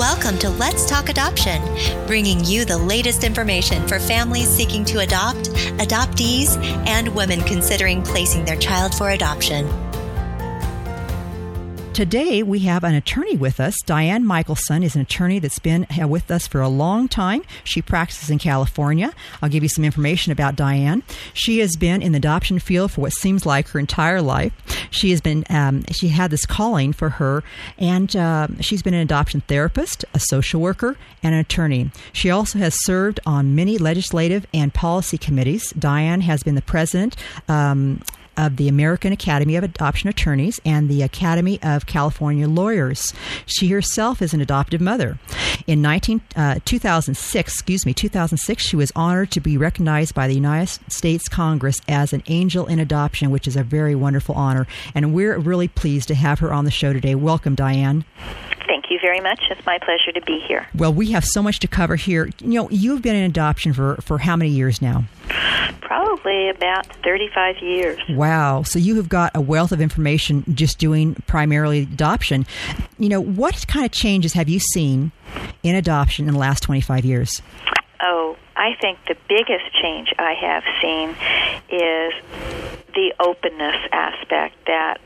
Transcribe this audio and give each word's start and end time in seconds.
Welcome 0.00 0.38
to 0.38 0.48
Let's 0.48 0.86
Talk 0.88 1.10
Adoption, 1.10 1.60
bringing 2.06 2.42
you 2.42 2.64
the 2.64 2.78
latest 2.78 3.22
information 3.22 3.86
for 3.86 3.98
families 3.98 4.48
seeking 4.48 4.82
to 4.86 5.00
adopt, 5.00 5.50
adoptees, 5.76 6.56
and 6.86 7.14
women 7.14 7.42
considering 7.42 8.02
placing 8.02 8.46
their 8.46 8.56
child 8.56 8.94
for 8.94 9.10
adoption. 9.10 9.66
Today, 12.00 12.42
we 12.42 12.60
have 12.60 12.82
an 12.82 12.94
attorney 12.94 13.36
with 13.36 13.60
us. 13.60 13.76
Diane 13.84 14.24
Michaelson 14.24 14.82
is 14.82 14.94
an 14.94 15.02
attorney 15.02 15.38
that's 15.38 15.58
been 15.58 15.86
uh, 16.00 16.08
with 16.08 16.30
us 16.30 16.46
for 16.46 16.62
a 16.62 16.66
long 16.66 17.08
time. 17.08 17.42
She 17.62 17.82
practices 17.82 18.30
in 18.30 18.38
California. 18.38 19.12
I'll 19.42 19.50
give 19.50 19.62
you 19.62 19.68
some 19.68 19.84
information 19.84 20.32
about 20.32 20.56
Diane. 20.56 21.02
She 21.34 21.58
has 21.58 21.76
been 21.76 22.00
in 22.00 22.12
the 22.12 22.16
adoption 22.16 22.58
field 22.58 22.92
for 22.92 23.02
what 23.02 23.12
seems 23.12 23.44
like 23.44 23.68
her 23.68 23.78
entire 23.78 24.22
life. 24.22 24.54
She 24.90 25.10
has 25.10 25.20
been, 25.20 25.44
um, 25.50 25.84
she 25.92 26.08
had 26.08 26.30
this 26.30 26.46
calling 26.46 26.94
for 26.94 27.10
her, 27.10 27.44
and 27.76 28.16
uh, 28.16 28.48
she's 28.60 28.80
been 28.80 28.94
an 28.94 29.02
adoption 29.02 29.42
therapist, 29.42 30.06
a 30.14 30.20
social 30.20 30.62
worker, 30.62 30.96
and 31.22 31.34
an 31.34 31.40
attorney. 31.40 31.90
She 32.14 32.30
also 32.30 32.60
has 32.60 32.82
served 32.82 33.20
on 33.26 33.54
many 33.54 33.76
legislative 33.76 34.46
and 34.54 34.72
policy 34.72 35.18
committees. 35.18 35.70
Diane 35.78 36.22
has 36.22 36.42
been 36.42 36.54
the 36.54 36.62
president 36.62 37.14
um, 37.46 38.00
of 38.40 38.56
the 38.56 38.68
American 38.68 39.12
Academy 39.12 39.54
of 39.56 39.62
Adoption 39.62 40.08
Attorneys 40.08 40.58
and 40.64 40.88
the 40.88 41.02
Academy 41.02 41.62
of 41.62 41.84
California 41.84 42.48
Lawyers. 42.48 43.12
She 43.44 43.68
herself 43.68 44.22
is 44.22 44.32
an 44.32 44.40
adoptive 44.40 44.80
mother. 44.80 45.18
In 45.66 45.82
19, 45.82 46.22
uh, 46.36 46.58
2006, 46.64 47.52
excuse 47.52 47.84
me, 47.84 47.92
2006, 47.92 48.62
she 48.62 48.76
was 48.76 48.90
honored 48.96 49.30
to 49.32 49.40
be 49.40 49.58
recognized 49.58 50.14
by 50.14 50.26
the 50.26 50.34
United 50.34 50.80
States 50.90 51.28
Congress 51.28 51.82
as 51.86 52.14
an 52.14 52.22
angel 52.28 52.66
in 52.66 52.78
adoption, 52.78 53.30
which 53.30 53.46
is 53.46 53.56
a 53.56 53.62
very 53.62 53.94
wonderful 53.94 54.34
honor. 54.34 54.66
And 54.94 55.12
we're 55.12 55.38
really 55.38 55.68
pleased 55.68 56.08
to 56.08 56.14
have 56.14 56.38
her 56.38 56.50
on 56.50 56.64
the 56.64 56.70
show 56.70 56.94
today. 56.94 57.14
Welcome, 57.14 57.54
Diane. 57.54 58.06
Thank 58.70 58.84
you 58.88 59.00
very 59.00 59.18
much. 59.18 59.40
It's 59.50 59.66
my 59.66 59.78
pleasure 59.78 60.12
to 60.12 60.20
be 60.20 60.38
here. 60.46 60.68
Well, 60.76 60.94
we 60.94 61.10
have 61.10 61.24
so 61.24 61.42
much 61.42 61.58
to 61.58 61.66
cover 61.66 61.96
here. 61.96 62.30
You 62.38 62.50
know, 62.50 62.70
you've 62.70 63.02
been 63.02 63.16
in 63.16 63.28
adoption 63.28 63.72
for, 63.72 63.96
for 63.96 64.18
how 64.18 64.36
many 64.36 64.52
years 64.52 64.80
now? 64.80 65.06
Probably 65.80 66.50
about 66.50 66.86
35 67.02 67.56
years. 67.60 67.98
Wow. 68.10 68.62
So 68.62 68.78
you 68.78 68.94
have 68.94 69.08
got 69.08 69.32
a 69.34 69.40
wealth 69.40 69.72
of 69.72 69.80
information 69.80 70.44
just 70.54 70.78
doing 70.78 71.16
primarily 71.26 71.80
adoption. 71.80 72.46
You 72.96 73.08
know, 73.08 73.20
what 73.20 73.66
kind 73.66 73.84
of 73.84 73.90
changes 73.90 74.34
have 74.34 74.48
you 74.48 74.60
seen 74.60 75.10
in 75.64 75.74
adoption 75.74 76.28
in 76.28 76.34
the 76.34 76.38
last 76.40 76.62
25 76.62 77.04
years? 77.04 77.42
Oh, 78.00 78.36
I 78.54 78.76
think 78.80 79.00
the 79.08 79.16
biggest 79.28 79.64
change 79.82 80.14
I 80.16 80.34
have 80.40 80.62
seen 80.80 81.10
is 81.76 82.89
the 82.94 83.14
openness 83.18 83.76
aspect 83.92 84.54
that 84.66 85.00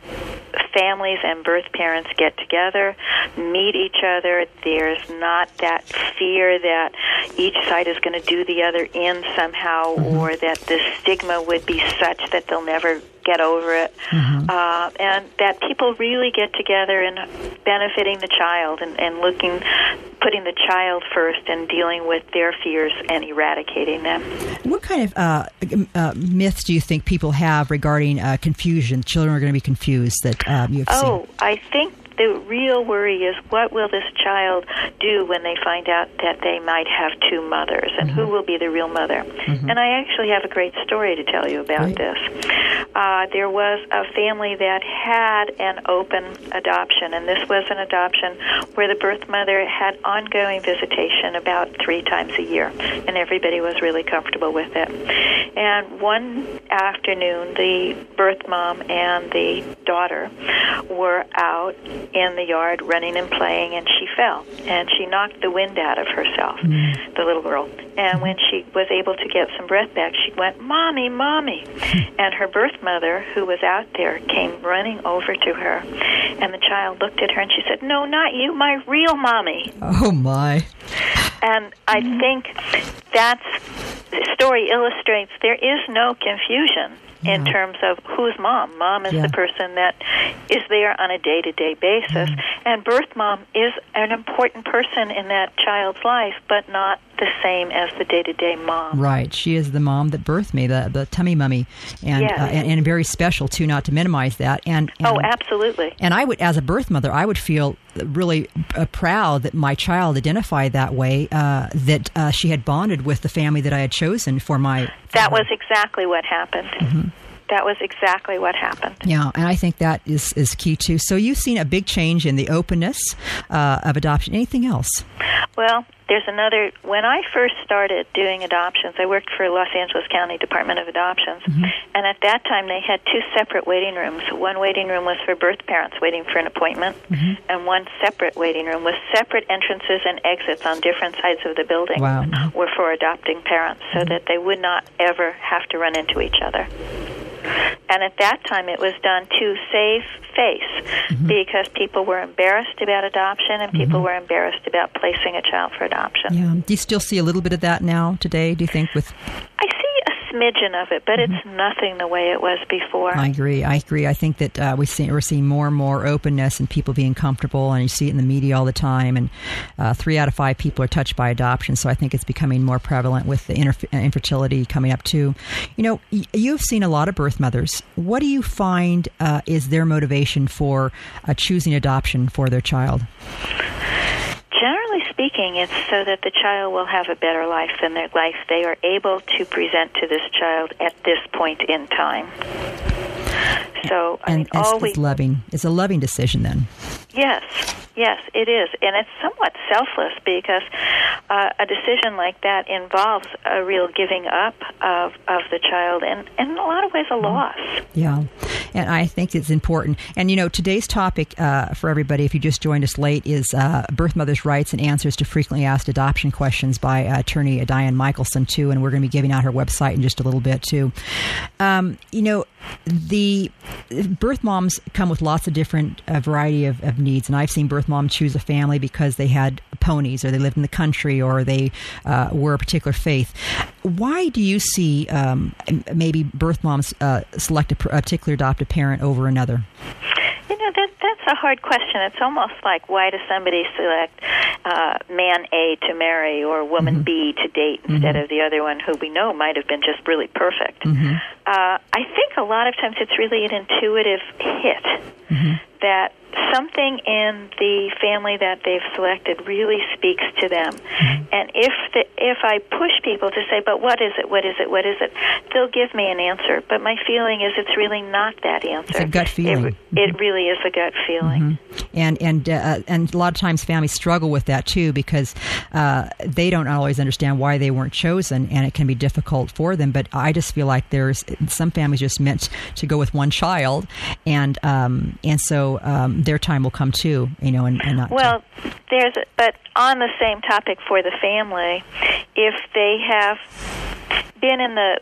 families 0.73 1.19
and 1.23 1.45
birth 1.45 1.65
parents 1.73 2.11
get 2.17 2.37
together, 2.37 2.97
meet 3.37 3.75
each 3.75 3.97
other. 4.05 4.47
There's 4.63 5.09
not 5.11 5.49
that 5.59 5.85
fear 6.19 6.59
that 6.59 6.93
each 7.37 7.57
side 7.69 7.87
is 7.89 7.99
going 7.99 8.21
to 8.21 8.27
do 8.27 8.45
the 8.45 8.63
other 8.63 8.85
in 8.93 9.25
somehow, 9.37 9.95
mm-hmm. 9.95 10.17
or 10.19 10.37
that 10.37 10.59
the 10.61 10.81
stigma 11.01 11.43
would 11.43 11.65
be 11.67 11.81
such 12.01 12.31
that 12.31 12.47
they'll 12.49 12.65
never 12.65 13.01
get 13.25 13.41
over 13.41 13.75
it, 13.75 13.97
mm-hmm. 14.11 14.51
uh, 14.51 14.91
and 15.01 15.25
that 15.39 15.59
people 15.61 15.95
really 15.95 16.31
get 16.31 16.53
together 16.53 17.01
and 17.01 17.17
benefiting 17.65 18.19
the 18.19 18.29
child 18.29 18.81
and, 18.83 19.01
and 19.01 19.19
looking, 19.21 19.63
putting 20.21 20.45
the 20.45 20.53
child 20.69 21.03
first 21.15 21.41
and 21.49 21.67
dealing 21.69 22.07
with 22.07 22.23
their 22.33 22.55
fears 22.63 22.93
and 23.09 23.25
eradicating 23.25 24.03
them. 24.03 24.23
What 24.65 24.83
kind 24.83 25.05
of 25.05 25.17
uh, 25.17 25.47
uh, 25.95 26.13
myths 26.15 26.65
do 26.65 26.75
you 26.75 26.83
think 26.83 27.07
people 27.07 27.33
have 27.33 27.71
regarding 27.75 28.21
uh, 28.21 28.37
confusion? 28.41 29.03
Children 29.03 29.35
are 29.35 29.41
going 29.41 29.51
to 29.51 29.57
be 29.57 29.61
confused 29.61 30.23
that 30.23 30.47
um, 30.49 30.73
you've 30.73 30.87
oh, 30.89 31.27
seen. 31.27 31.35
I 31.41 31.57
think 31.73 31.93
the 32.17 32.41
real 32.47 32.85
worry 32.85 33.19
is 33.25 33.35
what 33.51 33.73
will 33.73 33.89
this 33.89 34.05
child 34.23 34.65
do 35.01 35.27
when 35.27 35.43
they 35.43 35.57
find 35.65 35.89
out 35.89 36.09
that 36.19 36.39
they 36.43 36.61
might 36.61 36.87
have 36.87 37.13
two 37.29 37.43
mothers 37.49 37.91
and 37.99 38.11
mm-hmm. 38.11 38.21
who 38.21 38.29
will 38.29 38.45
be 38.45 38.57
the 38.59 38.71
real 38.71 38.89
mother. 38.89 39.25
Mm-hmm. 39.25 39.69
And 39.69 39.79
I 39.79 40.01
actually 40.01 40.29
have 40.29 40.45
a 40.45 40.53
great 40.53 40.75
story 40.85 41.17
to 41.17 41.25
tell 41.25 41.51
you 41.51 41.61
about 41.61 41.95
this. 41.97 42.84
Uh, 42.95 43.27
there 43.33 43.51
was 43.51 43.85
a 43.91 44.05
family 44.15 44.55
that 44.55 44.83
had 44.83 45.51
an 45.59 45.85
open 45.87 46.25
adoption, 46.53 47.13
and 47.13 47.27
this 47.27 47.49
was 47.49 47.65
an 47.71 47.79
adoption 47.79 48.39
where 48.75 48.89
the 48.89 48.99
birth 49.01 49.29
mother 49.29 49.67
had 49.67 49.99
ongoing 50.05 50.63
visitation 50.63 51.35
about 51.35 51.69
three 51.83 52.03
times 52.03 52.33
a 52.39 52.43
year, 52.43 52.73
and 52.79 53.17
everybody 53.17 53.61
was 53.61 53.81
really 53.83 54.05
comfortable 54.05 54.53
with 54.53 54.71
it. 54.77 54.89
And 55.57 56.01
one 56.01 56.61
afternoon, 56.71 57.55
the 57.55 58.07
birth 58.17 58.47
mom 58.49 58.83
and 58.91 59.31
the 59.33 59.77
daughter 59.85 60.31
were 60.89 61.25
out 61.35 61.77
in 61.85 62.37
the 62.37 62.45
yard 62.47 62.83
running 62.83 63.17
and 63.17 63.31
playing, 63.31 63.75
and 63.75 63.89
she 63.89 64.07
fell 64.17 64.45
and 64.67 64.89
she 64.97 65.07
knocked 65.07 65.41
the 65.41 65.51
wind 65.51 65.79
out 65.79 65.99
of 65.99 66.07
herself, 66.09 66.59
mm. 66.61 67.15
the 67.17 67.25
little 67.25 67.43
girl. 67.43 67.69
And 67.97 68.21
when 68.21 68.37
she 68.51 68.65
was 68.75 68.87
able 68.91 69.15
to 69.15 69.29
get 69.29 69.49
some 69.57 69.67
breath 69.67 69.95
back, 69.95 70.13
she 70.15 70.33
went, 70.33 70.61
"Mommy, 70.61 71.09
mommy!" 71.09 71.65
And 72.17 72.33
her 72.35 72.47
birth 72.47 72.83
mother, 72.85 73.21
who 73.35 73.47
was 73.47 73.63
out 73.63 73.87
there, 73.97 74.21
came 74.21 74.63
running 74.63 75.05
over 75.05 75.35
to 75.35 75.55
her, 75.55 75.79
and 75.79 76.53
the 76.53 76.59
child 76.59 77.01
looked 77.01 77.21
at 77.23 77.31
her 77.31 77.41
and 77.41 77.51
she 77.51 77.63
said, 77.69 77.83
"No, 77.83 78.05
not 78.05 78.35
you, 78.35 78.55
my 78.55 78.83
real 78.87 79.17
mommy." 79.17 79.73
Oh 79.83 80.13
my! 80.13 80.67
And 81.43 81.75
I 81.89 82.01
mm-hmm. 82.01 82.21
think 82.21 82.47
that's 83.13 83.45
the 84.11 84.29
story 84.35 84.69
illustrates 84.71 85.33
there 85.43 85.55
is 85.55 85.81
no 85.89 86.15
confusion 86.15 86.97
in 87.27 87.45
terms 87.45 87.77
of 87.83 87.99
who's 88.05 88.35
mom. 88.39 88.77
Mom 88.79 89.07
is 89.07 89.13
yeah. 89.13 89.23
the 89.23 89.29
person 89.29 89.75
that 89.75 89.95
is 90.51 90.63
there 90.69 90.99
on 91.01 91.11
a 91.11 91.19
day 91.19 91.41
to 91.43 91.53
day 91.53 91.75
basis, 91.75 92.31
mm. 92.31 92.43
and 92.65 92.85
birth 92.85 93.15
mom 93.17 93.41
is 93.55 93.73
an 93.95 94.13
important 94.13 94.65
person 94.65 95.11
in 95.11 95.29
that 95.29 95.57
child's 95.57 96.03
life, 96.05 96.35
but 96.49 96.69
not 96.69 97.01
the 97.19 97.29
same 97.43 97.71
as 97.71 97.91
the 97.99 98.05
day 98.05 98.23
to 98.23 98.33
day 98.33 98.57
mom. 98.57 99.01
Right. 99.01 99.33
She 99.33 99.55
is 99.55 99.73
the 99.73 99.81
mom 99.81 100.09
that 100.09 100.25
birthed 100.25 100.53
me, 100.53 100.67
the, 100.67 100.91
the 100.93 101.07
tummy 101.07 101.35
mummy, 101.35 101.67
and, 102.03 102.23
yes. 102.23 102.39
uh, 102.39 102.45
and, 102.45 102.67
and 102.67 102.85
very 102.85 103.05
special 103.05 103.49
too. 103.49 103.67
Not 103.67 103.85
to 103.85 103.95
minimize 103.95 104.37
that. 104.39 104.63
And, 104.67 104.91
and 104.99 105.07
oh, 105.07 105.21
absolutely. 105.23 105.95
And 106.01 106.13
I 106.13 106.25
would, 106.25 106.41
as 106.41 106.57
a 106.57 106.63
birth 106.63 106.91
mother, 106.91 107.13
I 107.13 107.25
would 107.25 107.39
feel 107.39 107.77
really 107.97 108.49
uh, 108.75 108.87
proud 108.87 109.43
that 109.43 109.55
my 109.55 109.75
child 109.75 110.17
identified 110.17 110.73
that 110.73 110.95
way. 110.95 111.29
Uh, 111.31 111.69
that 111.75 112.11
uh, 112.17 112.31
she 112.31 112.49
had 112.49 112.65
bonded 112.65 113.05
with 113.05 113.23
the 113.23 113.29
family 113.29 113.61
that 113.63 113.73
I 113.73 113.81
had 113.81 113.93
chosen 113.93 114.39
for 114.39 114.59
my. 114.59 114.91
That 115.13 115.31
was 115.31 115.47
exactly 115.51 116.07
what 116.07 116.25
happened. 116.25 116.69
Mm-hmm 116.81 117.09
that 117.51 117.65
was 117.65 117.77
exactly 117.81 118.39
what 118.39 118.55
happened. 118.55 118.97
Yeah, 119.05 119.31
and 119.35 119.47
I 119.47 119.55
think 119.55 119.79
that 119.79 120.01
is, 120.07 120.33
is 120.35 120.55
key 120.55 120.77
too. 120.77 120.99
So 120.99 121.17
you've 121.17 121.39
seen 121.39 121.59
a 121.59 121.65
big 121.65 121.87
change 121.87 122.27
in 122.27 122.37
the 122.37 122.49
openness 122.49 122.99
uh, 123.51 123.81
of 123.83 123.97
adoption. 123.97 124.35
Anything 124.35 124.67
else? 124.67 124.89
Well, 125.57 125.85
there's 126.09 126.25
another. 126.27 126.71
When 126.83 127.05
I 127.05 127.23
first 127.33 127.55
started 127.65 128.07
doing 128.13 128.43
adoptions, 128.43 128.95
I 128.99 129.07
worked 129.07 129.31
for 129.37 129.49
Los 129.49 129.69
Angeles 129.75 130.05
County 130.11 130.37
Department 130.37 130.79
of 130.79 130.89
Adoptions, 130.89 131.43
mm-hmm. 131.43 131.65
and 131.95 132.07
at 132.07 132.17
that 132.23 132.45
time 132.45 132.67
they 132.67 132.81
had 132.87 133.01
two 133.07 133.21
separate 133.37 133.67
waiting 133.67 133.95
rooms. 133.95 134.23
One 134.33 134.59
waiting 134.61 134.89
room 134.89 135.05
was 135.05 135.17
for 135.25 135.35
birth 135.35 135.65
parents 135.67 135.97
waiting 136.03 136.25
for 136.25 136.39
an 136.39 136.47
appointment, 136.47 136.97
mm-hmm. 137.09 137.43
and 137.49 137.67
one 137.67 137.87
separate 138.03 138.37
waiting 138.37 138.67
room 138.67 138.85
with 138.85 138.97
separate 139.15 139.47
entrances 139.49 140.01
and 140.05 140.21
exits 140.25 140.67
on 140.67 140.81
different 140.81 141.17
sides 141.17 141.41
of 141.47 141.57
the 141.57 141.65
building 141.65 142.01
wow. 142.01 142.51
were 142.55 142.69
for 142.77 142.93
adopting 142.93 143.41
parents, 143.43 143.83
so 143.93 144.01
mm-hmm. 144.01 144.09
that 144.11 144.27
they 144.27 144.37
would 144.37 144.61
not 144.61 144.85
ever 144.99 145.33
have 145.33 145.67
to 145.71 145.79
run 145.79 145.97
into 145.97 146.21
each 146.21 146.37
other. 146.43 146.69
And 147.45 148.03
at 148.03 148.17
that 148.19 148.41
time, 148.49 148.69
it 148.69 148.81
was 148.81 148.95
done 149.03 149.27
to 149.27 149.57
save 149.71 150.03
face 150.35 150.75
mm-hmm. 151.11 151.27
because 151.27 151.69
people 151.75 152.05
were 152.05 152.21
embarrassed 152.21 152.81
about 152.81 153.05
adoption 153.05 153.61
and 153.61 153.73
people 153.73 154.01
mm-hmm. 154.01 154.05
were 154.05 154.17
embarrassed 154.17 154.67
about 154.67 154.93
placing 154.95 155.37
a 155.37 155.43
child 155.43 155.73
for 155.77 155.85
adoption. 155.85 156.35
Yeah. 156.35 156.55
Do 156.67 156.73
you 156.73 156.77
still 156.77 157.01
see 157.01 157.19
a 157.19 157.23
little 157.23 157.43
bit 157.43 157.53
of 157.53 157.61
that 157.61 157.83
now 157.83 158.17
today, 158.21 158.55
do 158.55 158.65
you 158.65 158.69
think, 158.69 158.95
with 158.95 159.13
I 159.59 159.67
see 159.67 159.84
smidgen 160.35 160.81
of 160.81 160.89
it, 160.91 161.05
but 161.07 161.19
mm-hmm. 161.19 161.33
it's 161.33 161.47
nothing 161.47 161.99
the 161.99 162.09
way 162.09 162.33
it 162.33 162.41
was 162.41 162.59
before. 162.69 163.17
I 163.17 163.29
agree. 163.29 163.63
I 163.63 163.77
agree. 163.77 164.07
I 164.07 164.13
think 164.13 164.39
that 164.39 164.59
uh, 164.59 164.75
we 164.77 164.87
see, 164.87 165.11
we're 165.11 165.21
seeing 165.21 165.47
more 165.47 165.67
and 165.67 165.77
more 165.77 166.07
openness 166.07 166.59
and 166.59 166.69
people 166.69 166.95
being 166.95 167.15
comfortable, 167.15 167.73
and 167.73 167.83
you 167.83 167.89
see 167.89 168.09
it 168.09 168.11
in 168.11 168.17
the 168.17 168.23
media 168.23 168.57
all 168.57 168.65
the 168.65 168.73
time. 168.73 169.17
And 169.17 169.31
uh, 169.79 169.95
three 169.95 170.19
out 170.19 170.29
of 170.29 170.35
five 170.35 170.59
people 170.59 170.85
are 170.85 170.89
touched 170.89 171.17
by 171.17 171.31
adoption, 171.31 171.77
so 171.77 171.89
I 171.89 171.95
think 171.95 172.15
it's 172.15 172.25
becoming 172.25 172.63
more 172.63 172.79
prevalent 172.79 173.27
with 173.27 173.47
the 173.47 173.55
uh, 173.55 173.97
infertility 173.97 174.65
coming 174.65 174.93
up 174.93 175.03
too. 175.05 175.35
You 175.77 175.85
know, 175.85 176.01
y- 176.13 176.25
you've 176.33 176.63
seen 176.63 176.83
a 176.83 176.89
lot 176.89 177.09
of 177.09 177.15
birth 177.15 177.39
mothers. 177.39 177.83
What 177.95 178.21
do 178.21 178.27
you 178.27 178.43
find 178.43 179.09
uh, 179.21 179.43
is 179.47 179.69
their 179.69 179.85
motivation 179.85 180.49
for 180.49 180.93
uh, 181.27 181.35
choosing 181.35 181.75
adoption 181.75 182.29
for 182.29 182.49
their 182.49 182.61
child? 182.61 183.07
Speaking, 185.15 185.57
it's 185.57 185.73
so 185.89 186.05
that 186.05 186.21
the 186.23 186.31
child 186.31 186.75
will 186.75 186.87
have 186.87 187.09
a 187.09 187.15
better 187.15 187.47
life 187.47 187.71
than 187.81 187.95
their 187.95 188.09
life 188.15 188.35
they 188.49 188.65
are 188.65 188.77
able 188.83 189.21
to 189.21 189.45
present 189.47 189.95
to 189.95 190.07
this 190.09 190.23
child 190.33 190.73
at 190.81 190.95
this 191.05 191.19
point 191.33 191.63
in 191.69 191.87
time. 191.87 192.29
So, 193.89 194.19
and 194.27 194.35
I 194.35 194.37
mean, 194.37 194.49
all 194.55 194.85
it's 194.85 194.99
loving. 194.99 195.43
It's 195.53 195.65
a 195.65 195.71
loving 195.71 196.01
decision, 196.01 196.43
then. 196.43 196.67
Yes, 197.15 197.43
Yes, 197.97 198.19
it 198.35 198.49
is, 198.49 198.69
and 198.83 198.97
it's 198.97 199.09
somewhat 199.23 199.55
selfless 199.73 200.13
because 200.25 200.63
uh, 201.31 201.51
a 201.61 201.67
decision 201.67 202.17
like 202.17 202.41
that 202.41 202.69
involves 202.69 203.29
a 203.45 203.63
real 203.63 203.87
giving 203.87 204.27
up 204.27 204.57
of 204.81 205.13
of 205.29 205.43
the 205.53 205.61
child, 205.61 206.03
and, 206.03 206.29
and 206.37 206.51
in 206.51 206.59
a 206.59 206.63
lot 206.63 206.85
of 206.85 206.93
ways, 206.93 207.07
a 207.13 207.17
loss. 207.17 207.57
Yeah, 207.95 208.25
and 208.75 208.91
I 208.91 209.07
think 209.07 209.37
it's 209.37 209.49
important. 209.49 209.97
And 210.17 210.29
you 210.29 210.37
know, 210.37 210.49
today's 210.49 210.89
topic 210.89 211.39
uh, 211.39 211.69
for 211.75 211.89
everybody, 211.89 212.25
if 212.25 212.35
you 212.35 212.41
just 212.41 212.61
joined 212.61 212.83
us 212.83 212.99
late, 212.99 213.25
is 213.27 213.55
uh, 213.55 213.87
birth 213.93 214.17
mothers' 214.17 214.45
rights 214.45 214.73
and 214.73 214.83
answers 214.83 215.15
to 215.17 215.25
frequently 215.25 215.65
asked 215.65 215.89
adoption 215.89 216.33
questions 216.33 216.79
by 216.79 217.07
uh, 217.07 217.21
attorney 217.21 217.65
Diane 217.65 217.95
Michaelson 217.95 218.45
too. 218.45 218.73
And 218.73 218.83
we're 218.83 218.91
going 218.91 219.03
to 219.03 219.09
be 219.09 219.13
giving 219.13 219.31
out 219.31 219.45
her 219.45 219.53
website 219.53 219.95
in 219.95 220.03
just 220.03 220.19
a 220.19 220.25
little 220.25 220.41
bit 220.41 220.63
too. 220.63 220.91
Um, 221.61 221.97
you 222.11 222.23
know, 222.23 222.45
the 222.87 223.51
birth 224.19 224.45
moms 224.45 224.81
come 224.93 225.09
with 225.09 225.23
lots 225.23 225.47
of 225.47 225.53
different 225.53 226.03
uh, 226.09 226.21
variety 226.21 226.67
of, 226.67 226.83
of, 226.83 226.99
needs, 226.99 227.29
and 227.29 227.37
I've 227.37 227.51
seen 227.51 227.67
birth 227.67 227.89
moms 227.89 228.15
choose 228.15 228.35
a 228.35 228.41
family 228.41 228.79
because 228.79 229.17
they 229.17 229.27
had 229.27 229.61
ponies, 229.81 230.25
or 230.25 230.31
they 230.31 230.39
lived 230.39 230.57
in 230.57 230.63
the 230.63 230.69
country, 230.69 231.21
or 231.21 231.45
they 231.45 231.73
uh, 232.05 232.31
were 232.33 232.55
a 232.55 232.59
particular 232.59 232.93
faith. 232.93 233.35
Why 233.83 234.29
do 234.29 234.41
you 234.41 234.59
see 234.59 235.07
um, 235.09 235.55
maybe 235.95 236.25
birth 236.25 236.63
moms 236.65 236.95
uh, 237.01 237.23
select 237.37 237.73
a, 237.73 237.97
a 237.97 238.03
particular 238.03 238.35
adoptive 238.35 238.69
parent 238.69 239.03
over 239.03 239.27
another? 239.27 239.65
You 240.49 240.59
know 240.59 240.73
that 240.77 240.91
that's 241.01 241.33
a 241.33 241.35
hard 241.35 241.63
question. 241.63 242.03
It's 242.03 242.21
almost 242.21 242.55
like 242.65 242.89
why 242.89 243.11
does 243.11 243.21
somebody 243.29 243.65
select 243.77 244.21
uh, 244.65 244.99
man 245.11 245.47
A 245.53 245.77
to 245.89 245.95
marry 245.95 246.45
or 246.45 246.65
woman 246.65 246.97
mm-hmm. 246.97 247.05
B 247.05 247.35
to 247.43 247.49
date 247.49 247.81
instead 247.89 248.15
mm-hmm. 248.15 248.25
of 248.25 248.29
the 248.29 248.43
other 248.43 248.63
one 248.63 248.79
who 248.81 248.93
we 249.01 249.09
know 249.09 249.33
might 249.33 249.57
have 249.57 249.67
been 249.67 249.81
just 249.81 250.07
really 250.07 250.29
perfect? 250.29 250.85
Mm-hmm. 250.85 251.17
Uh, 251.47 251.79
I 251.93 252.05
think 252.17 252.33
a 252.39 252.43
lot 252.43 252.69
of 252.69 252.77
times 252.77 252.97
it's 253.01 253.19
really 253.19 253.45
an 253.45 253.53
intuitive 253.53 254.21
hit 254.39 254.85
mm-hmm. 255.29 255.53
That 255.85 256.15
something 256.53 256.99
in 257.07 257.51
the 257.59 257.91
family 258.01 258.37
that 258.39 258.61
they've 258.65 258.83
selected 258.95 259.47
really 259.47 259.79
speaks 259.95 260.25
to 260.41 260.49
them. 260.49 260.73
Mm-hmm. 260.73 261.25
And 261.33 261.51
if 261.55 261.73
the, 261.93 262.05
if 262.17 262.39
I 262.43 262.59
push 262.59 262.93
people 263.03 263.31
to 263.31 263.43
say, 263.51 263.63
"But 263.65 263.81
what 263.81 264.01
is 264.01 264.13
it? 264.19 264.31
What 264.31 264.45
is 264.45 264.55
it? 264.59 264.71
What 264.71 264.87
is 264.87 264.97
it?" 265.01 265.13
They'll 265.53 265.69
give 265.69 265.95
me 265.95 266.11
an 266.11 266.21
answer. 266.21 266.63
But 266.69 266.81
my 266.81 266.97
feeling 267.07 267.41
is 267.43 267.53
it's 267.57 267.77
really 267.77 268.03
not 268.03 268.35
that 268.43 268.65
answer. 268.65 268.91
It's 268.91 269.01
a 269.01 269.07
gut 269.07 269.29
feeling. 269.29 269.67
It, 269.67 269.75
it 269.93 270.11
mm-hmm. 270.11 270.17
really 270.19 270.49
is 270.49 270.59
a 270.65 270.71
gut 270.71 270.93
feeling. 271.07 271.59
Mm-hmm. 271.59 271.85
And 271.95 272.23
and 272.23 272.49
uh, 272.49 272.81
and 272.87 273.13
a 273.13 273.19
lot 273.19 273.35
of 273.35 273.41
times 273.41 273.65
families 273.65 273.93
struggle 273.93 274.31
with 274.31 274.47
that 274.47 274.67
too 274.67 274.93
because 274.93 275.35
uh, 275.73 276.09
they 276.21 276.51
don't 276.51 276.69
always 276.69 276.99
understand 276.99 277.39
why 277.39 277.59
they 277.59 277.71
weren't 277.71 277.93
chosen, 277.93 278.49
and 278.51 278.67
it 278.67 278.75
can 278.75 278.87
be 278.87 278.95
difficult 278.95 279.51
for 279.51 279.77
them. 279.77 279.93
But 279.93 280.09
I 280.13 280.33
just 280.33 280.55
feel 280.55 280.67
like 280.67 280.91
there's 280.91 281.25
some 281.49 281.71
families 281.71 282.01
just 282.01 282.21
meant 282.21 282.49
to 282.77 282.87
go 282.87 282.97
with 282.97 283.13
one 283.13 283.31
child, 283.31 283.87
and 284.27 284.59
um, 284.63 285.19
and 285.25 285.41
so 285.41 285.74
um, 285.83 286.23
their 286.23 286.39
time 286.39 286.63
will 286.63 286.71
come 286.71 286.93
too, 286.93 287.29
you 287.41 287.53
know, 287.53 287.67
and, 287.67 287.81
and 287.85 287.97
not. 287.97 288.11
Well, 288.11 288.43
there's, 288.91 289.17
a, 289.17 289.25
but 289.37 289.57
on 289.77 289.99
the 289.99 290.11
same 290.21 290.41
topic 290.41 290.79
for 290.87 291.03
the 291.03 291.13
family, 291.21 291.83
if 292.37 292.55
they 292.75 292.99
have 293.09 293.39
been 294.41 294.61
in 294.61 294.75
the 294.75 295.01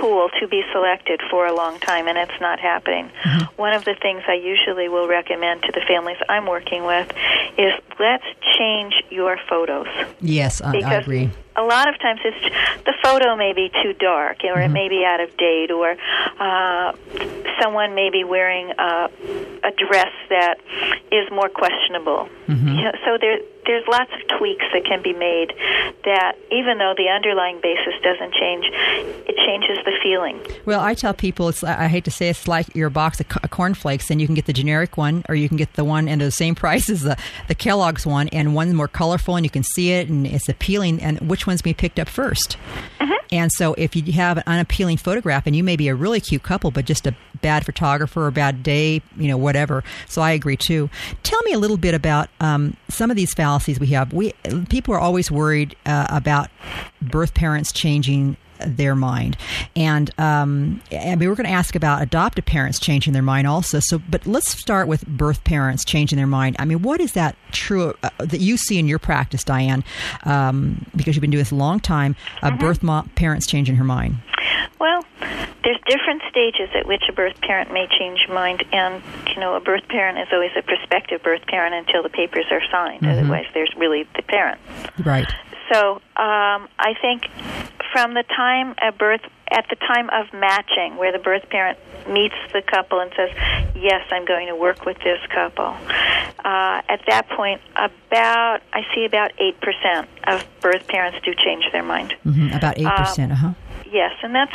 pool 0.00 0.28
to 0.40 0.48
be 0.48 0.62
selected 0.72 1.20
for 1.30 1.46
a 1.46 1.54
long 1.54 1.78
time 1.78 2.08
and 2.08 2.18
it's 2.18 2.40
not 2.40 2.58
happening. 2.58 3.08
Mm-hmm. 3.22 3.60
One 3.60 3.72
of 3.72 3.84
the 3.84 3.94
things 3.94 4.22
I 4.26 4.34
usually 4.34 4.88
will 4.88 5.06
recommend 5.06 5.62
to 5.62 5.72
the 5.72 5.82
families 5.86 6.16
I'm 6.28 6.46
working 6.46 6.84
with 6.84 7.08
is 7.56 7.72
let's 8.00 8.24
change 8.58 8.94
your 9.10 9.38
photos. 9.48 9.86
Yes, 10.20 10.60
I, 10.60 10.78
I 10.78 10.94
agree 10.94 11.30
a 11.56 11.62
lot 11.62 11.88
of 11.88 11.98
times 12.00 12.20
it's 12.24 12.84
the 12.84 12.94
photo 13.02 13.36
may 13.36 13.52
be 13.52 13.70
too 13.82 13.92
dark 13.94 14.38
or 14.44 14.56
mm-hmm. 14.56 14.62
it 14.62 14.68
may 14.68 14.88
be 14.88 15.04
out 15.04 15.20
of 15.20 15.36
date 15.36 15.70
or 15.70 15.96
uh, 16.38 16.92
someone 17.60 17.94
may 17.94 18.10
be 18.10 18.24
wearing 18.24 18.72
a, 18.78 19.10
a 19.64 19.72
dress 19.72 20.12
that 20.30 20.56
is 21.10 21.30
more 21.30 21.48
questionable. 21.48 22.28
Mm-hmm. 22.48 22.68
You 22.68 22.84
know, 22.84 22.92
so 23.04 23.18
there 23.20 23.38
there's 23.66 23.86
lots 23.86 24.10
of 24.12 24.38
tweaks 24.38 24.64
that 24.72 24.84
can 24.84 25.02
be 25.02 25.12
made 25.12 25.52
that 26.04 26.36
even 26.50 26.78
though 26.78 26.94
the 26.96 27.08
underlying 27.08 27.60
basis 27.62 27.94
doesn't 28.02 28.34
change, 28.34 28.66
it 29.28 29.36
changes 29.46 29.78
the 29.84 29.92
feeling. 30.02 30.40
Well, 30.64 30.80
I 30.80 30.94
tell 30.94 31.14
people 31.14 31.48
it's 31.48 31.62
I 31.62 31.86
hate 31.88 32.04
to 32.04 32.10
say 32.10 32.28
it's 32.28 32.48
like 32.48 32.74
your 32.74 32.90
box 32.90 33.20
of 33.20 33.28
cornflakes 33.50 34.10
and 34.10 34.20
you 34.20 34.26
can 34.26 34.34
get 34.34 34.46
the 34.46 34.52
generic 34.52 34.96
one 34.96 35.24
or 35.28 35.34
you 35.34 35.48
can 35.48 35.56
get 35.56 35.74
the 35.74 35.84
one 35.84 36.08
and 36.08 36.20
the 36.20 36.30
same 36.30 36.54
price 36.62 36.90
as 36.90 37.02
the 37.02 37.16
the 37.48 37.54
Kellogg's 37.54 38.06
one 38.06 38.28
and 38.28 38.54
one's 38.54 38.74
more 38.74 38.88
colorful 38.88 39.36
and 39.36 39.46
you 39.46 39.50
can 39.50 39.62
see 39.62 39.92
it 39.92 40.08
and 40.08 40.26
it's 40.26 40.48
appealing 40.48 41.00
and 41.00 41.20
which 41.20 41.46
one's 41.46 41.62
being 41.62 41.76
picked 41.76 41.98
up 41.98 42.08
1st 42.08 42.56
mm-hmm. 43.00 43.12
And 43.32 43.50
so 43.50 43.74
if 43.78 43.96
you 43.96 44.12
have 44.12 44.36
an 44.36 44.44
unappealing 44.46 44.98
photograph 44.98 45.46
and 45.46 45.56
you 45.56 45.64
may 45.64 45.74
be 45.74 45.88
a 45.88 45.94
really 45.94 46.20
cute 46.20 46.42
couple 46.42 46.70
but 46.70 46.84
just 46.84 47.06
a 47.06 47.14
bad 47.40 47.64
photographer 47.64 48.26
or 48.26 48.30
bad 48.30 48.62
day, 48.62 49.02
you 49.16 49.28
know, 49.28 49.38
whatever. 49.38 49.82
So 50.06 50.20
I 50.20 50.32
agree 50.32 50.56
too. 50.56 50.90
Tell 51.22 51.42
me 51.42 51.52
a 51.52 51.58
little 51.58 51.78
bit 51.78 51.94
about 51.94 52.28
um, 52.40 52.76
some 52.88 53.10
of 53.10 53.16
these 53.16 53.34
fallacies 53.52 53.78
we 53.78 53.88
have. 53.88 54.12
We 54.12 54.32
people 54.70 54.94
are 54.94 54.98
always 54.98 55.30
worried 55.30 55.76
uh, 55.84 56.06
about 56.08 56.48
birth 57.02 57.34
parents 57.34 57.72
changing 57.72 58.36
their 58.66 58.94
mind. 58.94 59.36
And 59.74 60.10
um, 60.18 60.82
I 60.92 61.16
mean, 61.16 61.28
we're 61.28 61.34
going 61.34 61.46
to 61.46 61.52
ask 61.52 61.74
about 61.74 62.02
adoptive 62.02 62.44
parents 62.44 62.78
changing 62.78 63.12
their 63.12 63.22
mind 63.22 63.46
also. 63.46 63.80
So, 63.80 63.98
but 63.98 64.26
let's 64.26 64.48
start 64.48 64.88
with 64.88 65.06
birth 65.06 65.44
parents 65.44 65.84
changing 65.84 66.16
their 66.16 66.26
mind. 66.26 66.56
I 66.58 66.64
mean, 66.64 66.82
what 66.82 67.00
is 67.00 67.12
that 67.12 67.36
true 67.52 67.94
uh, 68.02 68.10
that 68.18 68.40
you 68.40 68.56
see 68.56 68.78
in 68.78 68.86
your 68.86 68.98
practice, 68.98 69.44
Diane? 69.44 69.84
Um, 70.24 70.86
because 70.94 71.16
you've 71.16 71.22
been 71.22 71.30
doing 71.30 71.42
this 71.42 71.52
a 71.52 71.56
long 71.56 71.80
time. 71.80 72.16
Uh, 72.42 72.50
mm-hmm. 72.50 72.58
Birth 72.58 72.82
mom, 72.82 73.08
parents 73.10 73.46
changing 73.46 73.76
her 73.76 73.84
mind. 73.84 74.16
Well, 74.78 75.04
there's 75.64 75.78
different 75.86 76.22
stages 76.28 76.68
at 76.74 76.86
which 76.86 77.04
a 77.08 77.12
birth 77.12 77.40
parent 77.40 77.72
may 77.72 77.86
change 77.98 78.26
mind, 78.28 78.64
and 78.72 79.02
you 79.28 79.40
know, 79.40 79.54
a 79.54 79.60
birth 79.60 79.86
parent 79.88 80.18
is 80.18 80.26
always 80.32 80.50
a 80.56 80.62
prospective 80.62 81.22
birth 81.22 81.46
parent 81.46 81.74
until 81.74 82.02
the 82.02 82.08
papers 82.08 82.46
are 82.50 82.62
signed. 82.70 83.02
Mm-hmm. 83.02 83.18
Otherwise, 83.18 83.46
there's 83.54 83.72
really 83.76 84.08
the 84.16 84.22
parent. 84.22 84.60
Right. 85.04 85.26
So 85.72 85.94
um, 86.16 86.68
I 86.78 86.94
think 87.00 87.22
from 87.92 88.14
the 88.14 88.24
time 88.24 88.74
a 88.82 88.92
birth 88.92 89.22
at 89.52 89.66
the 89.68 89.76
time 89.76 90.10
of 90.10 90.32
matching, 90.32 90.96
where 90.96 91.12
the 91.12 91.18
birth 91.18 91.48
parent 91.50 91.78
meets 92.08 92.34
the 92.52 92.62
couple 92.62 93.00
and 93.00 93.12
says, 93.16 93.30
"Yes, 93.74 94.02
I'm 94.10 94.24
going 94.24 94.48
to 94.48 94.56
work 94.56 94.84
with 94.84 94.98
this 94.98 95.20
couple." 95.28 95.76
Uh, 96.44 96.82
at 96.88 97.00
that 97.06 97.28
point, 97.28 97.60
about 97.76 98.62
I 98.72 98.82
see 98.94 99.04
about 99.04 99.32
eight 99.38 99.60
percent 99.60 100.08
of 100.26 100.44
birth 100.60 100.86
parents 100.88 101.18
do 101.24 101.34
change 101.34 101.64
their 101.72 101.82
mind. 101.82 102.14
Mm-hmm, 102.26 102.56
about 102.56 102.78
eight 102.78 102.96
percent, 102.96 103.32
uh 103.32 103.36
huh. 103.36 103.52
Yes, 103.92 104.12
and 104.22 104.34
that's 104.34 104.54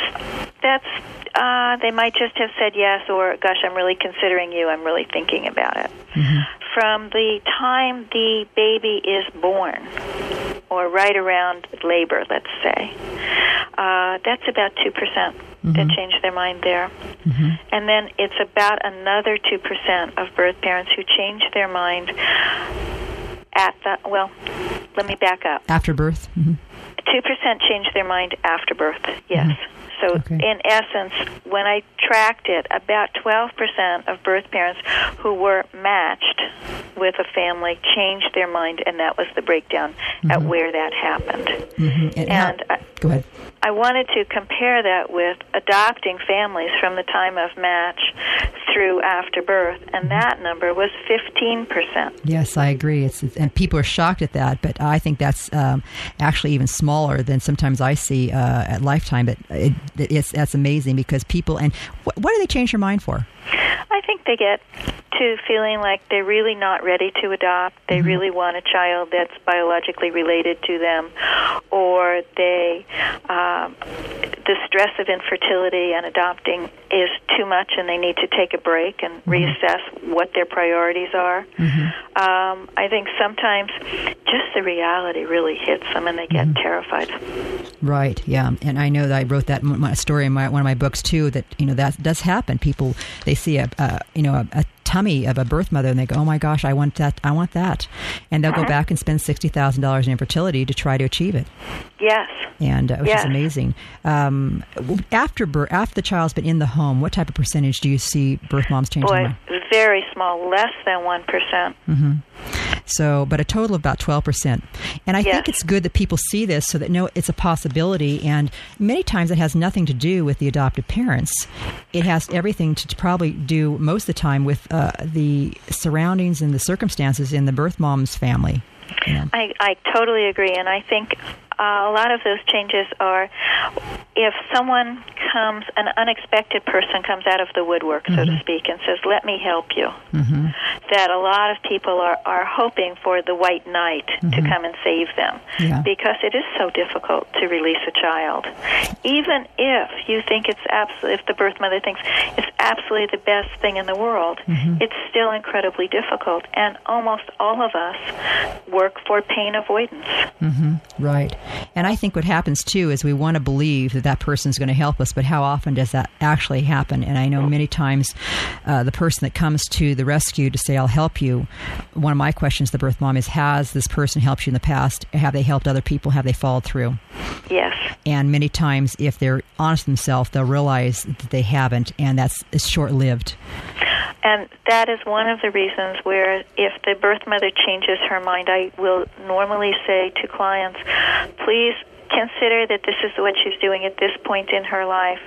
that's 0.60 0.86
uh, 1.34 1.76
they 1.76 1.92
might 1.92 2.14
just 2.14 2.36
have 2.36 2.50
said 2.58 2.72
yes 2.74 3.08
or 3.08 3.36
gosh, 3.36 3.58
I'm 3.64 3.74
really 3.74 3.94
considering 3.94 4.52
you. 4.52 4.68
I'm 4.68 4.82
really 4.82 5.06
thinking 5.12 5.46
about 5.46 5.76
it. 5.76 5.90
Mm-hmm. 6.14 6.40
From 6.74 7.08
the 7.10 7.40
time 7.58 8.08
the 8.10 8.46
baby 8.56 9.00
is 9.04 9.24
born, 9.40 9.86
or 10.68 10.88
right 10.88 11.16
around 11.16 11.66
labor, 11.84 12.24
let's 12.28 12.50
say, 12.62 12.92
uh, 13.78 14.18
that's 14.24 14.42
about 14.48 14.72
two 14.82 14.90
percent 14.90 15.36
mm-hmm. 15.36 15.72
that 15.72 15.88
change 15.96 16.14
their 16.22 16.32
mind 16.32 16.62
there. 16.62 16.90
Mm-hmm. 17.24 17.50
And 17.72 17.88
then 17.88 18.10
it's 18.18 18.34
about 18.40 18.84
another 18.84 19.38
two 19.38 19.58
percent 19.58 20.18
of 20.18 20.34
birth 20.34 20.60
parents 20.62 20.90
who 20.96 21.04
change 21.16 21.42
their 21.54 21.68
mind 21.68 22.10
at 23.54 23.74
the 23.84 23.98
well. 24.08 24.30
Let 24.96 25.06
me 25.06 25.14
back 25.14 25.44
up. 25.44 25.62
After 25.68 25.94
birth. 25.94 26.28
Mm-hmm. 26.36 26.54
2% 27.08 27.60
change 27.68 27.86
their 27.94 28.04
mind 28.06 28.36
after 28.44 28.74
birth, 28.74 29.02
yes. 29.28 29.46
Mm-hmm. 29.46 29.78
So, 30.00 30.14
okay. 30.14 30.34
in 30.36 30.60
essence, 30.64 31.12
when 31.44 31.66
I 31.66 31.82
tracked 31.98 32.48
it, 32.48 32.66
about 32.70 33.12
12% 33.14 34.06
of 34.06 34.22
birth 34.22 34.48
parents 34.50 34.80
who 35.18 35.34
were 35.34 35.64
matched 35.74 36.40
with 36.96 37.16
a 37.18 37.24
family 37.34 37.78
changed 37.96 38.30
their 38.34 38.46
mind, 38.46 38.82
and 38.86 39.00
that 39.00 39.18
was 39.18 39.26
the 39.34 39.42
breakdown 39.42 39.92
mm-hmm. 39.92 40.30
at 40.30 40.42
where 40.42 40.70
that 40.70 40.92
happened. 40.92 41.46
Mm-hmm. 41.46 42.20
And, 42.20 42.30
and 42.30 42.62
how, 42.68 42.76
go 43.00 43.08
ahead. 43.08 43.24
I 43.68 43.70
wanted 43.70 44.08
to 44.14 44.24
compare 44.24 44.82
that 44.82 45.12
with 45.12 45.36
adopting 45.52 46.16
families 46.26 46.70
from 46.80 46.96
the 46.96 47.02
time 47.02 47.36
of 47.36 47.54
match 47.58 48.00
through 48.72 49.02
after 49.02 49.42
birth, 49.42 49.82
and 49.92 50.08
mm-hmm. 50.08 50.20
that 50.20 50.40
number 50.40 50.72
was 50.72 50.88
15%. 51.06 52.18
Yes, 52.24 52.56
I 52.56 52.68
agree. 52.68 53.04
It's, 53.04 53.22
and 53.36 53.54
people 53.54 53.78
are 53.78 53.82
shocked 53.82 54.22
at 54.22 54.32
that, 54.32 54.62
but 54.62 54.80
I 54.80 54.98
think 54.98 55.18
that's 55.18 55.52
um, 55.52 55.82
actually 56.18 56.54
even 56.54 56.66
smaller 56.66 57.22
than 57.22 57.40
sometimes 57.40 57.82
I 57.82 57.92
see 57.92 58.32
uh, 58.32 58.38
at 58.38 58.80
Lifetime. 58.80 59.26
But 59.26 59.36
it, 59.50 59.74
it's, 59.98 60.32
that's 60.32 60.54
amazing 60.54 60.96
because 60.96 61.22
people, 61.24 61.58
and 61.58 61.74
what, 62.04 62.16
what 62.16 62.32
do 62.32 62.38
they 62.38 62.46
change 62.46 62.72
their 62.72 62.78
mind 62.78 63.02
for? 63.02 63.26
I 63.50 64.00
think 64.06 64.24
they 64.24 64.36
get 64.36 64.60
to 65.18 65.36
feeling 65.46 65.80
like 65.80 66.08
they're 66.08 66.24
really 66.24 66.54
not 66.54 66.84
ready 66.84 67.12
to 67.22 67.32
adopt. 67.32 67.76
They 67.88 67.98
mm-hmm. 67.98 68.06
really 68.06 68.30
want 68.30 68.56
a 68.56 68.62
child 68.62 69.08
that's 69.10 69.32
biologically 69.44 70.10
related 70.10 70.62
to 70.64 70.78
them, 70.78 71.10
or 71.70 72.22
they 72.36 72.86
um, 73.28 73.74
the 74.48 74.56
stress 74.66 74.98
of 74.98 75.08
infertility 75.08 75.92
and 75.92 76.06
adopting 76.06 76.70
is 76.90 77.10
too 77.36 77.44
much, 77.44 77.72
and 77.76 77.86
they 77.86 77.98
need 77.98 78.16
to 78.16 78.26
take 78.28 78.54
a 78.54 78.58
break 78.58 79.02
and 79.02 79.20
mm-hmm. 79.20 79.30
reassess 79.30 80.08
what 80.08 80.32
their 80.34 80.46
priorities 80.46 81.10
are. 81.12 81.46
Mm-hmm. 81.58 81.82
Um, 82.16 82.70
I 82.74 82.88
think 82.88 83.08
sometimes 83.20 83.70
just 84.24 84.48
the 84.54 84.62
reality 84.62 85.26
really 85.26 85.54
hits 85.54 85.84
them, 85.92 86.08
and 86.08 86.18
they 86.18 86.26
get 86.26 86.46
mm-hmm. 86.46 86.62
terrified. 86.62 87.10
Right. 87.82 88.26
Yeah. 88.26 88.52
And 88.62 88.78
I 88.78 88.88
know 88.88 89.06
that 89.06 89.18
I 89.18 89.24
wrote 89.24 89.46
that 89.46 89.62
story 89.98 90.24
in 90.24 90.32
my, 90.32 90.48
one 90.48 90.62
of 90.62 90.64
my 90.64 90.74
books 90.74 91.02
too. 91.02 91.30
That 91.30 91.44
you 91.58 91.66
know 91.66 91.74
that 91.74 92.02
does 92.02 92.22
happen. 92.22 92.58
People 92.58 92.94
they 93.26 93.34
see 93.34 93.58
a, 93.58 93.68
a 93.78 94.00
you 94.14 94.22
know 94.22 94.32
a, 94.32 94.46
a 94.52 94.64
tummy 94.88 95.26
of 95.26 95.36
a 95.38 95.44
birth 95.44 95.70
mother 95.70 95.88
and 95.88 95.98
they 95.98 96.06
go, 96.06 96.16
"Oh 96.16 96.24
my 96.24 96.38
gosh, 96.38 96.64
I 96.64 96.72
want 96.72 96.94
that! 96.96 97.20
I 97.22 97.30
want 97.32 97.50
that," 97.52 97.86
and 98.30 98.42
they'll 98.42 98.52
go 98.52 98.62
Uh-huh. 98.62 98.68
back 98.76 98.90
and 98.90 98.98
spend 98.98 99.20
sixty 99.20 99.48
thousand 99.48 99.82
dollars 99.82 100.06
in 100.06 100.12
infertility 100.12 100.64
to 100.64 100.72
try 100.74 100.96
to 100.96 101.04
achieve 101.04 101.34
it, 101.34 101.46
Yes. 102.00 102.28
and 102.60 102.90
uh, 102.90 102.96
which 102.96 103.08
Yes. 103.08 103.20
is 103.20 103.26
amazing. 103.26 103.74
Um, 104.04 104.64
after 105.12 105.44
birth, 105.46 105.68
after 105.72 105.94
the 105.94 106.02
child's 106.02 106.32
been 106.32 106.46
in 106.46 106.58
the 106.58 106.66
home, 106.80 107.00
what 107.02 107.12
type 107.12 107.28
of 107.28 107.34
percentage 107.34 107.78
do 107.80 107.88
you 107.88 107.98
see 107.98 108.36
birth 108.50 108.70
moms 108.70 108.88
changing? 108.88 109.08
Boy, 109.14 109.36
very 109.70 110.04
small, 110.14 110.48
less 110.48 110.72
than 110.86 111.00
1%. 111.04 111.74
So, 112.90 113.26
but 113.26 113.40
a 113.40 113.44
total 113.44 113.74
of 113.76 113.80
about 113.80 113.98
12%. 113.98 114.62
And 115.06 115.16
I 115.16 115.20
Yes. 115.20 115.34
think 115.34 115.48
it's 115.48 115.62
good 115.62 115.82
that 115.82 115.92
people 115.92 116.16
see 116.18 116.46
this 116.46 116.66
so 116.66 116.78
that 116.78 116.90
no, 116.90 117.08
it's 117.14 117.28
a 117.28 117.32
possibility. 117.32 118.24
And 118.24 118.50
many 118.78 119.02
times 119.02 119.30
it 119.30 119.38
has 119.38 119.54
nothing 119.54 119.86
to 119.86 119.94
do 119.94 120.24
with 120.24 120.38
the 120.38 120.48
adoptive 120.48 120.88
parents. 120.88 121.46
It 121.92 122.04
has 122.04 122.28
everything 122.30 122.74
to, 122.74 122.96
probably 122.96 123.30
do 123.30 123.78
most 123.78 124.02
of 124.04 124.06
the 124.08 124.12
time 124.14 124.44
with 124.44 124.66
uh, 124.72 124.90
the 125.00 125.52
surroundings 125.70 126.42
and 126.42 126.52
the 126.52 126.58
circumstances 126.58 127.32
in 127.32 127.44
the 127.44 127.52
birth 127.52 127.78
mom's 127.78 128.16
family. 128.16 128.62
Know? 129.06 129.28
I, 129.32 129.52
I 129.60 129.76
totally 129.94 130.26
agree, 130.26 130.54
and 130.54 130.68
I 130.68 130.80
think 130.80 131.14
Uh, 131.58 131.90
a 131.90 131.92
lot 131.92 132.10
of 132.10 132.20
those 132.24 132.38
changes 132.46 132.86
are 133.00 133.28
if 134.18 134.34
someone 134.52 135.04
comes, 135.32 135.64
an 135.76 135.86
unexpected 135.96 136.64
person 136.64 137.02
comes 137.04 137.24
out 137.26 137.40
of 137.40 137.48
the 137.54 137.64
woodwork, 137.64 138.04
so 138.08 138.16
to 138.16 138.22
mm-hmm. 138.22 138.40
speak, 138.40 138.68
and 138.68 138.80
says, 138.84 138.98
"Let 139.06 139.24
me 139.24 139.38
help 139.42 139.66
you." 139.76 139.88
Mm-hmm. 140.12 140.46
That 140.90 141.10
a 141.10 141.18
lot 141.18 141.52
of 141.52 141.62
people 141.62 142.00
are 142.00 142.18
are 142.26 142.44
hoping 142.44 142.96
for 143.04 143.22
the 143.22 143.36
white 143.36 143.66
knight 143.66 144.06
to 144.20 144.26
mm-hmm. 144.26 144.46
come 144.46 144.64
and 144.64 144.74
save 144.82 145.08
them, 145.14 145.40
Yeah. 145.60 145.82
because 145.82 146.16
it 146.24 146.34
is 146.34 146.44
so 146.58 146.70
difficult 146.70 147.32
to 147.34 147.46
release 147.46 147.82
a 147.86 147.92
child. 147.92 148.46
Even 149.04 149.46
if 149.56 150.08
you 150.08 150.22
think 150.26 150.48
it's 150.48 150.66
absolutely, 150.68 151.14
if 151.14 151.26
the 151.26 151.34
birth 151.34 151.60
mother 151.60 151.78
thinks 151.78 152.00
it's 152.36 152.50
absolutely 152.58 153.08
the 153.12 153.22
best 153.24 153.50
thing 153.60 153.76
in 153.76 153.86
the 153.86 153.96
world, 153.96 154.40
it's 154.80 154.98
still 155.10 155.30
incredibly 155.30 155.86
difficult, 155.86 156.44
and 156.54 156.76
almost 156.86 157.24
all 157.38 157.62
of 157.62 157.74
us 157.74 157.96
work 158.66 158.98
for 159.06 159.22
pain 159.22 159.54
avoidance. 159.54 160.06
Right. 160.98 161.32
And 161.74 161.86
I 161.86 161.96
think 161.96 162.14
what 162.14 162.24
happens 162.24 162.62
too 162.62 162.90
is 162.90 163.04
we 163.04 163.12
want 163.12 163.34
to 163.34 163.40
believe 163.40 163.92
that 163.92 164.04
that 164.04 164.20
person's 164.20 164.58
going 164.58 164.68
to 164.68 164.74
help 164.74 165.00
us, 165.00 165.12
but 165.12 165.24
how 165.24 165.42
often 165.42 165.74
does 165.74 165.92
that 165.92 166.10
actually 166.20 166.62
happen? 166.62 167.04
And 167.04 167.18
I 167.18 167.28
know 167.28 167.42
many 167.42 167.66
times 167.66 168.14
uh, 168.66 168.82
the 168.82 168.92
person 168.92 169.24
that 169.24 169.34
comes 169.34 169.64
to 169.70 169.94
the 169.94 170.04
rescue 170.04 170.50
to 170.50 170.58
say, 170.58 170.76
I'll 170.76 170.86
help 170.86 171.20
you, 171.20 171.46
one 171.94 172.12
of 172.12 172.16
my 172.16 172.32
questions 172.32 172.70
to 172.70 172.72
the 172.72 172.78
birth 172.78 173.00
mom 173.00 173.16
is, 173.16 173.26
Has 173.28 173.72
this 173.72 173.86
person 173.86 174.20
helped 174.20 174.46
you 174.46 174.50
in 174.50 174.54
the 174.54 174.60
past? 174.60 175.04
Have 175.12 175.32
they 175.32 175.42
helped 175.42 175.68
other 175.68 175.82
people? 175.82 176.10
Have 176.10 176.24
they 176.24 176.32
followed 176.32 176.64
through? 176.64 176.94
Yes. 177.50 177.74
And 178.06 178.30
many 178.32 178.48
times, 178.48 178.96
if 178.98 179.18
they're 179.18 179.42
honest 179.58 179.82
with 179.82 179.96
themselves, 179.96 180.30
they'll 180.30 180.44
realize 180.44 181.04
that 181.04 181.30
they 181.30 181.42
haven't, 181.42 181.92
and 181.98 182.18
that's 182.18 182.44
short 182.66 182.92
lived. 182.92 183.36
And 184.28 184.46
that 184.66 184.90
is 184.90 184.98
one 185.06 185.26
of 185.26 185.40
the 185.40 185.50
reasons 185.50 186.04
where, 186.04 186.44
if 186.58 186.82
the 186.84 186.94
birth 187.00 187.26
mother 187.26 187.50
changes 187.66 187.98
her 188.10 188.20
mind, 188.20 188.50
I 188.50 188.70
will 188.76 189.06
normally 189.26 189.72
say 189.86 190.12
to 190.20 190.28
clients, 190.28 190.78
please 191.46 191.72
consider 192.10 192.66
that 192.66 192.82
this 192.84 192.96
is 193.04 193.12
what 193.18 193.34
she's 193.42 193.58
doing 193.60 193.84
at 193.84 193.96
this 193.96 194.12
point 194.24 194.50
in 194.50 194.64
her 194.64 194.86
life. 194.86 195.20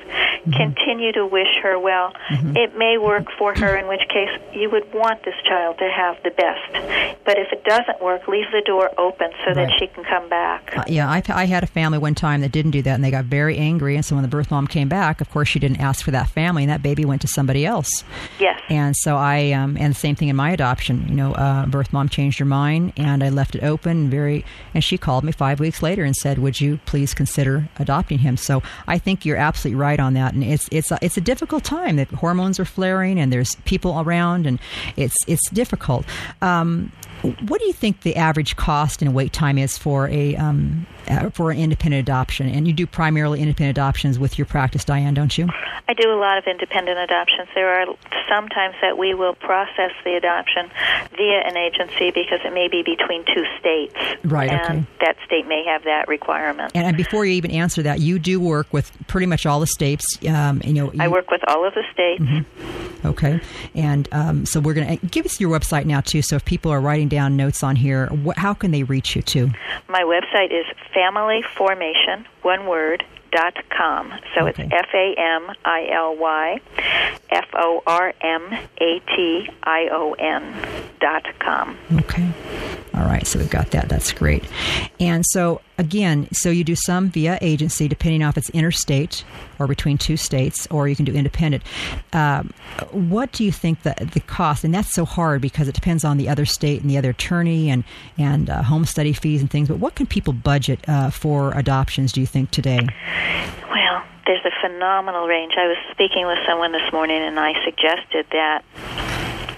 Continue 0.43 1.11
to 1.13 1.25
wish 1.25 1.47
her 1.61 1.77
well. 1.77 2.13
It 2.29 2.75
may 2.77 2.97
work 2.97 3.27
for 3.37 3.53
her, 3.53 3.77
in 3.77 3.87
which 3.87 4.01
case 4.09 4.29
you 4.53 4.69
would 4.71 4.91
want 4.93 5.23
this 5.23 5.35
child 5.47 5.77
to 5.77 5.89
have 5.89 6.17
the 6.23 6.31
best. 6.31 7.21
But 7.25 7.37
if 7.37 7.51
it 7.51 7.63
doesn't 7.63 8.01
work, 8.01 8.27
leave 8.27 8.49
the 8.51 8.63
door 8.65 8.89
open 8.97 9.29
so 9.45 9.53
that 9.53 9.71
she 9.77 9.87
can 9.87 10.03
come 10.03 10.27
back. 10.29 10.75
Uh, 10.75 10.83
yeah, 10.87 11.09
I, 11.09 11.21
I 11.29 11.45
had 11.45 11.63
a 11.63 11.67
family 11.67 11.99
one 11.99 12.15
time 12.15 12.41
that 12.41 12.51
didn't 12.51 12.71
do 12.71 12.81
that, 12.81 12.95
and 12.95 13.03
they 13.03 13.11
got 13.11 13.25
very 13.25 13.57
angry. 13.57 13.95
And 13.95 14.03
so 14.03 14.15
when 14.15 14.23
the 14.23 14.27
birth 14.27 14.49
mom 14.49 14.67
came 14.67 14.89
back, 14.89 15.21
of 15.21 15.29
course, 15.29 15.47
she 15.47 15.59
didn't 15.59 15.79
ask 15.79 16.03
for 16.03 16.11
that 16.11 16.29
family, 16.29 16.63
and 16.63 16.71
that 16.71 16.81
baby 16.81 17.05
went 17.05 17.21
to 17.21 17.27
somebody 17.27 17.65
else. 17.65 18.03
Yes. 18.39 18.59
And 18.69 18.95
so 18.97 19.17
I, 19.17 19.51
um, 19.51 19.77
and 19.77 19.93
the 19.93 19.99
same 19.99 20.15
thing 20.15 20.29
in 20.29 20.35
my 20.35 20.51
adoption. 20.51 21.05
You 21.07 21.15
know, 21.15 21.33
uh, 21.33 21.67
birth 21.67 21.93
mom 21.93 22.09
changed 22.09 22.39
her 22.39 22.45
mind, 22.45 22.93
and 22.97 23.23
I 23.23 23.29
left 23.29 23.55
it 23.55 23.63
open. 23.63 24.09
Very, 24.09 24.43
and 24.73 24.83
she 24.83 24.97
called 24.97 25.23
me 25.23 25.31
five 25.31 25.59
weeks 25.59 25.83
later 25.83 26.03
and 26.03 26.15
said, 26.15 26.39
"Would 26.39 26.59
you 26.59 26.70
please 26.85 27.13
consider 27.13 27.69
adopting 27.79 28.19
him?" 28.19 28.37
So 28.37 28.61
I 28.87 28.97
think 28.97 29.25
you're 29.25 29.37
absolutely 29.37 29.79
right 29.79 29.99
on 29.99 30.13
that. 30.13 30.33
And 30.33 30.43
it's 30.43 30.67
it's 30.71 30.91
a, 30.91 30.99
it's 31.01 31.17
a 31.17 31.21
difficult 31.21 31.63
time. 31.63 31.95
The 31.97 32.05
hormones 32.05 32.59
are 32.59 32.65
flaring, 32.65 33.19
and 33.19 33.31
there's 33.31 33.55
people 33.65 33.99
around, 33.99 34.45
and 34.45 34.59
it's 34.95 35.15
it's 35.27 35.49
difficult. 35.51 36.05
Um, 36.41 36.91
what 37.21 37.59
do 37.59 37.67
you 37.67 37.73
think 37.73 38.01
the 38.01 38.15
average 38.15 38.55
cost 38.55 39.01
and 39.01 39.13
wait 39.13 39.33
time 39.33 39.57
is 39.57 39.77
for 39.77 40.07
a 40.09 40.35
um, 40.35 40.85
uh, 41.07 41.29
for 41.29 41.51
an 41.51 41.57
independent 41.57 42.01
adoption? 42.01 42.47
And 42.47 42.67
you 42.67 42.73
do 42.73 42.87
primarily 42.87 43.39
independent 43.41 43.77
adoptions 43.77 44.17
with 44.17 44.37
your 44.37 44.45
practice, 44.45 44.83
Diane, 44.85 45.13
don't 45.13 45.37
you? 45.37 45.47
I 45.87 45.93
do 45.93 46.09
a 46.09 46.15
lot 46.15 46.37
of 46.37 46.45
independent 46.45 46.97
adoptions. 46.97 47.49
There 47.53 47.81
are 47.81 47.85
sometimes 48.29 48.75
that 48.81 48.97
we 48.97 49.13
will 49.13 49.33
process 49.35 49.91
the 50.05 50.15
adoption 50.15 50.69
via 51.17 51.41
an 51.45 51.57
agency 51.57 52.11
because 52.11 52.39
it 52.45 52.53
may 52.53 52.69
be 52.69 52.81
between 52.81 53.25
two 53.25 53.43
states. 53.59 53.95
Right, 54.23 54.49
And 54.49 54.79
okay. 54.79 54.87
that 55.01 55.17
state 55.25 55.47
may 55.47 55.65
have 55.65 55.83
that 55.83 56.07
requirement. 56.07 56.71
And, 56.73 56.87
and 56.87 56.97
before 56.97 57.25
you 57.25 57.33
even 57.33 57.51
answer 57.51 57.83
that, 57.83 57.99
you 57.99 58.19
do 58.19 58.39
work 58.39 58.71
with 58.71 58.91
pretty 59.07 59.25
much 59.27 59.45
all 59.45 59.59
the 59.59 59.67
states. 59.67 60.05
Um, 60.27 60.61
you 60.63 60.73
know, 60.73 60.93
I 60.97 61.07
work 61.09 61.29
with 61.29 61.41
all 61.47 61.67
of 61.67 61.73
the 61.73 61.83
states. 61.91 62.23
Okay, 63.03 63.41
and 63.73 64.07
um, 64.11 64.45
so 64.45 64.59
we're 64.59 64.75
going 64.75 64.97
to 64.97 65.05
give 65.07 65.25
us 65.25 65.39
your 65.39 65.49
website 65.49 65.85
now 65.85 66.01
too. 66.01 66.21
So 66.21 66.35
if 66.35 66.45
people 66.45 66.71
are 66.71 66.79
writing 66.79 67.09
down 67.11 67.37
notes 67.37 67.61
on 67.61 67.75
here, 67.75 68.09
how 68.37 68.55
can 68.55 68.71
they 68.71 68.83
reach 68.83 69.15
you 69.15 69.21
too? 69.21 69.51
My 69.87 70.01
website 70.01 70.51
is 70.51 70.65
familyformation, 70.95 72.25
one 72.41 72.65
word, 72.65 73.03
dot 73.31 73.55
com. 73.69 74.13
So 74.35 74.47
Okay. 74.47 74.63
it's 74.63 74.73
F 74.73 74.89
A 74.93 75.15
M 75.17 75.55
I 75.65 75.87
L 75.91 76.15
Y 76.17 76.59
F 77.29 77.47
O 77.53 77.81
R 77.87 78.13
M 78.21 78.53
A 78.79 78.99
T 79.15 79.49
I 79.63 79.87
O 79.91 80.13
N 80.13 80.53
dot 80.99 81.25
com. 81.39 81.77
Okay. 81.99 82.29
All 82.93 83.05
right, 83.05 83.25
so 83.25 83.39
we've 83.39 83.49
got 83.49 83.71
that. 83.71 83.87
That's 83.87 84.11
great. 84.11 84.43
And 84.99 85.25
so 85.25 85.61
again, 85.77 86.27
so 86.33 86.49
you 86.49 86.65
do 86.65 86.75
some 86.75 87.09
via 87.09 87.37
agency, 87.41 87.87
depending 87.87 88.21
off 88.21 88.37
it's 88.37 88.49
interstate 88.49 89.23
or 89.59 89.65
between 89.67 89.97
two 89.97 90.17
states, 90.17 90.67
or 90.69 90.89
you 90.89 90.95
can 90.95 91.05
do 91.05 91.13
independent. 91.13 91.63
Um, 92.11 92.53
what 92.91 93.31
do 93.31 93.45
you 93.45 93.51
think 93.51 93.83
the 93.83 93.95
the 94.13 94.19
cost? 94.19 94.65
And 94.65 94.73
that's 94.73 94.93
so 94.93 95.05
hard 95.05 95.41
because 95.41 95.69
it 95.69 95.73
depends 95.75 96.03
on 96.03 96.17
the 96.17 96.27
other 96.27 96.45
state 96.45 96.81
and 96.81 96.89
the 96.89 96.97
other 96.97 97.11
attorney 97.11 97.69
and 97.69 97.85
and 98.17 98.49
uh, 98.49 98.61
home 98.63 98.83
study 98.85 99.13
fees 99.13 99.39
and 99.39 99.49
things. 99.49 99.69
But 99.69 99.77
what 99.79 99.95
can 99.95 100.05
people 100.05 100.33
budget 100.33 100.79
uh, 100.89 101.11
for 101.11 101.53
adoptions? 101.57 102.11
Do 102.11 102.19
you 102.19 102.27
think 102.27 102.51
today? 102.51 102.87
Well, 103.69 104.03
there's 104.25 104.45
a 104.45 104.51
phenomenal 104.61 105.27
range. 105.27 105.53
I 105.57 105.67
was 105.67 105.77
speaking 105.91 106.25
with 106.27 106.39
someone 106.47 106.71
this 106.71 106.91
morning, 106.91 107.21
and 107.21 107.39
I 107.39 107.53
suggested 107.65 108.25
that 108.31 108.63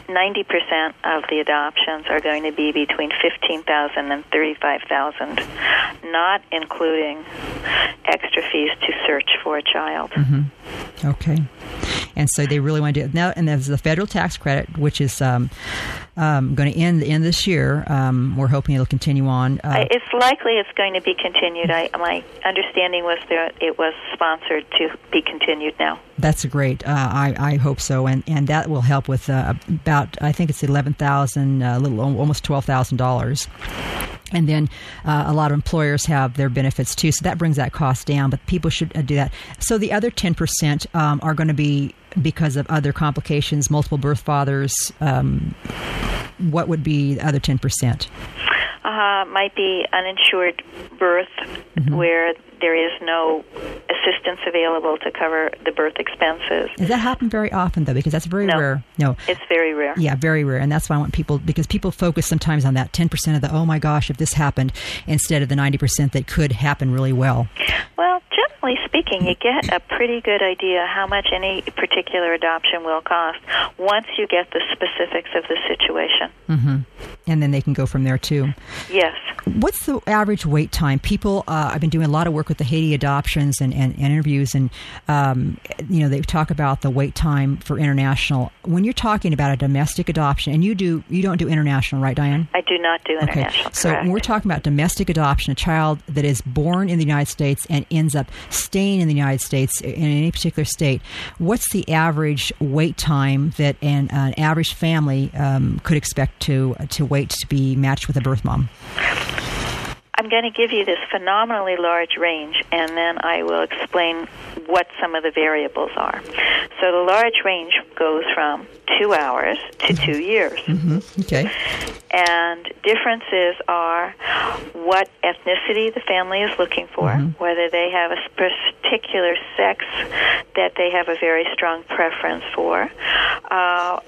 90% 0.07 0.93
of 1.03 1.23
the 1.29 1.39
adoptions 1.39 2.05
are 2.09 2.19
going 2.19 2.43
to 2.43 2.51
be 2.51 2.71
between 2.71 3.11
15,000 3.21 4.11
and 4.11 4.25
35,000, 4.25 5.41
not 6.11 6.41
including 6.51 7.23
extra 8.05 8.41
fees 8.51 8.71
to 8.81 8.93
search 9.07 9.29
for 9.43 9.57
a 9.57 9.63
child. 9.63 10.11
Mm-hmm. 10.11 11.07
Okay. 11.07 11.37
And 12.15 12.29
so 12.29 12.45
they 12.45 12.59
really 12.59 12.81
want 12.81 12.95
to 12.95 13.01
do 13.01 13.05
it. 13.05 13.13
Now, 13.13 13.33
and 13.35 13.47
there's 13.47 13.67
the 13.67 13.77
federal 13.77 14.07
tax 14.07 14.37
credit, 14.37 14.77
which 14.77 15.01
is 15.01 15.21
um, 15.21 15.49
um, 16.17 16.55
going 16.55 16.71
to 16.71 16.79
end 16.79 17.01
the 17.01 17.07
end 17.09 17.23
this 17.23 17.47
year. 17.47 17.83
Um, 17.87 18.35
we're 18.37 18.47
hoping 18.47 18.75
it'll 18.75 18.85
continue 18.85 19.27
on. 19.27 19.59
Uh, 19.63 19.85
It's 19.89 20.05
likely 20.13 20.53
it's 20.53 20.71
going 20.77 20.93
to 20.93 21.01
be 21.01 21.15
continued. 21.15 21.71
I, 21.71 21.89
my 21.97 22.23
understanding 22.45 23.03
was 23.03 23.19
that 23.29 23.53
it 23.61 23.77
was 23.77 23.93
sponsored 24.13 24.65
to 24.77 24.97
be 25.11 25.21
continued 25.21 25.75
now. 25.79 25.99
That's 26.17 26.45
great. 26.45 26.85
Uh, 26.87 26.91
I, 26.91 27.35
I 27.37 27.55
hope 27.57 27.79
so. 27.79 28.07
And, 28.07 28.23
and 28.27 28.47
that 28.47 28.69
will 28.69 28.81
help 28.81 29.07
with 29.07 29.29
uh, 29.29 29.53
about, 29.67 30.17
I 30.21 30.31
think 30.31 30.49
it's 30.49 30.63
11000 30.63 31.61
a 31.61 31.79
little, 31.79 31.99
almost 32.01 32.43
$12,000. 32.43 33.47
And 34.31 34.49
then 34.49 34.69
uh, 35.05 35.25
a 35.27 35.33
lot 35.33 35.51
of 35.51 35.55
employers 35.55 36.05
have 36.05 36.37
their 36.37 36.49
benefits 36.49 36.95
too, 36.95 37.11
so 37.11 37.21
that 37.23 37.37
brings 37.37 37.57
that 37.57 37.71
cost 37.71 38.07
down. 38.07 38.31
But 38.31 38.43
people 38.47 38.71
should 38.71 38.95
uh, 38.97 39.03
do 39.03 39.13
that. 39.15 39.31
So 39.59 39.77
the 39.77 39.91
other 39.91 40.09
ten 40.09 40.33
percent 40.33 40.87
um, 40.95 41.19
are 41.21 41.35
going 41.35 41.49
to 41.49 41.53
be 41.53 41.93
because 42.19 42.55
of 42.55 42.65
other 42.65 42.93
complications, 42.93 43.69
multiple 43.69 43.99
birth 43.99 44.21
fathers. 44.21 44.91
Um, 45.01 45.53
what 46.39 46.67
would 46.67 46.83
be 46.83 47.13
the 47.13 47.27
other 47.27 47.39
ten 47.39 47.59
percent? 47.59 48.09
uh, 48.83 49.25
might 49.25 49.55
be 49.55 49.85
uninsured 49.93 50.63
birth 50.99 51.29
where 51.89 52.33
there 52.63 52.75
is 52.75 52.93
no 53.01 53.43
assistance 53.89 54.39
available 54.47 54.97
to 54.99 55.11
cover 55.11 55.51
the 55.65 55.71
birth 55.71 55.95
expenses. 55.97 56.69
Does 56.77 56.87
that 56.87 56.97
happen 56.97 57.29
very 57.29 57.51
often 57.51 57.83
though? 57.83 57.93
Because 57.93 58.13
that's 58.13 58.25
very 58.25 58.45
No. 58.45 58.57
rare. 58.57 58.83
No. 58.97 59.17
It's 59.27 59.41
very 59.49 59.73
rare. 59.73 59.93
Yeah, 59.97 60.15
very 60.15 60.45
rare, 60.45 60.59
and 60.59 60.71
that's 60.71 60.89
why 60.89 60.95
I 60.95 60.99
want 60.99 61.11
people 61.13 61.39
because 61.39 61.67
people 61.67 61.91
focus 61.91 62.25
sometimes 62.25 62.63
on 62.63 62.73
that 62.75 62.93
ten 62.93 63.09
percent 63.09 63.35
of 63.35 63.41
the 63.41 63.53
oh 63.55 63.65
my 63.65 63.79
gosh 63.79 64.09
if 64.09 64.15
this 64.17 64.33
happened 64.33 64.71
instead 65.07 65.41
of 65.41 65.49
the 65.49 65.55
ninety 65.57 65.77
percent 65.77 66.13
that 66.13 66.25
could 66.27 66.53
happen 66.53 66.91
really 66.93 67.11
well. 67.13 67.47
Well, 67.97 68.21
generally 68.31 68.79
speaking, 68.85 69.27
you 69.27 69.35
get 69.35 69.73
a 69.73 69.79
pretty 69.81 70.21
good 70.21 70.41
idea 70.41 70.85
how 70.87 71.05
much 71.05 71.27
any 71.35 71.61
particular 71.61 72.33
adoption 72.33 72.83
will 72.85 73.01
cost 73.01 73.39
once 73.77 74.07
you 74.17 74.25
get 74.27 74.49
the 74.51 74.61
specifics 74.71 75.29
of 75.35 75.43
the 75.49 75.57
situation. 75.67 76.85
and 77.27 77.41
then 77.43 77.51
they 77.51 77.61
can 77.61 77.73
go 77.73 77.85
from 77.85 78.03
there 78.05 78.17
too. 78.17 78.53
Yes. 78.91 79.15
what's 79.45 79.85
the 79.85 79.99
average 80.07 80.45
wait 80.45 80.71
time? 80.71 80.99
People, 80.99 81.43
uh, 81.47 81.71
I've 81.73 81.81
been 81.81 81.89
doing 81.89 82.05
a 82.05 82.09
lot 82.11 82.27
of 82.27 82.33
work 82.33 82.47
with 82.49 82.52
the 82.57 82.63
Haiti 82.63 82.93
adoptions 82.93 83.61
and, 83.61 83.73
and, 83.73 83.93
and 83.93 84.13
interviews, 84.13 84.55
and 84.55 84.69
um, 85.07 85.57
you 85.89 86.01
know 86.01 86.09
they 86.09 86.21
talk 86.21 86.51
about 86.51 86.81
the 86.81 86.89
wait 86.89 87.15
time 87.15 87.57
for 87.57 87.77
international. 87.77 88.51
When 88.63 88.83
you're 88.83 88.93
talking 88.93 89.33
about 89.33 89.51
a 89.51 89.57
domestic 89.57 90.09
adoption, 90.09 90.53
and 90.53 90.63
you 90.63 90.75
do, 90.75 91.03
you 91.09 91.21
don't 91.21 91.37
do 91.37 91.47
international, 91.47 92.01
right, 92.01 92.15
Diane? 92.15 92.47
I 92.53 92.61
do 92.61 92.77
not 92.77 93.03
do 93.03 93.17
international. 93.19 93.67
Okay. 93.67 93.73
So 93.73 93.89
correct. 93.89 94.03
when 94.03 94.11
we're 94.11 94.19
talking 94.19 94.49
about 94.49 94.63
domestic 94.63 95.09
adoption, 95.09 95.51
a 95.51 95.55
child 95.55 95.99
that 96.07 96.25
is 96.25 96.41
born 96.41 96.89
in 96.89 96.97
the 96.97 97.05
United 97.05 97.29
States 97.29 97.65
and 97.69 97.85
ends 97.91 98.15
up 98.15 98.29
staying 98.49 99.01
in 99.01 99.07
the 99.07 99.13
United 99.13 99.41
States 99.41 99.81
in 99.81 99.93
any 99.93 100.31
particular 100.31 100.65
state, 100.65 101.01
what's 101.37 101.71
the 101.71 101.89
average 101.89 102.51
wait 102.59 102.97
time 102.97 103.53
that 103.57 103.75
an, 103.81 104.09
an 104.11 104.33
average 104.35 104.73
family 104.73 105.31
um, 105.35 105.79
could 105.83 105.97
expect 105.97 106.41
to 106.41 106.75
to 106.89 107.05
wait 107.05 107.29
to 107.29 107.47
be 107.47 107.75
matched 107.75 108.07
with 108.07 108.17
a 108.17 108.21
birth 108.21 108.43
mom? 108.45 108.69
I'm 110.23 110.29
going 110.29 110.43
to 110.43 110.51
give 110.51 110.71
you 110.71 110.85
this 110.85 110.99
phenomenally 111.11 111.75
large 111.75 112.15
range, 112.17 112.55
and 112.71 112.95
then 112.95 113.17
I 113.19 113.43
will 113.43 113.61
explain 113.63 114.25
what 114.67 114.87
some 115.01 115.15
of 115.15 115.23
the 115.23 115.31
variables 115.31 115.91
are. 115.97 116.21
So 116.79 116.91
the 116.93 117.03
large 117.05 117.41
range 117.43 117.73
goes 117.95 118.23
from 118.33 118.65
two 118.97 119.13
hours 119.13 119.57
to 119.79 119.93
two 119.93 120.17
years. 120.19 120.57
Mm-hmm. 120.61 121.21
Okay. 121.23 121.51
And 122.11 122.63
differences 122.83 123.55
are 123.67 124.11
what 124.71 125.09
ethnicity 125.25 125.93
the 125.93 126.01
family 126.07 126.41
is 126.41 126.57
looking 126.57 126.87
for, 126.87 127.09
Mm-hmm. 127.09 127.43
whether 127.43 127.69
they 127.69 127.89
have 127.91 128.11
a 128.11 128.17
particular 128.37 129.35
sex 129.57 129.83
that 130.55 130.73
they 130.77 130.89
have 130.91 131.09
a 131.09 131.17
very 131.19 131.45
strong 131.53 131.83
preference 131.83 132.45
for, 132.55 132.89
uh, 133.51 133.99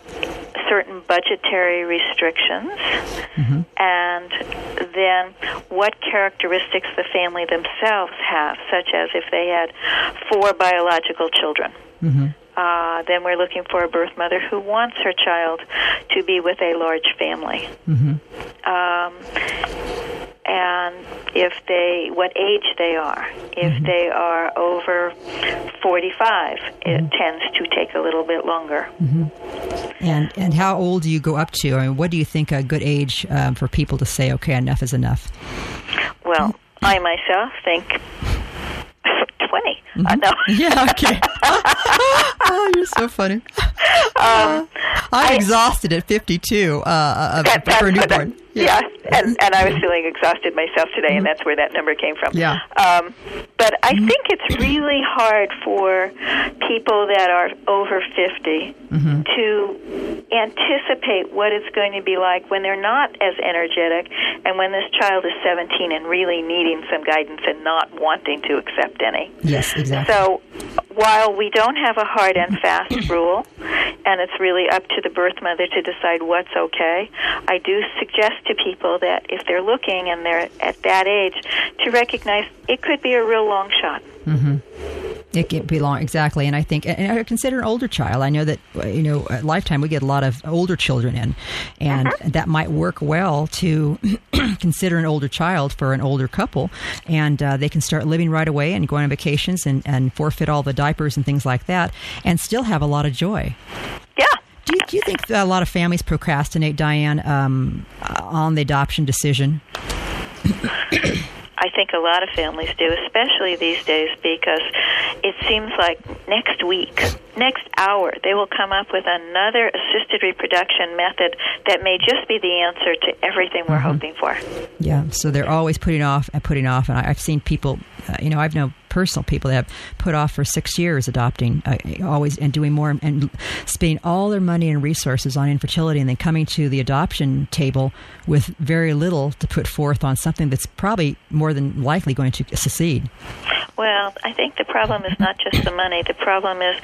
certain 0.69 1.01
budgetary 1.07 1.83
restrictions, 1.83 2.71
Mm-hmm. 3.35 3.61
and 3.77 4.31
then 4.93 5.33
what 5.69 5.93
characteristics 6.09 6.87
the 6.95 7.03
family 7.11 7.45
themselves 7.45 8.13
have, 8.21 8.57
such 8.71 8.89
as 8.93 9.09
if 9.13 9.23
they 9.31 9.47
had 9.47 9.73
four 10.31 10.53
biological 10.53 11.29
children. 11.29 11.71
Mm-hmm. 12.01 12.27
Uh, 12.55 13.03
then 13.07 13.23
we're 13.23 13.35
looking 13.37 13.63
for 13.69 13.83
a 13.83 13.87
birth 13.89 14.15
mother 14.17 14.39
who 14.39 14.59
wants 14.59 14.95
her 15.03 15.13
child 15.13 15.59
to 16.11 16.23
be 16.23 16.39
with 16.39 16.61
a 16.61 16.73
large 16.77 17.13
family. 17.19 17.67
Mm-hmm. 17.87 18.15
Um, 18.69 19.13
and 20.47 20.95
if 21.35 21.53
they, 21.67 22.09
what 22.13 22.31
age 22.37 22.63
they 22.77 22.95
are. 22.95 23.27
If 23.57 23.73
Mm-hmm. 23.73 23.85
they 23.85 24.09
are 24.09 24.57
over 24.57 25.11
45, 25.81 26.57
it 26.81 27.11
tends 27.11 27.43
to 27.57 27.67
take 27.75 27.93
a 27.95 27.99
little 27.99 28.23
bit 28.23 28.45
longer. 28.45 28.87
And 29.99 30.31
and 30.37 30.53
how 30.53 30.77
old 30.77 31.03
do 31.03 31.09
you 31.09 31.19
go 31.19 31.35
up 31.35 31.51
to? 31.51 31.75
I 31.75 31.87
mean, 31.87 31.97
what 31.97 32.11
do 32.11 32.17
you 32.17 32.25
think 32.25 32.51
a 32.51 32.61
good 32.63 32.83
age 32.83 33.25
um, 33.29 33.55
for 33.55 33.67
people 33.67 33.97
to 33.97 34.05
say, 34.05 34.31
okay, 34.33 34.53
enough 34.55 34.83
is 34.83 34.93
enough? 34.93 35.31
Well, 36.25 36.53
I 36.81 36.99
myself 36.99 37.51
think 37.63 37.99
20. 39.55 39.83
Mm-hmm. 39.95 40.07
Uh, 40.07 40.15
no. 40.15 40.31
Yeah. 40.53 40.87
Okay. 40.91 41.19
oh, 41.43 42.71
you're 42.75 42.85
so 42.85 43.07
funny. 43.07 43.41
I'm 44.17 45.35
exhausted 45.35 45.93
at 45.93 46.07
52 46.07 46.81
uh, 46.85 46.89
uh, 46.89 47.41
That- 47.43 47.65
for 47.79 47.87
a 47.87 47.91
newborn. 47.91 48.33
Yeah, 48.55 48.79
and 49.11 49.35
and 49.41 49.53
I 49.53 49.69
was 49.69 49.77
feeling 49.81 50.05
exhausted 50.05 50.55
myself 50.55 50.87
today, 50.95 51.17
and 51.17 51.17
mm-hmm. 51.17 51.25
that's 51.25 51.45
where 51.45 51.57
that 51.57 51.73
number 51.73 51.93
came 51.93 52.15
from. 52.15 52.31
Yeah. 52.33 52.59
Um, 52.77 53.13
but 53.57 53.75
I 53.83 53.91
mm-hmm. 53.91 54.07
think 54.07 54.21
it's 54.29 54.55
really 54.61 55.01
hard 55.03 55.51
for 55.63 56.09
people 56.65 57.07
that 57.07 57.29
are 57.29 57.51
over 57.67 57.99
50 57.99 58.15
mm-hmm. 58.15 59.21
to 59.23 60.25
anticipate 60.31 61.33
what 61.33 61.51
it's 61.51 61.67
going 61.75 61.93
to 61.93 62.01
be 62.01 62.15
like 62.15 62.49
when 62.49 62.63
they're 62.63 62.81
not 62.81 63.11
as 63.21 63.35
energetic, 63.43 64.09
and 64.45 64.57
when 64.57 64.71
this 64.71 64.85
child 64.99 65.25
is 65.25 65.33
17 65.43 65.91
and 65.91 66.05
really 66.07 66.41
needing 66.41 66.81
some 66.89 67.03
guidance 67.03 67.41
and 67.45 67.61
not 67.61 67.91
wanting 67.99 68.41
to 68.43 68.55
accept 68.55 69.01
any. 69.01 69.31
Yes, 69.43 69.75
exactly. 69.75 70.13
So 70.13 70.41
while 70.95 71.35
we 71.35 71.49
don't 71.49 71.75
have 71.75 71.97
a 71.97 72.05
hard 72.05 72.37
and 72.37 72.57
fast 72.59 73.09
rule, 73.09 73.45
and 73.59 74.21
it's 74.21 74.39
really 74.39 74.69
up 74.69 74.87
to 74.89 75.01
the 75.01 75.09
birth 75.09 75.41
mother 75.41 75.67
to 75.67 75.81
decide 75.81 76.21
what's 76.21 76.55
okay, 76.55 77.09
I 77.47 77.57
do 77.57 77.81
suggest 77.99 78.45
to 78.47 78.55
people 78.55 78.99
that 78.99 79.25
if 79.29 79.45
they're 79.45 79.61
looking 79.61 80.09
and 80.09 80.25
they're 80.25 80.49
at 80.59 80.81
that 80.83 81.07
age, 81.07 81.35
to 81.83 81.91
recognize 81.91 82.45
it 82.67 82.81
could 82.81 83.01
be 83.01 83.13
a 83.13 83.23
real 83.23 83.45
long 83.45 83.71
shot. 83.81 84.01
Mm-hmm. 84.25 85.04
It 85.35 85.49
can 85.49 85.65
be 85.65 85.79
long, 85.79 86.01
exactly. 86.01 86.47
And 86.47 86.55
I 86.55 86.61
think, 86.61 86.85
and 86.85 87.19
I 87.19 87.23
consider 87.23 87.59
an 87.59 87.65
older 87.65 87.87
child. 87.87 88.23
I 88.23 88.29
know 88.29 88.45
that, 88.45 88.59
you 88.85 89.03
know, 89.03 89.27
at 89.29 89.43
Lifetime 89.43 89.81
we 89.81 89.87
get 89.87 90.01
a 90.01 90.05
lot 90.05 90.23
of 90.23 90.41
older 90.45 90.75
children 90.75 91.15
in, 91.15 91.35
and 91.79 92.13
that 92.23 92.47
might 92.47 92.71
work 92.71 93.01
well 93.01 93.47
to 93.47 93.97
consider 94.59 94.97
an 94.97 95.05
older 95.05 95.27
child 95.27 95.73
for 95.73 95.93
an 95.93 96.01
older 96.01 96.27
couple. 96.27 96.69
And 97.07 97.41
uh, 97.41 97.57
they 97.57 97.69
can 97.69 97.81
start 97.81 98.07
living 98.07 98.29
right 98.29 98.47
away 98.47 98.73
and 98.73 98.87
going 98.87 99.03
on 99.03 99.09
vacations 99.09 99.65
and, 99.65 99.81
and 99.85 100.13
forfeit 100.13 100.49
all 100.49 100.63
the 100.63 100.73
diapers 100.73 101.17
and 101.17 101.25
things 101.25 101.45
like 101.45 101.65
that 101.65 101.93
and 102.23 102.39
still 102.39 102.63
have 102.63 102.81
a 102.81 102.87
lot 102.87 103.05
of 103.05 103.13
joy. 103.13 103.55
Yeah. 104.17 104.25
Do 104.65 104.73
you, 104.73 104.79
do 104.87 104.97
you 104.97 105.01
think 105.05 105.29
a 105.29 105.45
lot 105.45 105.61
of 105.61 105.69
families 105.69 106.01
procrastinate, 106.01 106.75
Diane, 106.75 107.21
um, 107.27 107.85
on 108.01 108.55
the 108.55 108.61
adoption 108.61 109.05
decision? 109.05 109.61
I 111.57 111.69
think 111.69 111.91
a 111.93 111.99
lot 111.99 112.23
of 112.23 112.29
families 112.35 112.69
do, 112.77 112.91
especially 113.05 113.55
these 113.55 113.83
days, 113.85 114.09
because 114.21 114.61
it 115.23 115.35
seems 115.47 115.71
like 115.77 115.99
next 116.27 116.63
week, 116.63 117.01
next 117.37 117.63
hour, 117.77 118.13
they 118.23 118.33
will 118.33 118.47
come 118.47 118.71
up 118.71 118.87
with 118.91 119.05
another 119.07 119.71
assisted 119.71 120.21
reproduction 120.23 120.95
method 120.97 121.35
that 121.67 121.83
may 121.83 121.97
just 121.97 122.27
be 122.27 122.39
the 122.39 122.61
answer 122.61 122.95
to 122.95 123.25
everything 123.25 123.63
we're 123.67 123.79
hoping 123.79 124.13
for. 124.19 124.37
Yeah, 124.79 125.09
so 125.09 125.31
they're 125.31 125.49
always 125.49 125.77
putting 125.77 126.01
off 126.01 126.29
and 126.33 126.43
putting 126.43 126.67
off. 126.67 126.89
And 126.89 126.97
I've 126.97 127.19
seen 127.19 127.39
people, 127.39 127.79
uh, 128.07 128.17
you 128.21 128.29
know, 128.29 128.39
I've 128.39 128.55
known 128.55 128.73
personal 128.95 129.25
people 129.25 129.49
that 129.49 129.55
have 129.55 129.69
put 129.97 130.15
off 130.15 130.31
for 130.31 130.45
six 130.45 130.79
years 130.79 131.09
adopting, 131.09 131.61
uh, 131.65 131.75
always 132.01 132.37
and 132.37 132.53
doing 132.53 132.71
more 132.71 132.89
and 133.01 133.29
spending 133.65 133.99
all 134.05 134.29
their 134.29 134.39
money 134.39 134.69
and 134.69 134.81
resources 134.81 135.35
on 135.35 135.49
infertility, 135.49 135.99
and 135.99 136.07
then 136.07 136.15
coming 136.15 136.45
to 136.45 136.69
the 136.69 136.79
adoption 136.79 137.49
table 137.51 137.91
with 138.25 138.45
very 138.57 138.93
little 138.93 139.31
to 139.33 139.47
put 139.47 139.67
forth 139.67 140.05
on 140.05 140.15
something 140.15 140.49
that's 140.49 140.65
probably 140.65 141.17
more 141.29 141.53
than 141.53 141.83
likely 141.83 142.13
going 142.13 142.31
to 142.31 142.45
succeed. 142.55 143.09
Well, 143.77 144.13
I 144.23 144.31
think 144.31 144.55
the 144.55 144.63
problem 144.63 145.03
is 145.03 145.19
not 145.19 145.37
just 145.39 145.65
the 145.65 145.71
money. 145.71 146.01
The 146.07 146.13
problem 146.13 146.61
is 146.61 146.79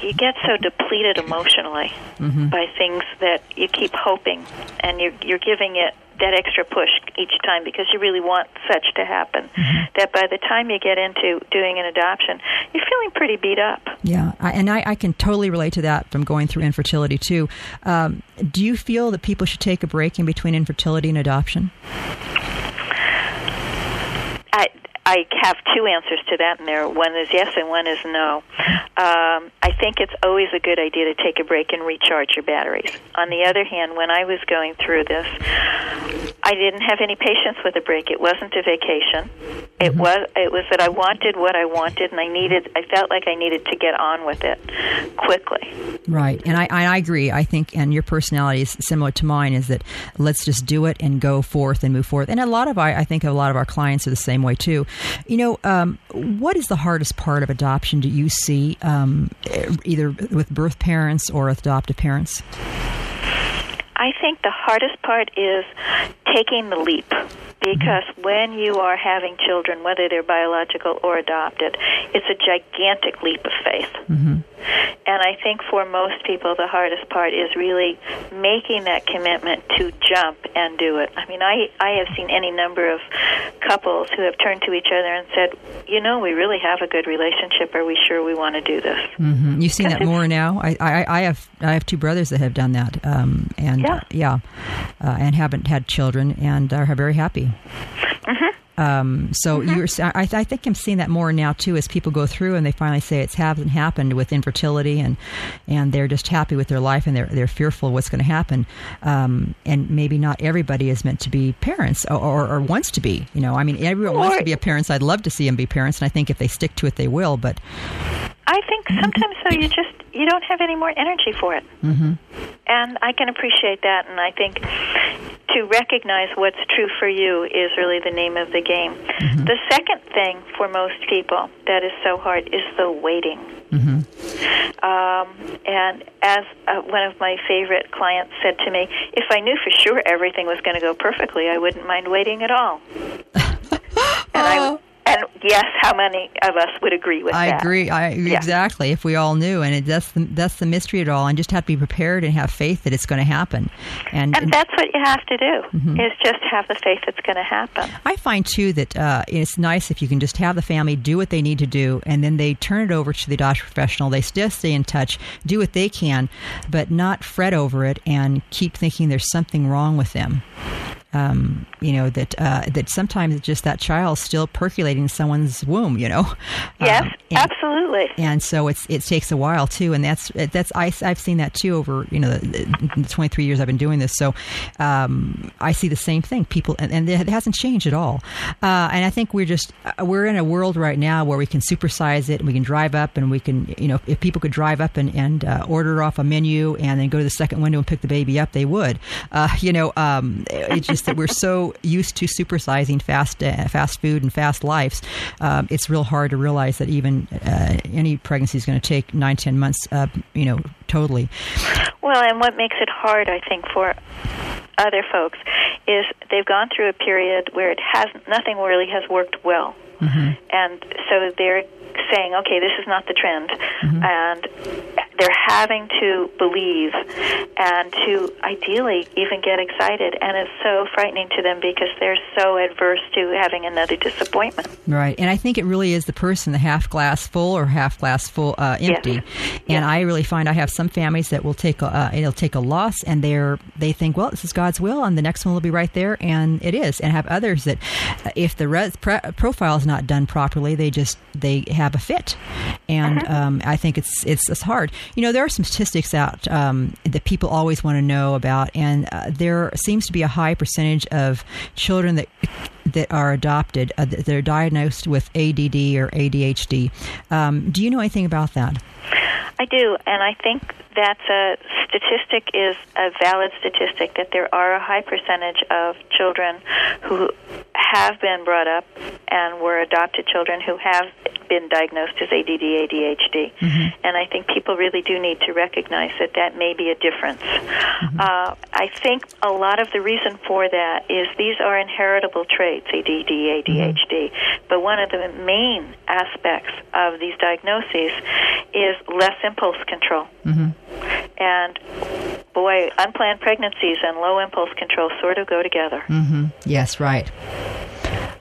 you 0.00 0.12
get 0.12 0.36
so 0.46 0.56
depleted 0.56 1.18
emotionally 1.18 1.92
by 2.20 2.66
things 2.78 3.02
that 3.18 3.42
you 3.56 3.66
keep 3.66 3.92
hoping, 3.92 4.46
and 4.78 5.00
you're 5.00 5.14
you're 5.22 5.38
giving 5.38 5.74
it 5.74 5.92
that 6.18 6.34
extra 6.34 6.64
push 6.64 6.88
each 7.18 7.32
time 7.44 7.64
because 7.64 7.86
you 7.92 7.98
really 7.98 8.20
want 8.20 8.48
such 8.70 8.86
to 8.94 9.04
happen. 9.04 9.48
That 9.96 10.12
by 10.12 10.26
the 10.30 10.38
time 10.38 10.70
you 10.70 10.78
get 10.78 10.98
into 10.98 11.40
doing 11.50 11.78
an 11.78 11.86
adoption, 11.86 12.40
you're 12.72 12.84
feeling 12.84 13.10
pretty 13.14 13.36
beat 13.36 13.58
up. 13.58 13.82
Yeah, 14.02 14.32
I, 14.40 14.52
and 14.52 14.70
I, 14.70 14.82
I 14.86 14.94
can 14.94 15.12
totally 15.14 15.50
relate 15.50 15.72
to 15.74 15.82
that 15.82 16.10
from 16.10 16.24
going 16.24 16.46
through 16.46 16.62
infertility 16.62 17.18
too. 17.18 17.48
Um, 17.82 18.22
do 18.50 18.64
you 18.64 18.76
feel 18.76 19.10
that 19.10 19.22
people 19.22 19.46
should 19.46 19.60
take 19.60 19.82
a 19.82 19.86
break 19.86 20.18
in 20.18 20.26
between 20.26 20.54
infertility 20.54 21.08
and 21.08 21.18
adoption? 21.18 21.70
I 25.06 25.24
have 25.40 25.56
two 25.72 25.86
answers 25.86 26.18
to 26.30 26.36
that 26.38 26.58
in 26.58 26.66
there. 26.66 26.88
One 26.88 27.16
is 27.16 27.28
yes, 27.32 27.52
and 27.56 27.68
one 27.68 27.86
is 27.86 27.98
no. 28.04 28.42
Um, 28.58 29.52
I 29.62 29.70
think 29.78 30.00
it's 30.00 30.12
always 30.24 30.48
a 30.52 30.58
good 30.58 30.80
idea 30.80 31.14
to 31.14 31.22
take 31.22 31.38
a 31.40 31.44
break 31.44 31.72
and 31.72 31.86
recharge 31.86 32.34
your 32.34 32.42
batteries. 32.42 32.90
On 33.14 33.30
the 33.30 33.44
other 33.44 33.62
hand, 33.64 33.96
when 33.96 34.10
I 34.10 34.24
was 34.24 34.40
going 34.48 34.74
through 34.74 35.04
this, 35.04 36.25
I 36.46 36.54
didn't 36.54 36.82
have 36.82 37.00
any 37.02 37.16
patience 37.16 37.58
with 37.64 37.74
a 37.74 37.80
break. 37.80 38.08
It 38.08 38.20
wasn't 38.20 38.54
a 38.54 38.62
vacation. 38.62 39.28
It 39.80 39.96
was 39.96 40.28
it 40.36 40.52
was 40.52 40.64
that 40.70 40.80
I 40.80 40.88
wanted 40.88 41.36
what 41.36 41.56
I 41.56 41.64
wanted, 41.64 42.12
and 42.12 42.20
I 42.20 42.28
needed. 42.28 42.70
I 42.76 42.82
felt 42.82 43.10
like 43.10 43.24
I 43.26 43.34
needed 43.34 43.66
to 43.66 43.74
get 43.74 43.98
on 43.98 44.24
with 44.24 44.44
it 44.44 44.60
quickly. 45.16 45.98
Right, 46.06 46.40
and 46.46 46.56
I, 46.56 46.68
I 46.70 46.98
agree. 46.98 47.32
I 47.32 47.42
think, 47.42 47.76
and 47.76 47.92
your 47.92 48.04
personality 48.04 48.62
is 48.62 48.76
similar 48.78 49.10
to 49.10 49.26
mine. 49.26 49.54
Is 49.54 49.66
that 49.66 49.82
let's 50.18 50.44
just 50.44 50.64
do 50.66 50.84
it 50.84 50.96
and 51.00 51.20
go 51.20 51.42
forth 51.42 51.82
and 51.82 51.92
move 51.92 52.06
forth. 52.06 52.28
And 52.28 52.38
a 52.38 52.46
lot 52.46 52.68
of 52.68 52.78
our, 52.78 52.90
I 52.90 53.02
think, 53.02 53.24
a 53.24 53.32
lot 53.32 53.50
of 53.50 53.56
our 53.56 53.66
clients 53.66 54.06
are 54.06 54.10
the 54.10 54.14
same 54.14 54.44
way 54.44 54.54
too. 54.54 54.86
You 55.26 55.38
know, 55.38 55.58
um, 55.64 55.98
what 56.12 56.56
is 56.56 56.68
the 56.68 56.76
hardest 56.76 57.16
part 57.16 57.42
of 57.42 57.50
adoption? 57.50 57.98
Do 57.98 58.08
you 58.08 58.28
see 58.28 58.78
um, 58.82 59.32
either 59.84 60.10
with 60.30 60.48
birth 60.50 60.78
parents 60.78 61.28
or 61.28 61.46
with 61.46 61.58
adoptive 61.58 61.96
parents? 61.96 62.44
I 63.96 64.12
think 64.20 64.42
the 64.42 64.52
hardest 64.52 65.00
part 65.02 65.30
is 65.36 65.64
taking 66.32 66.70
the 66.70 66.76
leap 66.76 67.08
because 67.60 68.04
mm-hmm. 68.04 68.22
when 68.22 68.52
you 68.52 68.76
are 68.76 68.96
having 68.96 69.36
children, 69.44 69.82
whether 69.82 70.08
they're 70.08 70.22
biological 70.22 71.00
or 71.02 71.18
adopted, 71.18 71.76
it's 72.14 72.26
a 72.28 72.34
gigantic 72.34 73.22
leap 73.22 73.44
of 73.44 73.52
faith. 73.64 73.92
Mm-hmm. 74.08 74.55
And 75.06 75.22
I 75.22 75.38
think 75.42 75.60
for 75.70 75.84
most 75.84 76.24
people, 76.24 76.54
the 76.56 76.66
hardest 76.66 77.08
part 77.08 77.32
is 77.32 77.54
really 77.54 77.98
making 78.32 78.84
that 78.84 79.06
commitment 79.06 79.62
to 79.78 79.92
jump 80.02 80.38
and 80.54 80.76
do 80.78 80.98
it. 80.98 81.10
I 81.16 81.26
mean, 81.26 81.42
I, 81.42 81.70
I 81.78 82.02
have 82.02 82.08
seen 82.16 82.28
any 82.28 82.50
number 82.50 82.92
of 82.92 83.00
couples 83.60 84.08
who 84.16 84.22
have 84.22 84.34
turned 84.42 84.62
to 84.62 84.72
each 84.72 84.88
other 84.88 85.14
and 85.14 85.26
said, 85.34 85.86
you 85.86 86.00
know, 86.00 86.18
we 86.18 86.32
really 86.32 86.58
have 86.58 86.80
a 86.82 86.88
good 86.88 87.06
relationship. 87.06 87.74
Are 87.74 87.84
we 87.84 87.96
sure 88.08 88.24
we 88.24 88.34
want 88.34 88.56
to 88.56 88.60
do 88.60 88.80
this? 88.80 88.98
Mm-hmm. 89.18 89.60
You've 89.60 89.72
seen 89.72 89.88
that 89.90 90.02
more 90.04 90.26
now. 90.26 90.60
I, 90.60 90.76
I, 90.80 91.04
I 91.06 91.20
have 91.22 91.48
I 91.60 91.72
have 91.72 91.86
two 91.86 91.96
brothers 91.96 92.30
that 92.30 92.40
have 92.40 92.54
done 92.54 92.72
that, 92.72 93.04
um, 93.06 93.50
and 93.56 93.82
yeah, 93.82 94.00
yeah 94.10 94.38
uh, 95.00 95.16
and 95.18 95.34
haven't 95.34 95.66
had 95.68 95.86
children 95.86 96.32
and 96.40 96.72
are 96.72 96.92
very 96.94 97.14
happy. 97.14 97.52
Mm-hmm. 98.22 98.65
Um, 98.78 99.32
so 99.32 99.60
mm-hmm. 99.60 99.76
you're, 99.76 99.86
I, 100.14 100.28
I, 100.30 100.44
think 100.44 100.66
I'm 100.66 100.74
seeing 100.74 100.98
that 100.98 101.08
more 101.08 101.32
now 101.32 101.52
too, 101.54 101.76
as 101.76 101.88
people 101.88 102.12
go 102.12 102.26
through 102.26 102.56
and 102.56 102.66
they 102.66 102.72
finally 102.72 103.00
say 103.00 103.20
it 103.20 103.32
hasn't 103.34 103.70
happened 103.70 104.12
with 104.12 104.32
infertility, 104.32 105.00
and 105.00 105.16
and 105.66 105.92
they're 105.92 106.08
just 106.08 106.28
happy 106.28 106.56
with 106.56 106.68
their 106.68 106.80
life 106.80 107.06
and 107.06 107.16
they're 107.16 107.26
they're 107.26 107.48
fearful 107.48 107.88
of 107.88 107.94
what's 107.94 108.08
going 108.08 108.18
to 108.18 108.24
happen. 108.24 108.66
Um, 109.02 109.54
and 109.64 109.88
maybe 109.90 110.18
not 110.18 110.40
everybody 110.40 110.90
is 110.90 111.04
meant 111.04 111.20
to 111.20 111.30
be 111.30 111.52
parents 111.60 112.04
or, 112.06 112.18
or, 112.18 112.48
or 112.48 112.60
wants 112.60 112.90
to 112.92 113.00
be. 113.00 113.26
You 113.34 113.40
know, 113.40 113.54
I 113.54 113.64
mean, 113.64 113.82
everyone 113.82 114.16
or, 114.16 114.18
wants 114.18 114.38
to 114.38 114.44
be 114.44 114.52
a 114.52 114.58
parent. 114.58 114.86
So 114.86 114.94
I'd 114.94 115.02
love 115.02 115.22
to 115.22 115.30
see 115.30 115.46
them 115.46 115.56
be 115.56 115.66
parents, 115.66 116.00
and 116.00 116.06
I 116.06 116.08
think 116.08 116.30
if 116.30 116.38
they 116.38 116.48
stick 116.48 116.74
to 116.76 116.86
it, 116.86 116.96
they 116.96 117.08
will. 117.08 117.36
But 117.36 117.58
I 118.46 118.60
think 118.68 118.88
sometimes 118.88 119.36
so. 119.42 119.58
You 119.58 119.68
just 119.68 119.94
you 120.12 120.26
don't 120.26 120.44
have 120.44 120.60
any 120.60 120.76
more 120.76 120.92
energy 120.96 121.32
for 121.38 121.54
it. 121.54 121.64
Mm-hmm. 121.82 122.12
And 122.68 122.98
I 123.02 123.12
can 123.12 123.28
appreciate 123.28 123.82
that, 123.82 124.06
and 124.08 124.20
I 124.20 124.30
think 124.32 124.60
to 125.56 125.64
recognize 125.64 126.28
what's 126.36 126.58
true 126.74 126.88
for 126.98 127.08
you 127.08 127.44
is 127.44 127.70
really 127.76 128.00
the 128.04 128.10
name 128.10 128.36
of 128.36 128.48
the 128.52 128.60
game. 128.60 128.92
Mm-hmm. 128.94 129.44
The 129.44 129.56
second 129.70 130.02
thing 130.12 130.42
for 130.56 130.68
most 130.68 130.94
people 131.08 131.48
that 131.66 131.84
is 131.84 131.92
so 132.04 132.18
hard 132.18 132.48
is 132.52 132.62
the 132.76 132.90
waiting. 132.90 133.38
Mm-hmm. 133.70 134.84
Um, 134.84 135.58
and 135.66 136.04
as 136.22 136.44
uh, 136.68 136.82
one 136.82 137.04
of 137.04 137.18
my 137.20 137.36
favorite 137.48 137.90
clients 137.90 138.32
said 138.42 138.58
to 138.64 138.70
me, 138.70 138.88
if 139.14 139.24
I 139.30 139.40
knew 139.40 139.56
for 139.62 139.70
sure 139.70 140.02
everything 140.04 140.46
was 140.46 140.60
going 140.60 140.74
to 140.74 140.80
go 140.80 140.94
perfectly, 140.94 141.48
I 141.48 141.58
wouldn't 141.58 141.86
mind 141.86 142.08
waiting 142.08 142.42
at 142.42 142.50
all. 142.50 142.80
and 143.34 143.80
I, 144.34 144.70
and 144.70 144.78
yes, 145.48 145.64
how 145.80 145.94
many 145.96 146.30
of 146.42 146.56
us 146.56 146.68
would 146.82 146.92
agree 146.92 147.22
with 147.22 147.32
that? 147.32 147.38
I 147.38 147.46
that? 147.50 147.60
agree. 147.62 147.90
I 147.90 148.10
Yeah. 148.10 148.36
exactly. 148.36 148.90
If 148.90 149.04
we 149.04 149.16
all 149.16 149.34
knew, 149.34 149.62
and 149.62 149.74
it, 149.74 149.86
that's 149.86 150.12
the 150.12 150.20
that's 150.24 150.56
the 150.56 150.66
mystery 150.66 151.00
at 151.00 151.08
all, 151.08 151.26
and 151.26 151.36
just 151.36 151.50
have 151.50 151.64
to 151.64 151.66
be 151.68 151.76
prepared 151.76 152.24
and 152.24 152.32
have 152.34 152.50
faith 152.50 152.84
that 152.84 152.92
it's 152.92 153.06
going 153.06 153.18
to 153.18 153.24
happen. 153.24 153.70
And, 154.12 154.36
And 154.36 154.52
that's 154.52 154.70
what 154.76 154.86
you 154.92 155.00
have 155.04 155.24
to 155.26 155.36
do 155.36 155.62
Mm-hmm. 155.74 156.00
is 156.00 156.12
just 156.24 156.38
have 156.50 156.66
the 156.68 156.74
faith 156.74 157.00
it's 157.08 157.20
going 157.20 157.36
to 157.36 157.42
happen. 157.42 157.90
I 158.04 158.16
find 158.16 158.44
too 158.46 158.72
that 158.74 158.96
uh, 158.96 159.22
it's 159.28 159.58
nice 159.58 159.90
if 159.90 160.00
you 160.02 160.08
can 160.08 160.20
just 160.20 160.36
have 160.38 160.54
the 160.56 160.62
family 160.62 160.96
do 160.96 161.16
what 161.16 161.30
they 161.30 161.42
need 161.42 161.58
to 161.60 161.66
do, 161.66 162.00
and 162.06 162.22
then 162.24 162.36
they 162.36 162.54
turn 162.54 162.82
it 162.82 162.92
over 162.92 163.12
to 163.12 163.28
the 163.28 163.34
adoption 163.34 163.64
professional. 163.66 164.10
They 164.10 164.20
still 164.20 164.50
stay 164.50 164.72
in 164.72 164.84
touch, 164.84 165.18
do 165.44 165.58
what 165.58 165.72
they 165.72 165.88
can, 165.88 166.28
but 166.70 166.90
not 166.90 167.24
fret 167.24 167.54
over 167.54 167.84
it 167.84 167.98
and 168.06 168.42
keep 168.50 168.76
thinking 168.76 169.08
there's 169.08 169.30
something 169.30 169.68
wrong 169.68 169.96
with 169.96 170.12
them. 170.12 170.42
Um, 171.16 171.66
you 171.80 171.92
know 171.92 172.10
that 172.10 172.34
uh, 172.38 172.62
that 172.74 172.88
sometimes 172.90 173.34
it's 173.34 173.46
just 173.46 173.64
that 173.64 173.80
child 173.80 174.18
still 174.18 174.46
percolating 174.46 175.04
in 175.04 175.08
someone's 175.08 175.64
womb. 175.64 175.96
You 175.98 176.08
know. 176.08 176.24
Yes, 176.80 177.02
Um, 177.04 177.10
and- 177.30 177.38
absolutely. 177.38 178.06
and 178.18 178.42
so 178.42 178.68
it's 178.68 178.86
it 178.88 179.02
takes 179.02 179.32
a 179.32 179.36
while 179.36 179.66
too 179.66 179.92
and 179.94 180.04
that's 180.04 180.30
that's 180.52 180.70
I, 180.74 180.92
i've 181.02 181.18
seen 181.18 181.38
that 181.38 181.54
too 181.54 181.74
over 181.74 182.06
you 182.10 182.20
know 182.20 182.30
the, 182.36 182.64
the 182.96 183.08
23 183.08 183.44
years 183.44 183.60
i've 183.60 183.66
been 183.66 183.76
doing 183.78 183.98
this 183.98 184.12
so 184.14 184.34
um, 184.78 185.50
i 185.60 185.72
see 185.72 185.88
the 185.88 185.96
same 185.96 186.22
thing 186.22 186.44
people 186.44 186.76
and, 186.78 186.92
and 186.92 187.08
it 187.08 187.28
hasn't 187.28 187.54
changed 187.54 187.86
at 187.86 187.94
all 187.94 188.20
uh, 188.62 188.88
and 188.92 189.04
i 189.04 189.10
think 189.10 189.32
we're 189.34 189.46
just 189.46 189.72
uh, 189.84 190.04
we're 190.04 190.26
in 190.26 190.36
a 190.36 190.44
world 190.44 190.76
right 190.76 190.98
now 190.98 191.24
where 191.24 191.38
we 191.38 191.46
can 191.46 191.60
supersize 191.60 192.28
it 192.28 192.40
and 192.40 192.46
we 192.46 192.52
can 192.52 192.62
drive 192.62 192.94
up 192.94 193.16
and 193.16 193.30
we 193.30 193.40
can 193.40 193.74
you 193.78 193.88
know 193.88 193.98
if 194.06 194.20
people 194.20 194.40
could 194.40 194.52
drive 194.52 194.80
up 194.80 194.96
and, 194.96 195.14
and 195.14 195.44
uh, 195.44 195.64
order 195.68 196.02
off 196.02 196.18
a 196.18 196.24
menu 196.24 196.76
and 196.76 197.00
then 197.00 197.08
go 197.08 197.18
to 197.18 197.24
the 197.24 197.30
second 197.30 197.60
window 197.62 197.78
and 197.78 197.86
pick 197.86 198.00
the 198.02 198.08
baby 198.08 198.38
up 198.38 198.52
they 198.52 198.64
would 198.66 198.98
uh, 199.32 199.48
you 199.60 199.72
know 199.72 199.92
um, 199.96 200.44
it's 200.50 200.86
just 200.86 201.05
that 201.06 201.16
we're 201.16 201.26
so 201.26 201.74
used 201.82 202.16
to 202.16 202.26
supersizing 202.26 203.00
fast 203.00 203.42
uh, 203.42 203.66
fast 203.68 204.00
food 204.00 204.22
and 204.22 204.32
fast 204.32 204.62
lives 204.64 205.02
um, 205.40 205.66
it's 205.70 205.88
real 205.90 206.04
hard 206.04 206.30
to 206.30 206.36
realize 206.36 206.78
that 206.78 206.88
even 206.88 207.26
uh, 207.44 207.76
any 207.92 208.16
pregnancy 208.18 208.58
is 208.58 208.64
going 208.66 208.78
to 208.80 208.86
take 208.88 209.12
nine 209.14 209.36
ten 209.36 209.58
months 209.58 209.78
uh, 209.92 210.06
you 210.34 210.44
know 210.44 210.58
totally 210.88 211.28
Well, 212.02 212.22
and 212.22 212.38
what 212.38 212.56
makes 212.56 212.76
it 212.80 212.88
hard, 212.88 213.28
I 213.28 213.40
think, 213.48 213.64
for 213.74 213.92
other 214.78 215.02
folks 215.10 215.38
is 215.88 216.04
they've 216.30 216.44
gone 216.44 216.68
through 216.74 216.88
a 216.88 216.92
period 216.92 217.50
where 217.52 217.70
it 217.72 217.80
has 217.80 218.06
nothing 218.28 218.56
really 218.58 218.86
has 218.88 219.08
worked 219.10 219.44
well, 219.44 219.74
Mm-hmm. 220.00 220.32
and 220.50 220.84
so 221.08 221.32
they're 221.38 221.64
saying, 222.12 222.34
"Okay, 222.34 222.60
this 222.60 222.72
is 222.78 222.86
not 222.86 223.06
the 223.06 223.14
trend," 223.14 223.48
Mm-hmm. 223.50 224.02
and 224.04 224.46
they're 225.18 225.28
having 225.46 225.88
to 226.00 226.30
believe 226.38 226.92
and 227.56 227.92
to 227.92 228.32
ideally 228.42 229.06
even 229.16 229.40
get 229.40 229.58
excited, 229.58 230.16
and 230.20 230.36
it's 230.36 230.50
so 230.62 230.86
frightening 230.94 231.28
to 231.36 231.42
them 231.42 231.58
because 231.60 231.88
they're 232.00 232.18
so 232.38 232.58
adverse 232.58 233.00
to 233.14 233.28
having 233.40 233.64
another 233.64 233.96
disappointment. 233.96 234.68
Right, 234.86 235.18
and 235.18 235.30
I 235.30 235.36
think 235.36 235.58
it 235.58 235.64
really 235.64 235.92
is 235.92 236.04
the 236.04 236.12
person, 236.12 236.52
the 236.52 236.58
half 236.58 236.88
glass 236.90 237.26
full 237.26 237.56
or 237.56 237.66
half 237.66 237.98
glass 237.98 238.28
full 238.28 238.54
uh, 238.58 238.76
empty. 238.80 239.12
Yes. 239.12 239.62
And 239.68 239.84
I 239.84 240.00
really 240.00 240.22
find 240.22 240.48
I 240.48 240.52
have 240.52 240.70
some 240.70 240.88
families 240.88 241.30
that 241.30 241.44
will 241.44 241.54
take 241.54 241.82
a, 241.82 241.86
uh, 241.86 242.10
it'll 242.12 242.32
take 242.32 242.54
a 242.54 242.60
loss, 242.60 243.02
and 243.04 243.22
they're 243.22 243.58
they 243.78 243.92
think, 243.92 244.16
well, 244.16 244.30
this 244.30 244.44
is 244.44 244.52
God's 244.52 244.80
will, 244.80 245.04
and 245.04 245.16
the 245.16 245.22
next 245.22 245.44
one 245.44 245.54
will 245.54 245.60
be 245.60 245.70
right 245.70 245.92
there, 245.92 246.16
and 246.20 246.62
it 246.62 246.74
is. 246.74 247.00
And 247.00 247.12
have 247.12 247.26
others 247.26 247.64
that, 247.64 247.78
uh, 248.24 248.30
if 248.36 248.56
the 248.56 248.68
res- 248.68 248.96
pre- 248.96 249.20
profile 249.36 249.76
is 249.76 249.86
not 249.86 250.06
done 250.06 250.26
properly, 250.26 250.74
they 250.74 250.90
just 250.90 251.18
they 251.34 251.64
have 251.70 251.94
a 251.94 251.98
fit, 251.98 252.36
and 252.88 253.26
um, 253.28 253.62
I 253.64 253.76
think 253.76 253.98
it's 253.98 254.24
it's 254.26 254.48
it's 254.50 254.62
hard. 254.62 254.92
You 255.14 255.22
know, 255.22 255.32
there 255.32 255.44
are 255.44 255.48
some 255.48 255.64
statistics 255.64 256.14
out 256.14 256.46
um, 256.48 256.94
that 257.04 257.24
people 257.24 257.48
always 257.48 257.82
want 257.82 257.96
to 257.96 258.02
know 258.02 258.34
about, 258.34 258.70
and 258.74 259.08
uh, 259.12 259.30
there 259.30 259.72
seems 259.76 260.06
to 260.06 260.12
be 260.12 260.22
a 260.22 260.28
high 260.28 260.54
percentage 260.54 261.06
of 261.06 261.44
children 261.74 262.16
that 262.16 262.28
that 262.86 263.10
are 263.12 263.32
adopted 263.32 263.92
uh, 263.98 264.04
that 264.04 264.28
are 264.28 264.42
diagnosed 264.42 265.06
with 265.06 265.28
ADD 265.34 265.74
or 265.96 266.08
ADHD. 266.10 266.90
Um, 267.30 267.70
do 267.70 267.82
you 267.82 267.90
know 267.90 267.98
anything 267.98 268.24
about 268.24 268.54
that? 268.54 268.82
I 269.58 269.64
do, 269.64 269.96
and 270.06 270.22
I 270.22 270.34
think 270.34 270.62
that 270.96 271.18
a 271.30 271.56
statistic 271.88 272.50
is 272.54 272.76
a 272.96 273.10
valid 273.20 273.52
statistic 273.60 274.16
that 274.16 274.28
there 274.32 274.52
are 274.54 274.74
a 274.74 274.80
high 274.80 275.02
percentage 275.02 275.62
of 275.70 275.96
children 276.10 276.60
who 277.02 277.30
have 277.74 278.20
been 278.20 278.44
brought 278.44 278.66
up 278.66 278.84
and 279.28 279.60
were 279.60 279.80
adopted 279.80 280.26
children 280.26 280.60
who 280.60 280.76
have 280.76 281.06
been 281.48 281.68
diagnosed 281.68 282.14
as 282.20 282.28
ADD, 282.32 282.60
ADHD, 282.60 283.52
mm-hmm. 283.54 283.88
and 284.02 284.16
I 284.16 284.26
think 284.26 284.48
people 284.48 284.76
really 284.76 285.02
do 285.02 285.18
need 285.20 285.38
to 285.46 285.52
recognize 285.52 286.10
that 286.18 286.32
that 286.34 286.56
may 286.56 286.74
be 286.74 286.90
a 286.90 286.96
difference. 286.96 287.40
Mm-hmm. 287.40 288.20
Uh, 288.20 288.54
I 288.72 288.88
think 289.02 289.24
a 289.42 289.50
lot 289.50 289.78
of 289.78 289.88
the 289.92 290.00
reason 290.00 290.38
for 290.46 290.68
that 290.68 291.10
is 291.10 291.28
these 291.38 291.56
are 291.60 291.78
inheritable 291.78 292.46
traits, 292.46 292.86
ADD, 292.88 293.30
ADHD, 293.30 294.10
mm-hmm. 294.10 294.64
but 294.68 294.82
one 294.82 294.98
of 294.98 295.10
the 295.10 295.28
main 295.44 295.94
aspects 296.08 296.72
of 296.92 297.20
these 297.20 297.36
diagnoses 297.38 298.10
is 298.74 298.96
less 299.08 299.36
impulse 299.46 299.76
control. 299.86 300.26
And 301.38 301.78
boy, 302.54 302.88
unplanned 302.98 303.40
pregnancies 303.40 303.98
and 304.02 304.18
low 304.18 304.38
impulse 304.38 304.70
control 304.76 305.10
sort 305.20 305.38
of 305.38 305.46
go 305.46 305.62
together. 305.62 306.02
Mm-hmm. 306.08 306.46
Yes, 306.64 306.98
right. 307.00 307.30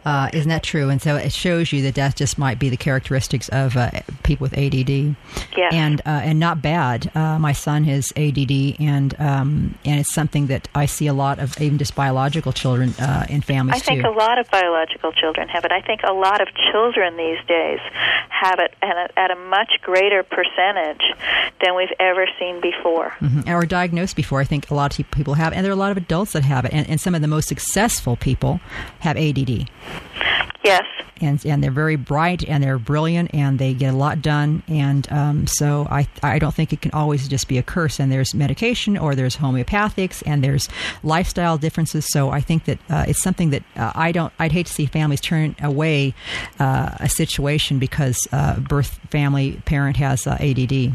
Uh, 0.05 0.29
isn't 0.33 0.49
that 0.49 0.61
true? 0.63 0.89
And 0.89 1.01
so 1.01 1.15
it 1.15 1.31
shows 1.33 1.73
you 1.73 1.81
that 1.83 1.95
that 1.95 2.15
just 2.15 2.37
might 2.37 2.59
be 2.59 2.69
the 2.69 2.77
characteristics 2.77 3.49
of 3.49 3.75
uh, 3.75 3.89
people 4.23 4.45
with 4.45 4.55
ADD, 4.57 5.15
Yes. 5.57 5.73
and 5.73 5.99
uh, 6.01 6.21
and 6.23 6.39
not 6.39 6.61
bad. 6.61 7.09
Uh, 7.15 7.39
my 7.39 7.53
son 7.53 7.83
has 7.85 8.13
ADD, 8.15 8.75
and 8.79 9.19
um, 9.19 9.75
and 9.83 9.99
it's 9.99 10.13
something 10.13 10.47
that 10.47 10.67
I 10.75 10.85
see 10.85 11.07
a 11.07 11.13
lot 11.13 11.39
of, 11.39 11.59
even 11.59 11.77
just 11.77 11.95
biological 11.95 12.53
children 12.53 12.93
uh, 12.99 13.25
in 13.29 13.41
families 13.41 13.77
I 13.77 13.79
think 13.79 14.03
too. 14.03 14.09
a 14.09 14.11
lot 14.11 14.37
of 14.37 14.49
biological 14.51 15.11
children 15.11 15.47
have 15.49 15.65
it. 15.65 15.71
I 15.71 15.81
think 15.81 16.01
a 16.07 16.13
lot 16.13 16.39
of 16.41 16.49
children 16.71 17.17
these 17.17 17.39
days 17.47 17.79
have 18.29 18.59
it 18.59 18.75
at 18.81 18.95
a, 18.97 19.19
at 19.19 19.31
a 19.31 19.35
much 19.35 19.71
greater 19.81 20.21
percentage 20.23 21.01
than 21.63 21.75
we've 21.75 21.93
ever 21.99 22.27
seen 22.39 22.61
before. 22.61 23.13
Mhm. 23.21 23.47
or 23.49 23.65
diagnosed 23.65 24.15
before. 24.15 24.39
I 24.41 24.43
think 24.43 24.69
a 24.69 24.75
lot 24.75 24.97
of 24.99 25.09
people 25.11 25.33
have, 25.35 25.53
and 25.53 25.63
there 25.65 25.71
are 25.71 25.73
a 25.73 25.77
lot 25.77 25.91
of 25.91 25.97
adults 25.97 26.33
that 26.33 26.43
have 26.43 26.65
it, 26.65 26.73
and, 26.73 26.87
and 26.89 27.01
some 27.01 27.15
of 27.15 27.21
the 27.21 27.27
most 27.27 27.47
successful 27.47 28.15
people 28.17 28.59
have 28.99 29.17
ADD. 29.17 29.67
Yes. 30.63 30.83
and 31.21 31.45
and 31.45 31.63
they're 31.63 31.69
very 31.69 31.95
bright 31.95 32.43
and 32.47 32.63
they're 32.63 32.79
brilliant 32.79 33.33
and 33.35 33.59
they 33.59 33.73
get 33.73 33.93
a 33.93 33.97
lot 33.97 34.21
done 34.23 34.63
and 34.67 35.07
um, 35.11 35.45
so 35.47 35.85
I 35.89 36.07
I 36.23 36.39
don't 36.39 36.55
think 36.55 36.73
it 36.73 36.81
can 36.81 36.91
always 36.91 37.27
just 37.27 37.47
be 37.47 37.57
a 37.59 37.63
curse 37.63 37.99
and 37.99 38.11
there's 38.11 38.33
medication 38.33 38.97
or 38.97 39.13
there's 39.13 39.37
homeopathics 39.37 40.23
and 40.25 40.43
there's 40.43 40.67
lifestyle 41.03 41.57
differences 41.59 42.05
so 42.11 42.31
I 42.31 42.41
think 42.41 42.65
that 42.65 42.79
uh, 42.89 43.05
it's 43.07 43.21
something 43.21 43.51
that 43.51 43.63
uh, 43.75 43.91
I 43.93 44.11
don't 44.11 44.33
I'd 44.39 44.51
hate 44.51 44.65
to 44.65 44.73
see 44.73 44.87
families 44.87 45.21
turn 45.21 45.55
away 45.61 46.15
uh, 46.59 46.97
a 46.99 47.09
situation 47.09 47.77
because 47.77 48.17
uh, 48.31 48.59
birth 48.59 48.99
family 49.11 49.61
parent 49.65 49.97
has 49.97 50.25
uh, 50.25 50.31
ADD 50.39 50.91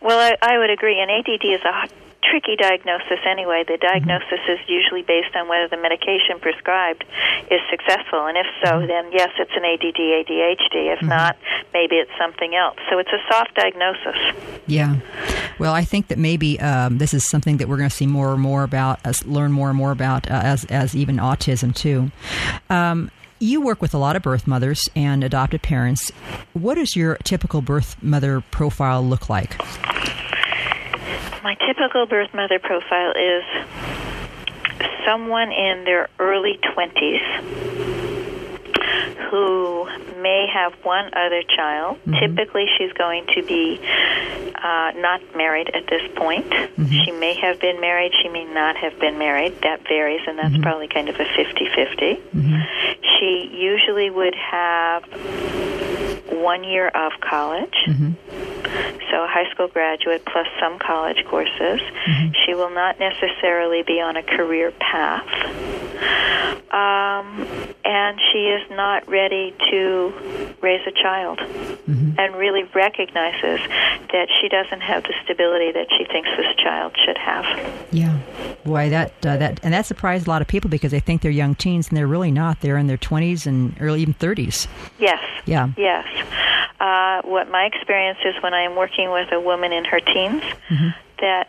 Well, 0.00 0.18
I, 0.18 0.34
I 0.42 0.58
would 0.58 0.70
agree. 0.70 1.00
And 1.00 1.08
ADD 1.10 1.44
is 1.44 1.60
a 1.64 2.11
tricky 2.22 2.56
diagnosis 2.56 3.20
anyway. 3.28 3.64
The 3.66 3.78
diagnosis 3.78 4.40
is 4.48 4.58
usually 4.68 5.02
based 5.02 5.34
on 5.34 5.48
whether 5.48 5.68
the 5.68 5.76
medication 5.76 6.40
prescribed 6.40 7.04
is 7.50 7.60
successful, 7.70 8.26
and 8.26 8.36
if 8.36 8.46
so, 8.64 8.86
then 8.86 9.10
yes, 9.12 9.30
it's 9.38 9.52
an 9.54 9.64
ADD, 9.64 9.98
ADHD. 9.98 10.92
If 10.94 11.02
not, 11.02 11.36
maybe 11.72 11.96
it's 11.96 12.10
something 12.18 12.54
else. 12.54 12.78
So 12.90 12.98
it's 12.98 13.10
a 13.10 13.20
soft 13.30 13.54
diagnosis. 13.54 14.16
Yeah. 14.66 14.96
Well, 15.58 15.74
I 15.74 15.84
think 15.84 16.08
that 16.08 16.18
maybe 16.18 16.58
um, 16.60 16.98
this 16.98 17.14
is 17.14 17.28
something 17.28 17.58
that 17.58 17.68
we're 17.68 17.76
going 17.76 17.90
to 17.90 17.94
see 17.94 18.06
more 18.06 18.32
and 18.32 18.40
more 18.40 18.62
about, 18.62 19.04
us 19.06 19.24
learn 19.24 19.52
more 19.52 19.68
and 19.68 19.76
more 19.76 19.92
about 19.92 20.30
uh, 20.30 20.40
as 20.42 20.64
as 20.66 20.94
even 20.94 21.16
autism 21.16 21.74
too. 21.74 22.10
Um, 22.70 23.10
you 23.38 23.60
work 23.60 23.82
with 23.82 23.92
a 23.92 23.98
lot 23.98 24.14
of 24.14 24.22
birth 24.22 24.46
mothers 24.46 24.88
and 24.94 25.24
adopted 25.24 25.62
parents. 25.62 26.10
What 26.52 26.76
does 26.76 26.94
your 26.94 27.16
typical 27.24 27.60
birth 27.60 28.00
mother 28.00 28.40
profile 28.40 29.04
look 29.04 29.28
like? 29.28 29.56
My 31.42 31.56
typical 31.66 32.06
birth 32.06 32.32
mother 32.32 32.60
profile 32.60 33.12
is 33.12 33.42
someone 35.04 35.50
in 35.50 35.84
their 35.84 36.08
early 36.20 36.58
20s 36.62 37.72
who 39.28 39.86
may 40.22 40.46
have 40.52 40.72
one 40.84 41.06
other 41.14 41.42
child. 41.42 41.98
Mm-hmm. 42.06 42.20
Typically, 42.20 42.66
she's 42.78 42.92
going 42.92 43.26
to 43.34 43.42
be 43.42 43.80
uh, 44.54 44.92
not 44.94 45.20
married 45.34 45.70
at 45.74 45.88
this 45.88 46.02
point. 46.14 46.48
Mm-hmm. 46.48 46.84
She 47.04 47.10
may 47.10 47.34
have 47.34 47.58
been 47.60 47.80
married, 47.80 48.12
she 48.22 48.28
may 48.28 48.44
not 48.44 48.76
have 48.76 48.98
been 49.00 49.18
married. 49.18 49.60
That 49.62 49.82
varies, 49.88 50.20
and 50.26 50.38
that's 50.38 50.52
mm-hmm. 50.52 50.62
probably 50.62 50.86
kind 50.88 51.08
of 51.08 51.16
a 51.16 51.24
50 51.24 51.68
50. 51.74 52.14
Mm-hmm. 52.14 52.56
She 53.18 53.50
usually 53.52 54.10
would 54.10 54.36
have 54.36 55.02
one 56.30 56.64
year 56.64 56.88
of 56.88 57.12
college. 57.20 57.74
Mm-hmm. 57.86 58.12
So, 59.10 59.24
a 59.24 59.28
high 59.28 59.50
school 59.50 59.68
graduate 59.68 60.24
plus 60.24 60.46
some 60.60 60.78
college 60.78 61.24
courses. 61.28 61.80
Mm-hmm. 61.80 62.32
She 62.44 62.54
will 62.54 62.70
not 62.70 62.98
necessarily 62.98 63.82
be 63.82 64.00
on 64.00 64.16
a 64.16 64.22
career 64.22 64.72
path. 64.72 65.28
Um, 66.72 67.46
and 67.84 68.18
she 68.32 68.38
is 68.38 68.70
not 68.70 69.06
ready 69.06 69.54
to 69.70 70.56
raise 70.62 70.80
a 70.86 70.90
child 70.90 71.38
mm-hmm. 71.38 72.18
and 72.18 72.34
really 72.34 72.62
recognizes 72.74 73.60
that 74.12 74.28
she 74.40 74.48
doesn't 74.48 74.80
have 74.80 75.02
the 75.02 75.12
stability 75.24 75.72
that 75.72 75.88
she 75.98 76.04
thinks 76.04 76.30
this 76.36 76.54
child 76.56 76.96
should 77.04 77.18
have. 77.18 77.44
Yeah. 77.90 78.18
Boy, 78.64 78.88
that 78.90 79.12
uh, 79.26 79.36
that 79.36 79.60
and 79.62 79.74
that 79.74 79.86
surprised 79.86 80.26
a 80.26 80.30
lot 80.30 80.40
of 80.40 80.48
people 80.48 80.70
because 80.70 80.92
they 80.92 81.00
think 81.00 81.22
they're 81.22 81.30
young 81.30 81.54
teens 81.54 81.88
and 81.88 81.96
they're 81.96 82.06
really 82.06 82.30
not. 82.30 82.60
They're 82.60 82.78
in 82.78 82.86
their 82.86 82.98
20s 82.98 83.46
and 83.46 83.76
early 83.80 84.02
even 84.02 84.14
30s. 84.14 84.66
Yes. 84.98 85.20
Yeah. 85.44 85.70
Yes. 85.76 86.06
Uh, 86.80 87.22
what 87.22 87.48
my 87.50 87.64
experience 87.64 88.18
is 88.24 88.34
when 88.42 88.54
I 88.54 88.62
am 88.62 88.76
working 88.76 89.10
with 89.10 89.30
a 89.32 89.40
woman 89.40 89.72
in 89.72 89.84
her 89.84 90.00
teens, 90.00 90.42
mm-hmm. 90.68 90.88
that 91.20 91.48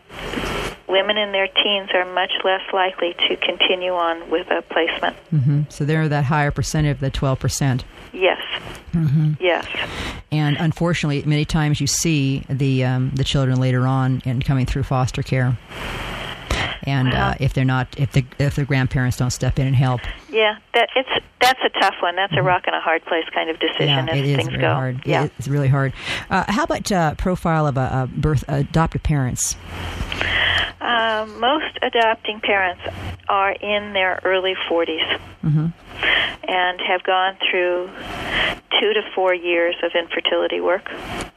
women 0.88 1.16
in 1.16 1.32
their 1.32 1.48
teens 1.48 1.90
are 1.92 2.04
much 2.14 2.30
less 2.44 2.62
likely 2.72 3.14
to 3.28 3.36
continue 3.36 3.92
on 3.92 4.30
with 4.30 4.48
a 4.50 4.62
placement. 4.62 5.16
Mm-hmm. 5.32 5.62
So 5.70 5.84
they're 5.84 6.08
that 6.08 6.24
higher 6.24 6.50
percent 6.50 6.86
of 6.86 7.00
the 7.00 7.10
12%. 7.10 7.82
Yes. 8.12 8.40
Mm-hmm. 8.92 9.32
Yes. 9.40 9.66
And 10.30 10.56
unfortunately, 10.56 11.22
many 11.24 11.44
times 11.44 11.80
you 11.80 11.88
see 11.88 12.44
the 12.48 12.84
um, 12.84 13.10
the 13.14 13.24
children 13.24 13.60
later 13.60 13.86
on 13.86 14.22
and 14.24 14.44
coming 14.44 14.66
through 14.66 14.84
foster 14.84 15.22
care 15.22 15.58
and 16.84 17.12
uh, 17.12 17.16
uh, 17.16 17.34
if 17.40 17.54
they're 17.54 17.64
not, 17.64 17.88
if 17.98 18.12
the 18.12 18.24
if 18.38 18.56
the 18.56 18.64
grandparents 18.64 19.16
don't 19.16 19.30
step 19.30 19.58
in 19.58 19.66
and 19.66 19.76
help. 19.76 20.00
Yeah, 20.28 20.58
that 20.74 20.88
it's 20.96 21.24
that's 21.40 21.60
a 21.64 21.80
tough 21.80 21.94
one. 22.00 22.16
That's 22.16 22.32
a 22.32 22.36
mm-hmm. 22.36 22.46
rock 22.46 22.64
and 22.66 22.76
a 22.76 22.80
hard 22.80 23.04
place 23.04 23.24
kind 23.34 23.50
of 23.50 23.58
decision 23.58 24.06
yeah, 24.06 24.12
as 24.12 24.18
it 24.18 24.24
is 24.24 24.36
things 24.36 24.48
very 24.48 24.60
go. 24.60 24.74
Hard. 24.74 25.02
Yeah, 25.04 25.28
it's 25.38 25.48
really 25.48 25.68
hard. 25.68 25.92
Uh, 26.30 26.44
how 26.48 26.64
about 26.64 26.90
uh, 26.90 27.14
profile 27.14 27.66
of 27.66 27.76
a, 27.76 27.80
a 27.80 28.10
birth 28.12 28.44
adoptive 28.48 29.02
parents? 29.02 29.56
Uh, 30.80 31.26
most 31.38 31.78
adopting 31.82 32.40
parents 32.40 32.82
are 33.28 33.52
in 33.52 33.94
their 33.94 34.20
early 34.22 34.54
40s 34.68 35.18
mm-hmm. 35.42 35.66
and 36.46 36.80
have 36.80 37.02
gone 37.04 37.36
through 37.50 37.88
two 38.80 38.92
to 38.92 39.02
four 39.14 39.34
years 39.34 39.74
of 39.82 39.92
infertility 39.94 40.60
work. 40.60 40.84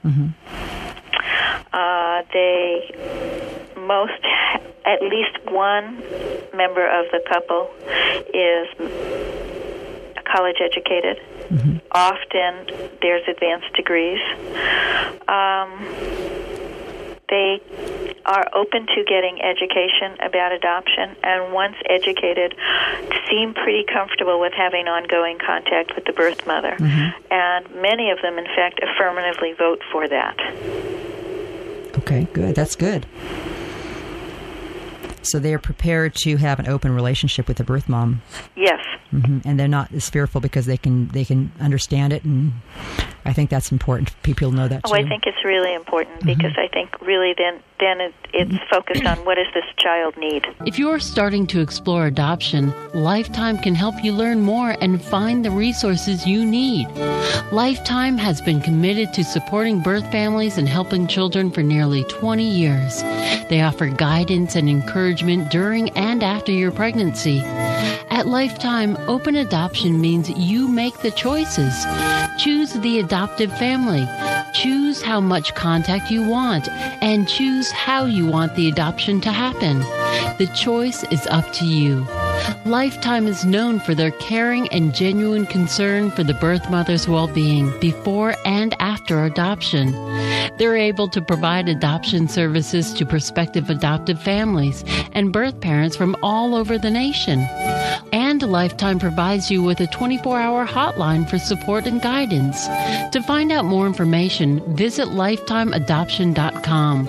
Mm-hmm. 0.06 0.28
Uh, 1.72 2.24
they 2.34 3.67
most, 3.88 4.22
at 4.86 5.02
least 5.02 5.40
one 5.52 6.04
member 6.56 6.86
of 6.86 7.06
the 7.12 7.22
couple 7.28 7.72
is 8.34 8.68
college 10.26 10.58
educated. 10.62 11.18
Mm-hmm. 11.50 11.78
Often 11.92 12.98
there's 13.02 13.28
advanced 13.28 13.74
degrees. 13.74 14.20
Um, 15.28 15.72
they 17.30 17.62
are 18.26 18.48
open 18.54 18.86
to 18.88 19.04
getting 19.08 19.42
education 19.42 20.18
about 20.22 20.52
adoption 20.52 21.16
and 21.24 21.54
once 21.54 21.76
educated 21.90 22.54
seem 23.30 23.54
pretty 23.54 23.86
comfortable 23.92 24.40
with 24.40 24.54
having 24.54 24.88
ongoing 24.88 25.38
contact 25.40 25.96
with 25.96 26.06
the 26.06 26.14
birth 26.14 26.46
mother 26.46 26.76
mm-hmm. 26.78 27.32
and 27.32 27.82
many 27.82 28.12
of 28.12 28.22
them 28.22 28.38
in 28.38 28.46
fact 28.46 28.80
affirmatively 28.84 29.54
vote 29.54 29.82
for 29.92 30.08
that 30.08 30.38
okay 31.98 32.28
good 32.34 32.56
that's 32.56 32.76
good 32.76 33.06
so 35.22 35.40
they 35.40 35.54
are 35.54 35.60
prepared 35.60 36.16
to 36.16 36.38
have 36.38 36.60
an 36.60 36.68
open 36.68 36.94
relationship 36.94 37.48
with 37.48 37.58
the 37.58 37.64
birth 37.64 37.90
mom. 37.90 38.22
Yes. 38.56 38.80
Mm-hmm. 39.12 39.48
And 39.48 39.60
they're 39.60 39.68
not 39.68 39.92
as 39.94 40.10
fearful 40.10 40.42
because 40.42 40.66
they 40.66 40.78
can 40.78 41.08
they 41.10 41.24
can 41.24 41.52
understand 41.60 42.12
it, 42.12 42.24
and 42.26 42.54
I 43.28 43.34
think 43.34 43.50
that's 43.50 43.74
important. 43.74 44.16
People 44.24 44.52
know 44.52 44.70
that. 44.70 44.82
Oh, 44.86 44.94
I 44.94 45.04
think 45.04 45.24
it's 45.28 45.44
really 45.44 45.74
important 45.76 46.20
mm-hmm. 46.20 46.28
because 46.28 46.54
I 46.58 46.70
think 46.70 47.00
really 47.02 47.34
then 47.38 47.62
then 47.80 48.00
it, 48.00 48.14
it's 48.34 48.58
focused 48.70 49.06
on 49.06 49.18
what 49.26 49.36
does 49.36 49.54
this 49.54 49.66
child 49.78 50.16
need. 50.18 50.46
If 50.66 50.80
you're 50.80 51.00
starting 51.00 51.46
to 51.48 51.60
explore 51.60 52.08
adoption, 52.08 52.74
Lifetime 52.94 53.58
can 53.58 53.76
help 53.76 54.02
you 54.02 54.14
learn 54.14 54.42
more 54.42 54.76
and 54.82 55.02
find 55.02 55.44
the 55.44 55.52
resources 55.52 56.26
you 56.26 56.46
need. 56.46 56.88
Lifetime 57.52 58.18
has 58.18 58.42
been 58.42 58.62
committed 58.62 59.14
to 59.14 59.24
supporting 59.24 59.82
birth 59.82 60.10
families 60.10 60.58
and 60.58 60.68
helping 60.68 61.06
children 61.06 61.52
for 61.52 61.62
nearly 61.62 62.06
20 62.06 62.50
years. 62.50 63.04
They 63.50 63.62
offer 63.62 63.90
guidance 63.90 64.56
and 64.56 64.70
encouragement 64.70 65.52
during 65.52 65.90
and 65.92 66.24
after 66.24 66.54
your 66.54 66.72
pregnancy. 66.72 67.44
At 68.10 68.26
Lifetime, 68.26 68.98
open 69.08 69.36
adoption 69.36 70.02
means 70.02 70.30
you 70.30 70.68
make 70.68 70.98
the 71.00 71.12
choices. 71.12 71.86
Choose 72.40 72.74
the 72.74 73.00
adoptive 73.18 73.52
family. 73.58 74.08
Choose 74.54 75.02
how 75.02 75.20
much 75.20 75.56
contact 75.56 76.12
you 76.12 76.24
want 76.24 76.70
and 77.02 77.28
choose 77.28 77.72
how 77.72 78.06
you 78.06 78.28
want 78.28 78.54
the 78.54 78.68
adoption 78.70 79.20
to 79.22 79.32
happen. 79.32 79.80
The 80.38 80.48
choice 80.54 81.04
is 81.06 81.26
up 81.26 81.52
to 81.54 81.66
you. 81.66 82.06
Lifetime 82.66 83.28
is 83.28 83.46
known 83.46 83.80
for 83.80 83.96
their 83.96 84.12
caring 84.12 84.68
and 84.70 84.94
genuine 84.94 85.46
concern 85.46 86.12
for 86.12 86.24
the 86.24 86.34
birth 86.34 86.70
mother's 86.70 87.08
well 87.08 87.28
being 87.28 87.72
before 87.80 88.36
and 88.46 88.76
after 88.82 89.24
adoption. 89.24 89.94
They're 90.58 90.76
able 90.76 91.08
to 91.10 91.22
provide 91.22 91.70
adoption 91.70 92.28
services 92.28 92.94
to 92.96 93.06
prospective 93.06 93.70
adoptive 93.70 94.22
families 94.22 94.84
and 95.14 95.32
birth 95.32 95.62
parents 95.62 95.96
from 95.96 96.18
all 96.22 96.56
over 96.56 96.78
the 96.78 96.92
nation. 96.92 97.40
And 98.12 98.42
Lifetime 98.42 99.00
provides 99.00 99.50
you 99.50 99.64
with 99.64 99.80
a 99.80 99.88
24 99.88 100.38
hour 100.40 100.66
hotline 100.66 101.30
for 101.30 101.40
support 101.40 101.88
and 101.88 102.02
guidance. 102.02 102.66
To 103.14 103.22
find 103.26 103.50
out 103.52 103.66
more 103.66 103.88
information, 103.88 104.62
visit 104.76 105.08
lifetimeadoption.com. 105.08 107.08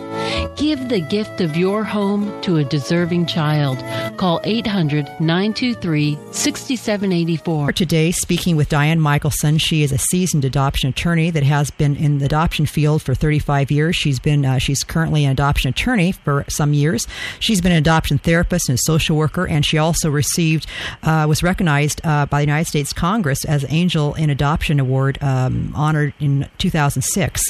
Give 0.59 0.88
the 0.88 1.01
gift 1.01 1.40
of 1.40 1.57
your 1.57 1.85
home 1.85 2.40
to 2.40 2.57
a 2.57 2.64
deserving 2.64 3.27
child. 3.27 3.79
Call 4.18 4.40
800 4.42 5.05
923 5.21 6.18
6784. 6.33 7.73
Today, 7.73 8.11
speaking 8.11 8.57
with 8.57 8.68
Diane 8.68 8.99
Michaelson. 8.99 9.59
She 9.59 9.85
is 9.85 9.92
a 9.92 9.99
seasoned 9.99 10.44
adoption 10.44 10.88
attorney 10.88 11.31
that 11.31 11.44
has 11.44 11.71
been 11.71 11.94
in 11.94 12.18
the 12.18 12.25
adoption 12.25 12.66
field 12.66 13.03
for 13.03 13.14
35 13.14 13.71
years. 13.71 13.94
She's 13.94 14.18
been 14.18 14.44
uh, 14.44 14.59
she's 14.59 14.83
currently 14.83 15.25
an 15.25 15.31
adoption 15.31 15.68
attorney 15.68 16.11
for 16.11 16.44
some 16.49 16.75
years. 16.75 17.07
She's 17.38 17.61
been 17.61 17.71
an 17.71 17.79
adoption 17.79 18.18
therapist 18.18 18.68
and 18.68 18.81
social 18.81 19.16
worker, 19.16 19.47
and 19.47 19.64
she 19.64 19.79
also 19.79 20.11
received 20.11 20.66
uh, 21.05 21.27
was 21.29 21.40
recognized 21.40 22.01
uh, 22.03 22.27
by 22.27 22.40
the 22.40 22.47
United 22.47 22.68
States 22.68 22.92
Congress 22.92 23.44
as 23.44 23.64
Angel 23.68 24.12
in 24.14 24.29
Adoption 24.29 24.81
Award, 24.81 25.23
um, 25.23 25.73
honored 25.77 26.14
in 26.18 26.49
2006. 26.59 27.42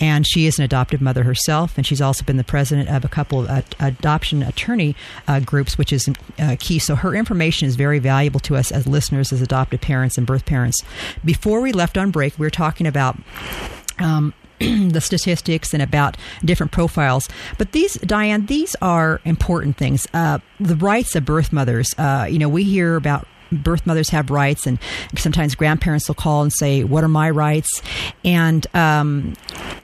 And 0.00 0.26
she 0.26 0.46
is 0.46 0.58
an 0.58 0.64
adoptive 0.64 1.02
mother 1.02 1.24
herself, 1.24 1.76
and 1.76 1.86
she's 1.86 2.00
also 2.00 2.24
been 2.24 2.38
the 2.38 2.53
president 2.54 2.88
of 2.88 3.04
a 3.04 3.08
couple 3.08 3.40
of 3.40 3.48
uh, 3.48 3.62
adoption 3.80 4.40
attorney 4.40 4.94
uh, 5.26 5.40
groups, 5.40 5.76
which 5.76 5.92
is 5.92 6.08
uh, 6.38 6.54
key. 6.60 6.78
So 6.78 6.94
her 6.94 7.12
information 7.12 7.66
is 7.66 7.74
very 7.74 7.98
valuable 7.98 8.38
to 8.38 8.54
us 8.54 8.70
as 8.70 8.86
listeners, 8.86 9.32
as 9.32 9.42
adoptive 9.42 9.80
parents 9.80 10.16
and 10.16 10.24
birth 10.24 10.46
parents. 10.46 10.80
Before 11.24 11.60
we 11.60 11.72
left 11.72 11.98
on 11.98 12.12
break, 12.12 12.38
we 12.38 12.46
were 12.46 12.50
talking 12.50 12.86
about. 12.86 13.18
Um, 13.98 14.34
the 14.60 15.00
statistics 15.00 15.74
and 15.74 15.82
about 15.82 16.16
different 16.44 16.70
profiles. 16.70 17.28
But 17.58 17.72
these, 17.72 17.94
Diane, 17.94 18.46
these 18.46 18.76
are 18.80 19.20
important 19.24 19.76
things. 19.76 20.06
Uh, 20.14 20.38
the 20.60 20.76
rights 20.76 21.16
of 21.16 21.24
birth 21.24 21.52
mothers. 21.52 21.92
Uh, 21.98 22.28
you 22.30 22.38
know, 22.38 22.48
we 22.48 22.62
hear 22.62 22.94
about 22.94 23.26
birth 23.52 23.86
mothers 23.86 24.10
have 24.10 24.30
rights, 24.30 24.66
and 24.66 24.78
sometimes 25.16 25.54
grandparents 25.54 26.08
will 26.08 26.14
call 26.14 26.42
and 26.42 26.52
say, 26.52 26.84
"What 26.84 27.04
are 27.04 27.08
my 27.08 27.30
rights?" 27.30 27.82
and 28.24 28.66
um, 28.74 29.34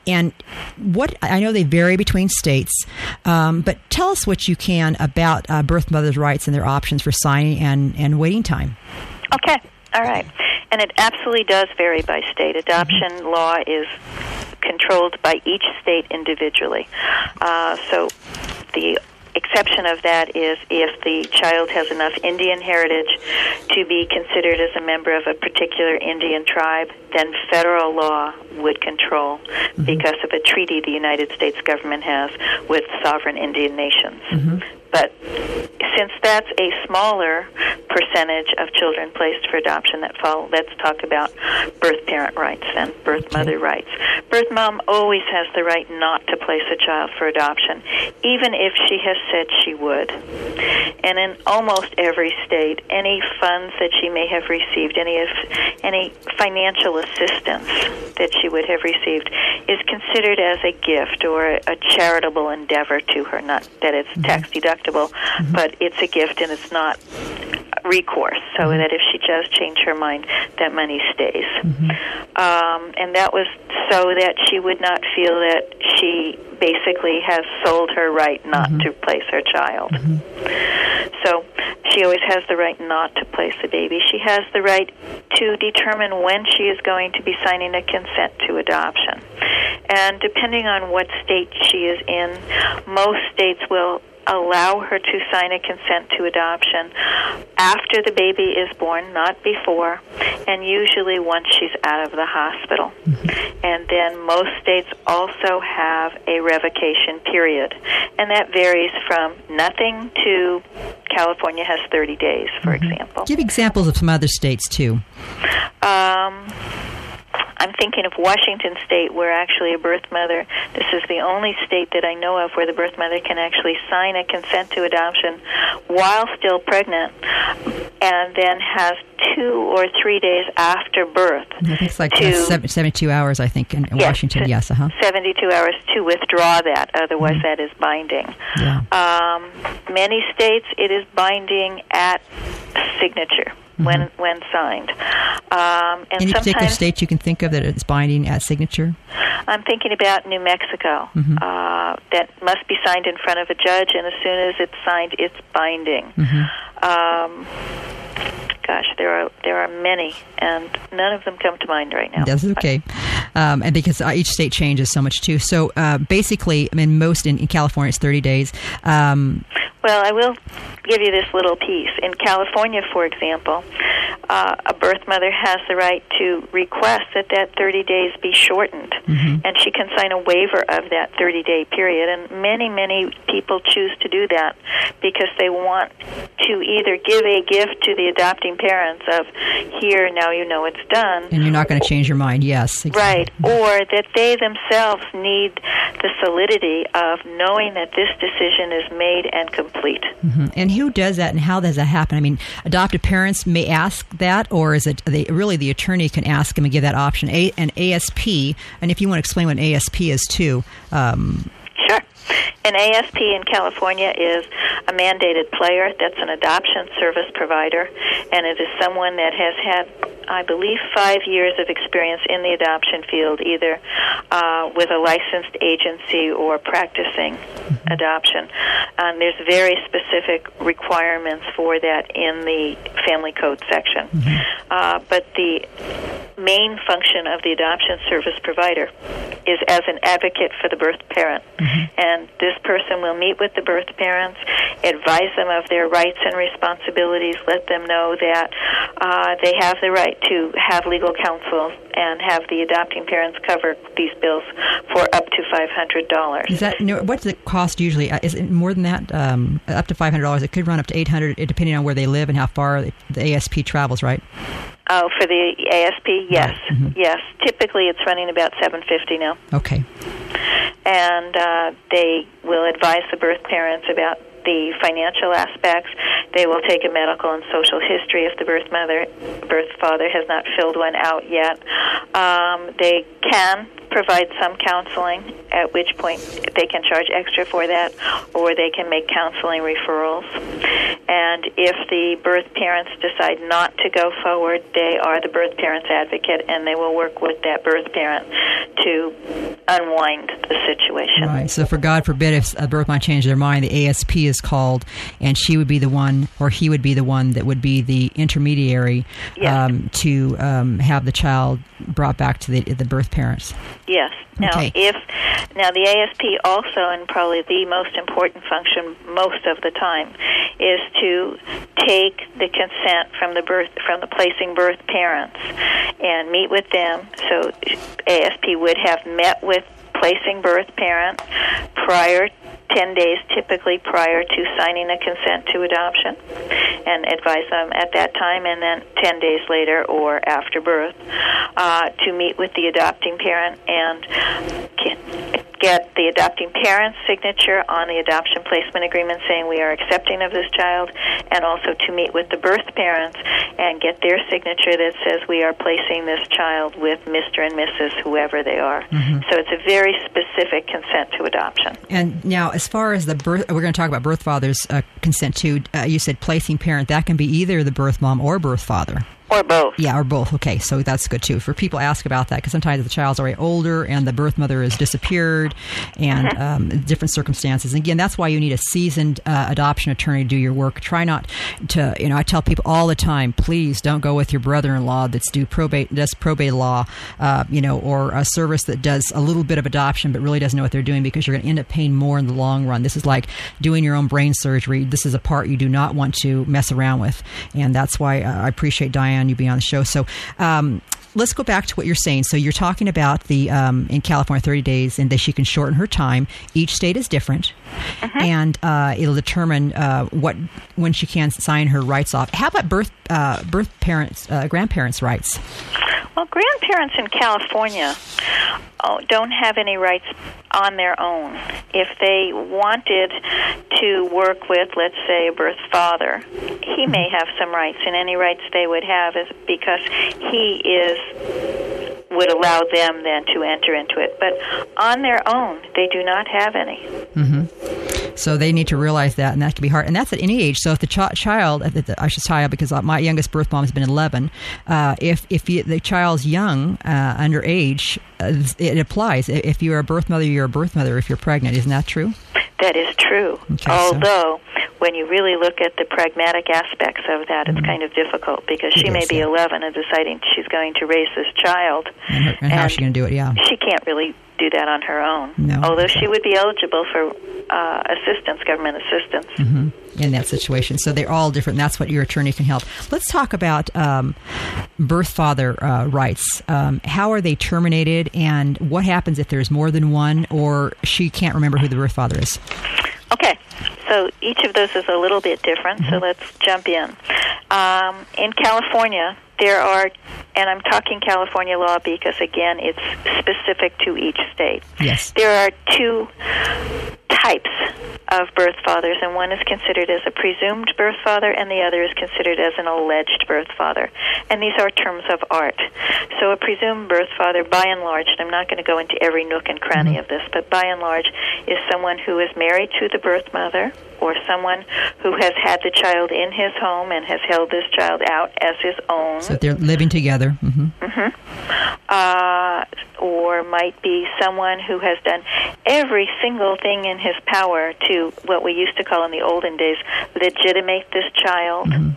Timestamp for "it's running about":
267.85-268.53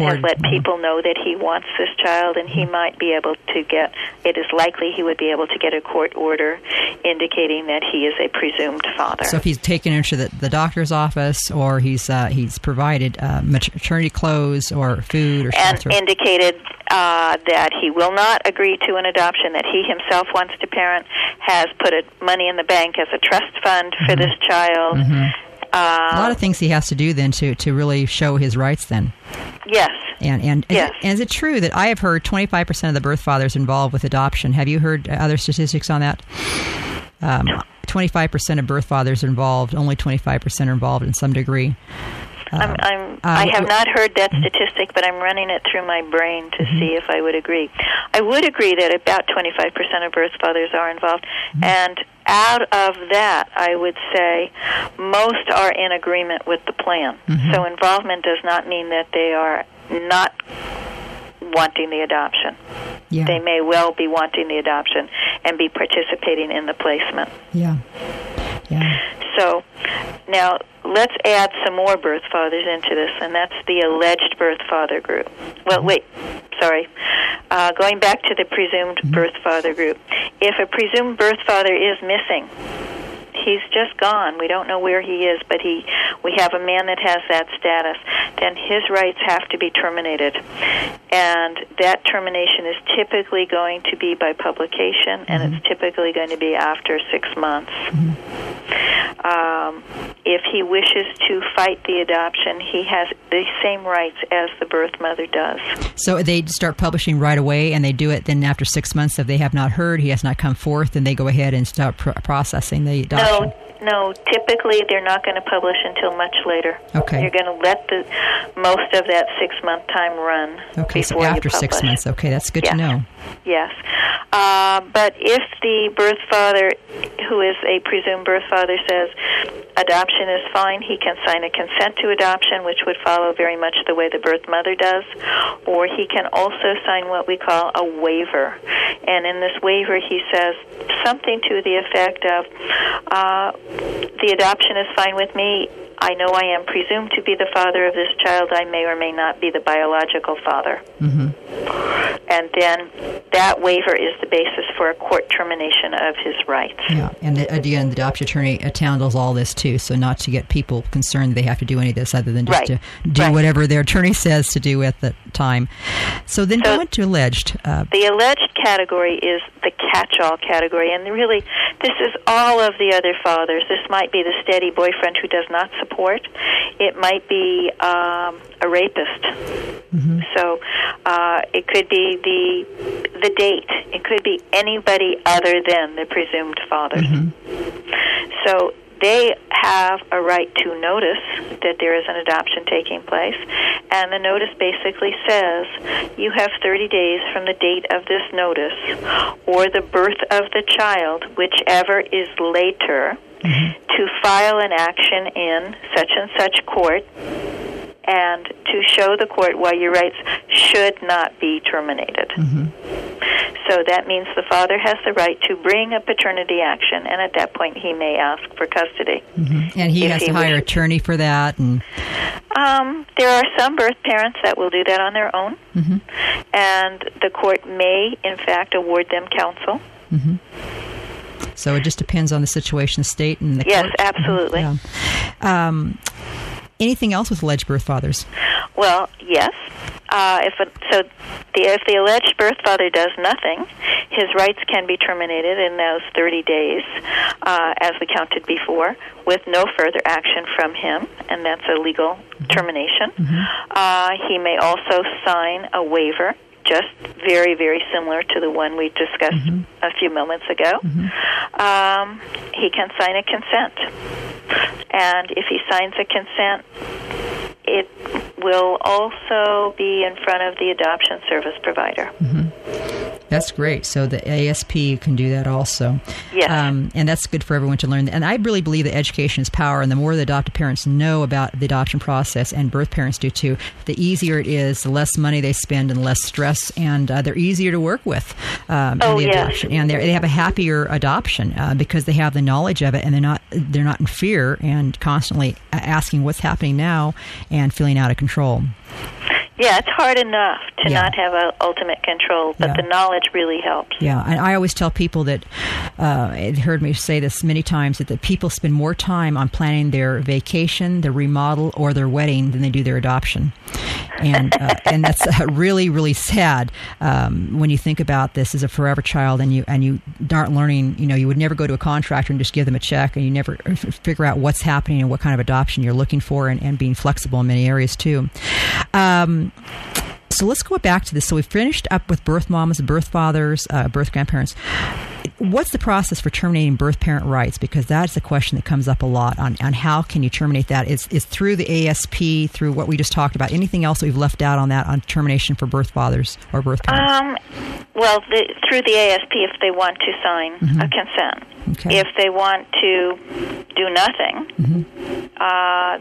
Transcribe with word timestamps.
has 0.00 0.18
let 0.20 0.38
Mhm. 0.38 0.50
people 0.50 0.78
know 0.78 1.00
that 1.00 1.16
he 1.22 1.36
wants 1.36 1.68
this 1.78 1.88
child 1.96 2.36
and 2.36 2.48
he 2.48 2.64
might 2.64 2.98
be 2.98 3.12
able 3.14 3.36
to 3.54 3.62
get 3.64 3.94
it 4.24 4.36
is 4.36 4.46
likely 4.52 4.90
he 4.92 5.02
would 5.02 5.16
be 5.16 5.30
able 5.30 5.46
to 5.46 5.58
get 5.58 5.72
a 5.74 5.80
court 5.80 6.12
order 6.16 6.58
indicating 7.04 7.66
that 7.66 7.82
he 7.92 8.06
is 8.06 8.14
a 8.20 8.28
presumed 8.28 8.86
father 8.96 9.24
So 9.24 9.36
if 9.36 9.44
he's 9.44 9.58
taken 9.58 9.92
her 9.92 10.02
to 10.02 10.16
the, 10.16 10.28
the 10.40 10.48
doctor's 10.48 10.90
office, 10.92 11.31
or 11.50 11.80
he's 11.80 12.08
uh, 12.10 12.26
he's 12.26 12.58
provided 12.58 13.16
uh, 13.20 13.40
maternity 13.44 14.10
clothes 14.10 14.70
or 14.72 15.02
food 15.02 15.46
or 15.46 15.50
and 15.56 15.80
shelter. 15.80 15.90
indicated 15.90 16.56
uh, 16.90 17.36
that 17.46 17.70
he 17.80 17.90
will 17.90 18.12
not 18.12 18.42
agree 18.44 18.76
to 18.86 18.96
an 18.96 19.06
adoption, 19.06 19.52
that 19.54 19.64
he 19.64 19.82
himself 19.88 20.26
wants 20.34 20.52
to 20.60 20.66
parent, 20.66 21.06
has 21.40 21.66
put 21.80 21.94
money 22.22 22.48
in 22.48 22.56
the 22.56 22.64
bank 22.64 22.98
as 22.98 23.08
a 23.14 23.18
trust 23.18 23.52
fund 23.64 23.94
for 24.06 24.14
this 24.16 24.32
child. 24.48 24.98
a 25.74 26.18
lot 26.20 26.30
of 26.30 26.36
things 26.36 26.58
he 26.58 26.68
has 26.68 26.86
to 26.88 26.94
do 26.94 27.14
then 27.14 27.30
to, 27.32 27.54
to 27.54 27.72
really 27.72 28.04
show 28.04 28.36
his 28.36 28.56
rights 28.56 28.84
then. 28.86 29.12
Yes. 29.66 29.90
And 30.20 30.42
and 30.42 30.66
is, 30.68 30.76
Yes. 30.76 30.90
it, 30.90 31.04
and 31.06 31.12
is 31.14 31.20
it 31.20 31.30
true 31.30 31.60
that 31.60 31.74
I 31.74 31.86
have 31.86 31.98
heard 32.00 32.24
25% 32.24 32.88
of 32.88 32.94
the 32.94 33.00
birth 33.00 33.20
fathers 33.20 33.56
involved 33.56 33.92
with 33.94 34.04
adoption? 34.04 34.52
Have 34.52 34.68
you 34.68 34.78
heard 34.78 35.08
uh, 35.08 35.12
other 35.12 35.36
statistics 35.38 35.88
on 35.88 36.00
that? 36.02 36.22
Um, 37.22 37.46
25% 37.86 38.58
of 38.58 38.66
birth 38.66 38.84
fathers 38.86 39.22
are 39.22 39.28
involved. 39.28 39.74
Only 39.74 39.96
25% 39.96 40.68
are 40.68 40.72
involved 40.72 41.04
in 41.04 41.14
some 41.14 41.32
degree. 41.32 41.76
I'm, 42.54 42.76
I'm, 42.80 43.20
I 43.24 43.48
have 43.52 43.66
not 43.66 43.88
heard 43.88 44.14
that 44.16 44.30
statistic, 44.30 44.92
but 44.92 45.06
I'm 45.06 45.14
running 45.22 45.48
it 45.48 45.62
through 45.70 45.86
my 45.86 46.02
brain 46.10 46.50
to 46.50 46.56
Mm-hmm. 46.62 46.78
see 46.78 46.94
if 46.94 47.04
I 47.08 47.22
would 47.22 47.34
agree. 47.34 47.70
I 48.12 48.20
would 48.20 48.44
agree 48.44 48.74
that 48.74 48.94
about 48.94 49.26
25% 49.26 50.06
of 50.06 50.12
birth 50.12 50.32
fathers 50.40 50.68
are 50.74 50.90
involved, 50.90 51.24
Mm-hmm. 51.54 51.64
and 51.64 52.00
out 52.26 52.62
of 52.62 52.94
that, 53.10 53.48
I 53.56 53.74
would 53.74 53.96
say 54.14 54.52
most 54.98 55.48
are 55.50 55.72
in 55.72 55.92
agreement 55.92 56.46
with 56.46 56.60
the 56.66 56.72
plan. 56.74 57.18
Mm-hmm. 57.26 57.52
So 57.54 57.64
involvement 57.64 58.22
does 58.22 58.38
not 58.44 58.68
mean 58.68 58.90
that 58.90 59.08
they 59.12 59.32
are 59.32 59.64
not 60.08 60.34
wanting 61.52 61.90
the 61.90 62.00
adoption. 62.00 62.56
Yeah. 63.10 63.26
They 63.26 63.38
may 63.38 63.60
well 63.60 63.92
be 63.92 64.08
wanting 64.08 64.48
the 64.48 64.58
adoption 64.58 65.08
and 65.44 65.58
be 65.58 65.68
participating 65.68 66.50
in 66.50 66.66
the 66.66 66.74
placement. 66.74 67.30
yeah. 67.52 67.78
Yeah. 68.70 68.98
So 69.38 69.62
now 70.28 70.58
let's 70.84 71.14
add 71.24 71.50
some 71.64 71.74
more 71.76 71.96
birth 71.96 72.22
fathers 72.30 72.66
into 72.66 72.94
this, 72.94 73.10
and 73.20 73.34
that's 73.34 73.54
the 73.66 73.80
alleged 73.80 74.36
birth 74.38 74.60
father 74.68 75.00
group. 75.00 75.30
Well, 75.66 75.82
wait, 75.82 76.04
sorry. 76.60 76.88
Uh, 77.50 77.72
going 77.72 77.98
back 77.98 78.22
to 78.22 78.34
the 78.34 78.44
presumed 78.44 79.00
birth 79.12 79.34
father 79.44 79.74
group. 79.74 79.98
If 80.40 80.54
a 80.58 80.66
presumed 80.66 81.18
birth 81.18 81.40
father 81.46 81.74
is 81.74 81.98
missing, 82.02 82.48
he's 83.44 83.62
just 83.72 83.96
gone. 83.98 84.38
We 84.38 84.48
don't 84.48 84.68
know 84.68 84.78
where 84.78 85.02
he 85.02 85.26
is, 85.26 85.40
but 85.48 85.60
he 85.60 85.84
we 86.24 86.34
have 86.36 86.54
a 86.54 86.64
man 86.64 86.86
that 86.86 86.98
has 86.98 87.18
that 87.28 87.46
status. 87.58 87.98
Then 88.38 88.56
his 88.56 88.88
rights 88.90 89.18
have 89.26 89.48
to 89.50 89.58
be 89.58 89.70
terminated, 89.70 90.36
and 91.10 91.58
that 91.78 92.02
termination 92.04 92.66
is 92.66 92.76
typically 92.96 93.46
going 93.46 93.82
to 93.90 93.96
be 93.96 94.14
by 94.14 94.32
publication, 94.32 95.26
and 95.28 95.54
it's 95.54 95.68
typically 95.68 96.12
going 96.12 96.30
to 96.30 96.38
be 96.38 96.54
after 96.54 96.98
six 97.10 97.28
months. 97.36 97.72
Um, 99.24 99.84
if 100.24 100.42
he 100.50 100.62
wishes 100.62 101.06
to 101.28 101.40
fight 101.54 101.82
the 101.84 102.00
adoption, 102.00 102.60
he 102.60 102.82
has 102.84 103.08
the 103.30 103.44
same 103.62 103.84
rights 103.84 104.16
as 104.30 104.50
the 104.58 104.66
birth 104.66 104.92
mother 105.00 105.26
does. 105.26 105.60
So 105.96 106.22
they 106.22 106.44
start 106.46 106.76
publishing 106.76 107.18
right 107.18 107.38
away, 107.38 107.72
and 107.72 107.84
they 107.84 107.92
do 107.92 108.10
it. 108.10 108.24
Then 108.24 108.42
after 108.42 108.64
six 108.64 108.94
months, 108.94 109.18
if 109.18 109.26
they 109.26 109.36
have 109.36 109.54
not 109.54 109.72
heard, 109.72 110.00
he 110.00 110.08
has 110.08 110.24
not 110.24 110.38
come 110.38 110.54
forth, 110.54 110.92
then 110.92 111.04
they 111.04 111.14
go 111.14 111.28
ahead 111.28 111.54
and 111.54 111.68
start 111.68 111.96
pr- 111.98 112.10
processing 112.24 112.84
the 112.84 113.02
adoption. 113.02 113.28
No, 113.28 113.31
so 113.32 113.61
no. 113.82 114.12
Typically, 114.32 114.82
they're 114.88 115.04
not 115.04 115.24
going 115.24 115.34
to 115.34 115.42
publish 115.42 115.76
until 115.84 116.16
much 116.16 116.34
later. 116.46 116.78
Okay. 116.94 117.20
You're 117.20 117.30
going 117.30 117.46
to 117.46 117.58
let 117.62 117.86
the 117.88 118.04
most 118.56 118.92
of 118.94 119.06
that 119.06 119.26
six 119.40 119.54
month 119.62 119.86
time 119.88 120.18
run. 120.18 120.60
Okay, 120.78 121.02
so 121.02 121.22
after 121.22 121.48
six 121.48 121.82
months. 121.82 122.06
Okay, 122.06 122.30
that's 122.30 122.50
good 122.50 122.64
to 122.64 122.76
know. 122.76 123.02
Yes. 123.44 123.70
Uh, 124.32 124.80
but 124.92 125.14
if 125.18 125.42
the 125.60 125.92
birth 125.94 126.18
father, 126.30 126.72
who 127.28 127.40
is 127.42 127.56
a 127.68 127.80
presumed 127.84 128.24
birth 128.24 128.44
father, 128.48 128.76
says 128.88 129.10
adoption 129.76 130.28
is 130.28 130.40
fine, 130.52 130.80
he 130.80 130.96
can 130.96 131.16
sign 131.26 131.44
a 131.44 131.50
consent 131.50 131.96
to 132.00 132.08
adoption, 132.10 132.64
which 132.64 132.78
would 132.86 132.96
follow 133.04 133.32
very 133.34 133.56
much 133.56 133.76
the 133.86 133.94
way 133.94 134.08
the 134.08 134.18
birth 134.18 134.48
mother 134.48 134.74
does, 134.74 135.04
or 135.66 135.86
he 135.86 136.06
can 136.06 136.26
also 136.32 136.74
sign 136.84 137.08
what 137.08 137.28
we 137.28 137.36
call 137.36 137.70
a 137.74 137.84
waiver. 137.84 138.56
And 139.06 139.26
in 139.26 139.40
this 139.40 139.60
waiver, 139.62 139.98
he 140.00 140.22
says 140.32 140.54
something 141.04 141.40
to 141.48 141.62
the 141.62 141.76
effect 141.76 142.24
of 142.24 142.46
uh, 143.12 143.52
the 144.22 144.32
adoption 144.32 144.76
is 144.76 144.86
fine 144.94 145.14
with 145.14 145.34
me. 145.34 145.68
I 145.98 146.14
know 146.14 146.26
I 146.32 146.44
am 146.58 146.64
presumed 146.64 147.10
to 147.16 147.22
be 147.22 147.34
the 147.34 147.48
father 147.54 147.86
of 147.86 147.94
this 147.94 148.08
child. 148.24 148.50
I 148.52 148.64
may 148.64 148.84
or 148.84 148.96
may 148.96 149.12
not 149.12 149.40
be 149.40 149.50
the 149.50 149.60
biological 149.60 150.36
father 150.44 150.80
and 152.28 152.48
then 152.58 152.90
that 153.32 153.60
waiver 153.60 153.94
is 153.94 154.14
the 154.20 154.26
basis 154.26 154.64
for 154.76 154.90
a 154.90 154.94
court 154.94 155.28
termination 155.28 155.92
of 155.94 156.14
his 156.24 156.34
rights. 156.48 156.78
Yeah, 156.88 157.10
and 157.20 157.36
the, 157.36 157.52
again, 157.54 157.88
the 157.88 157.92
adoption 157.94 158.24
attorney 158.24 158.58
handles 158.78 159.14
all 159.14 159.34
this 159.34 159.52
too, 159.54 159.78
so 159.78 159.94
not 159.94 160.18
to 160.20 160.30
get 160.30 160.48
people 160.48 160.82
concerned 160.90 161.34
they 161.34 161.42
have 161.42 161.58
to 161.58 161.64
do 161.64 161.78
any 161.78 161.90
of 161.90 161.94
this 161.94 162.14
other 162.14 162.32
than 162.32 162.46
just 162.46 162.58
Right. 162.58 162.66
to 162.66 162.80
do 163.08 163.22
Right. 163.22 163.32
whatever 163.32 163.66
their 163.66 163.80
attorney 163.80 164.12
says 164.12 164.48
to 164.48 164.60
do 164.60 164.82
at 164.82 165.00
the 165.00 165.14
time. 165.32 165.68
So 166.26 166.44
then 166.44 166.62
So- 166.64 166.76
go 166.76 166.80
into 166.82 167.02
alleged. 167.04 167.56
Uh, 167.64 167.84
The 167.92 168.06
alleged 168.06 168.48
category 168.64 169.16
is 169.16 169.42
the 169.62 169.70
catch-all 169.92 170.36
category, 170.38 170.92
and 170.92 171.04
really, 171.12 171.42
this 171.82 171.92
is 172.00 172.12
all 172.26 172.60
of 172.60 172.74
the 172.78 172.94
other 172.94 173.14
fathers. 173.22 173.62
This 173.68 173.78
might 173.90 174.10
be 174.10 174.22
the 174.22 174.32
steady 174.42 174.70
boyfriend 174.70 175.16
who 175.20 175.28
does 175.28 175.44
not 175.50 175.70
support. 175.82 176.22
It 176.78 176.96
might 176.96 177.28
be 177.28 177.70
um, 177.80 178.40
a 178.62 178.68
rapist. 178.68 179.22
So 180.36 180.58
uh, 181.04 181.42
it 181.52 181.66
could 181.66 181.88
be 181.88 182.16
the 182.22 182.64
the 183.22 183.30
date. 183.36 183.68
It 183.92 184.02
could 184.04 184.22
be 184.22 184.40
anybody 184.52 185.16
other 185.26 185.60
than 185.66 185.96
the 185.96 186.06
presumed 186.08 186.58
fathers. 186.68 187.04
So 188.46 188.72
they 189.02 189.34
have 189.50 190.00
a 190.10 190.20
right 190.20 190.52
to 190.62 190.80
notice 190.80 191.22
that 191.62 191.76
there 191.78 191.98
is 191.98 192.04
an 192.08 192.16
adoption 192.16 192.64
taking 192.66 193.02
place, 193.02 193.36
and 193.90 194.12
the 194.12 194.18
notice 194.18 194.48
basically 194.58 195.12
says 195.28 195.66
you 196.16 196.30
have 196.30 196.50
30 196.62 196.88
days 196.88 197.20
from 197.32 197.44
the 197.44 197.54
date 197.54 197.84
of 197.90 198.04
this 198.06 198.22
notice 198.32 198.78
or 199.46 199.68
the 199.68 199.82
birth 199.82 200.20
of 200.30 200.50
the 200.52 200.62
child, 200.78 201.24
whichever 201.36 202.00
is 202.00 202.28
later, 202.38 203.18
to 203.42 204.08
file 204.22 204.58
an 204.58 204.72
action 204.72 205.26
in 205.34 205.76
such 205.96 206.10
and 206.16 206.30
such 206.38 206.66
court 206.66 207.04
and 208.04 208.46
to 208.46 208.82
show 208.86 209.16
the 209.16 209.26
court 209.26 209.56
why 209.58 209.72
your 209.72 209.92
rights 209.92 210.16
should 210.48 211.00
not 211.02 211.38
be 211.40 211.60
terminated. 211.60 212.28
Mm-hmm. 212.36 212.66
So 213.68 213.84
that 213.86 214.08
means 214.08 214.26
the 214.34 214.42
father 214.50 214.76
has 214.76 214.96
the 215.04 215.12
right 215.12 215.40
to 215.42 215.56
bring 215.56 215.92
a 215.92 216.00
paternity 216.00 216.60
action, 216.60 217.06
and 217.06 217.20
at 217.20 217.32
that 217.34 217.54
point 217.54 217.78
he 217.78 217.92
may 217.92 218.16
ask 218.16 218.42
for 218.56 218.66
custody. 218.66 219.22
Mm-hmm. 219.38 219.78
and 219.78 219.92
he 219.92 220.02
has 220.06 220.20
he 220.20 220.28
to 220.28 220.32
hire 220.32 220.54
an 220.54 220.58
attorney 220.60 220.98
for 220.98 221.16
that, 221.16 221.58
and 221.58 221.80
Um, 222.56 223.06
there 223.16 223.30
are 223.30 223.44
some 223.56 223.76
birth 223.76 223.96
parents 224.04 224.38
that 224.44 224.58
will 224.58 224.68
do 224.68 224.84
that 224.84 225.00
on 225.00 225.14
their 225.14 225.34
own, 225.34 225.56
mm-hmm. 225.74 225.98
and 226.52 227.10
the 227.22 227.30
court 227.30 227.66
may, 227.66 228.16
in 228.24 228.36
fact, 228.36 228.74
award 228.74 229.06
them 229.10 229.26
counsel. 229.28 229.80
So 231.54 231.74
it 231.76 231.84
just 231.84 231.98
depends 231.98 232.32
on 232.32 232.40
the 232.40 232.46
situation, 232.46 233.00
the 233.00 233.04
state, 233.04 233.40
and 233.40 233.60
the 233.60 233.64
Yes, 233.66 233.82
court. 233.84 233.94
absolutely. 233.98 234.60
Yeah. 234.60 234.76
Um, 235.40 235.98
anything 236.80 237.12
else 237.12 237.30
with 237.30 237.42
alleged 237.42 237.66
birth 237.66 237.82
fathers? 237.82 238.26
Well, 238.76 239.08
yes. 239.26 239.52
Uh, 240.08 240.40
if 240.42 240.54
a, 240.60 240.70
so, 240.92 241.02
the, 241.54 241.62
if 241.62 241.80
the 241.86 241.96
alleged 241.96 242.34
birth 242.36 242.56
father 242.64 242.90
does 242.90 243.10
nothing, 243.18 243.64
his 244.10 244.28
rights 244.36 244.58
can 244.68 244.86
be 244.86 244.96
terminated 244.98 245.58
in 245.58 245.78
those 245.78 246.02
30 246.14 246.42
days, 246.42 246.82
uh, 247.42 247.72
as 247.80 247.92
we 247.98 248.06
counted 248.06 248.44
before, 248.44 248.94
with 249.26 249.40
no 249.46 249.64
further 249.78 250.00
action 250.04 250.44
from 250.54 250.74
him, 250.74 251.06
and 251.30 251.44
that's 251.46 251.62
a 251.74 251.80
legal 251.80 252.18
termination. 252.50 253.10
Uh, 253.70 254.10
he 254.28 254.36
may 254.38 254.58
also 254.60 255.02
sign 255.24 255.66
a 255.72 255.82
waiver. 255.82 256.34
Just 256.64 256.88
very, 257.26 257.54
very 257.54 257.82
similar 257.92 258.22
to 258.22 258.40
the 258.40 258.50
one 258.50 258.76
we 258.76 258.88
discussed 258.90 259.32
mm-hmm. 259.32 259.84
a 259.84 259.90
few 259.98 260.10
moments 260.12 260.46
ago. 260.48 260.78
Mm-hmm. 260.82 261.60
Um, 261.60 262.20
he 262.54 262.70
can 262.70 262.88
sign 262.98 263.16
a 263.16 263.22
consent. 263.22 263.74
And 264.90 265.30
if 265.30 265.46
he 265.48 265.58
signs 265.70 265.94
a 265.98 266.04
consent, 266.04 266.64
it 267.64 267.88
will 268.42 268.78
also 268.80 269.74
be 269.76 270.04
in 270.04 270.16
front 270.24 270.42
of 270.42 270.58
the 270.58 270.70
adoption 270.70 271.20
service 271.28 271.58
provider. 271.62 272.10
Mm-hmm. 272.20 273.11
That's 273.32 273.50
great. 273.50 273.86
So 273.86 274.06
the 274.06 274.20
ASP 274.28 275.00
can 275.00 275.16
do 275.16 275.30
that 275.30 275.46
also. 275.46 275.98
Yes. 276.34 276.50
Um, 276.50 276.90
and 276.94 277.08
that's 277.08 277.26
good 277.26 277.42
for 277.42 277.54
everyone 277.56 277.78
to 277.78 277.86
learn. 277.86 278.08
And 278.10 278.24
I 278.26 278.36
really 278.36 278.60
believe 278.60 278.84
that 278.84 278.94
education 278.94 279.40
is 279.40 279.48
power. 279.48 279.80
And 279.80 279.90
the 279.90 279.96
more 279.96 280.14
the 280.14 280.20
adoptive 280.22 280.52
parents 280.54 280.86
know 280.86 281.22
about 281.22 281.58
the 281.58 281.64
adoption 281.64 281.98
process, 281.98 282.52
and 282.52 282.70
birth 282.70 282.90
parents 282.90 283.16
do 283.16 283.30
too, 283.30 283.56
the 283.86 284.00
easier 284.02 284.38
it 284.38 284.46
is, 284.46 284.82
the 284.82 284.90
less 284.90 285.16
money 285.16 285.40
they 285.40 285.54
spend, 285.54 285.90
and 285.90 286.04
less 286.04 286.22
stress, 286.22 286.70
and 286.76 287.10
uh, 287.10 287.22
they're 287.22 287.38
easier 287.38 287.70
to 287.72 287.80
work 287.80 288.04
with. 288.04 288.34
Um, 288.68 289.00
Oh, 289.02 289.12
in 289.12 289.16
the 289.16 289.32
yes. 289.32 289.34
adoption. 289.46 289.72
And 289.72 289.88
they're- 289.90 290.12
have 290.12 290.24
a 290.24 290.28
happier 290.28 290.84
adoption 290.90 291.54
uh, 291.56 291.72
because 291.72 292.04
they 292.04 292.12
have 292.12 292.34
the 292.34 292.42
knowledge 292.42 292.82
of 292.82 292.94
it, 292.94 293.02
and 293.02 293.14
they're 293.14 293.20
not 293.22 293.40
they're 293.50 293.82
not 293.84 293.98
in 293.98 294.04
fear 294.06 294.58
and 294.60 295.00
constantly 295.00 295.56
asking 295.72 296.22
what's 296.22 296.40
happening 296.40 296.76
now 296.76 297.14
and 297.50 297.72
feeling 297.72 297.96
out 297.96 298.10
of 298.10 298.18
control. 298.18 298.62
Yeah, 299.58 299.78
it's 299.78 299.88
hard 299.88 300.18
enough 300.18 300.60
to 300.78 300.90
Yeah. 300.90 301.02
not 301.02 301.14
have 301.14 301.34
a 301.34 301.52
ultimate 301.60 302.02
control, 302.02 302.54
but 302.58 302.68
Yeah. 302.70 302.76
the 302.76 302.88
knowledge 302.88 303.24
really 303.34 303.60
helps. 303.60 303.94
Yeah, 304.00 304.22
and 304.26 304.40
I 304.40 304.54
always 304.54 304.72
tell 304.74 304.90
people 304.90 305.24
that 305.24 305.44
uh, 305.98 306.30
it 306.34 306.58
heard 306.58 306.80
me 306.82 306.92
say 306.94 307.20
this 307.20 307.44
many 307.44 307.62
times 307.62 307.98
that 307.98 308.06
the 308.08 308.16
people 308.16 308.48
spend 308.50 308.72
more 308.74 308.94
time 308.94 309.36
on 309.36 309.48
planning 309.50 309.90
their 309.90 310.20
vacation, 310.20 311.02
their 311.02 311.12
remodel, 311.12 311.72
or 311.76 311.92
their 311.92 312.08
wedding 312.08 312.52
than 312.52 312.62
they 312.62 312.70
do 312.70 312.82
their 312.82 312.96
adoption, 312.96 313.52
and 314.20 314.56
uh, 314.60 314.74
and 314.86 315.04
that's 315.04 315.24
uh, 315.26 315.46
really 315.52 315.88
really 315.90 316.14
sad 316.14 316.72
um, 317.00 317.58
when 317.58 317.68
you 317.70 317.76
think 317.78 318.00
about 318.00 318.32
this 318.34 318.54
as 318.54 318.62
a 318.62 318.68
forever 318.68 319.02
child 319.02 319.40
and 319.40 319.52
you 319.52 319.64
and 319.68 319.84
you 319.84 320.00
aren't 320.32 320.52
learning. 320.54 320.96
You 320.98 321.06
know, 321.06 321.14
you 321.14 321.28
would 321.28 321.36
never 321.36 321.54
go 321.54 321.66
to 321.66 321.74
a 321.74 321.78
contractor 321.78 322.32
and 322.32 322.40
just 322.40 322.54
give 322.54 322.64
them 322.64 322.74
a 322.74 322.80
check, 322.80 323.16
and 323.16 323.24
you 323.24 323.30
never 323.30 323.58
f- 323.66 323.78
figure 324.02 324.24
out 324.24 324.38
what's 324.38 324.62
happening 324.62 325.00
and 325.02 325.10
what 325.10 325.20
kind 325.20 325.34
of 325.34 325.40
adoption 325.40 325.82
you're 325.82 325.92
looking 325.92 326.20
for, 326.20 326.48
and, 326.48 326.60
and 326.62 326.78
being 326.78 326.94
flexible 326.94 327.40
in 327.40 327.46
many 327.46 327.68
areas 327.68 327.94
too. 327.96 328.30
Um, 328.94 329.41
so 330.30 330.46
let's 330.46 330.62
go 330.62 330.78
back 330.78 331.04
to 331.06 331.14
this. 331.14 331.26
So 331.26 331.36
we 331.36 331.42
finished 331.42 331.86
up 331.90 332.08
with 332.08 332.24
birth 332.24 332.48
moms, 332.50 332.80
birth 332.80 333.08
fathers, 333.08 333.66
uh, 333.70 333.88
birth 333.88 334.12
grandparents. 334.12 334.54
What's 335.38 335.70
the 335.70 335.78
process 335.78 336.20
for 336.20 336.30
terminating 336.30 336.76
birth 336.76 337.00
parent 337.00 337.26
rights? 337.26 337.58
Because 337.58 337.86
that's 337.86 338.16
a 338.16 338.20
question 338.20 338.56
that 338.56 338.64
comes 338.64 338.88
up 338.88 339.02
a 339.02 339.06
lot 339.06 339.38
on, 339.38 339.56
on 339.62 339.72
how 339.72 340.02
can 340.02 340.22
you 340.22 340.30
terminate 340.30 340.68
that? 340.68 340.88
Is 340.88 341.06
is 341.08 341.24
through 341.24 341.56
the 341.56 341.88
ASP, 341.88 342.50
through 342.50 342.72
what 342.72 342.88
we 342.88 342.96
just 342.96 343.12
talked 343.12 343.34
about? 343.36 343.52
Anything 343.52 343.84
else 343.84 344.02
we've 344.02 344.16
left 344.16 344.42
out 344.42 344.58
on 344.58 344.68
that 344.70 344.86
on 344.86 345.00
termination 345.02 345.54
for 345.56 345.66
birth 345.66 345.90
fathers 345.90 346.38
or 346.52 346.62
birth 346.62 346.82
parents? 346.82 347.12
Um, 347.12 347.36
well, 347.94 348.20
the, 348.30 348.54
through 348.68 348.82
the 348.82 348.96
ASP, 348.96 349.32
if 349.34 349.60
they 349.60 349.70
want 349.70 349.98
to 349.98 350.12
sign 350.22 350.52
Mm-hmm. 350.62 350.80
a 350.80 350.88
consent, 350.88 351.44
Okay. 351.78 351.98
if 351.98 352.06
they 352.16 352.28
want 352.30 352.66
to 352.80 353.16
do 353.76 353.90
nothing, 353.90 354.46
Mm-hmm. 354.58 355.26
uh, 355.40 355.98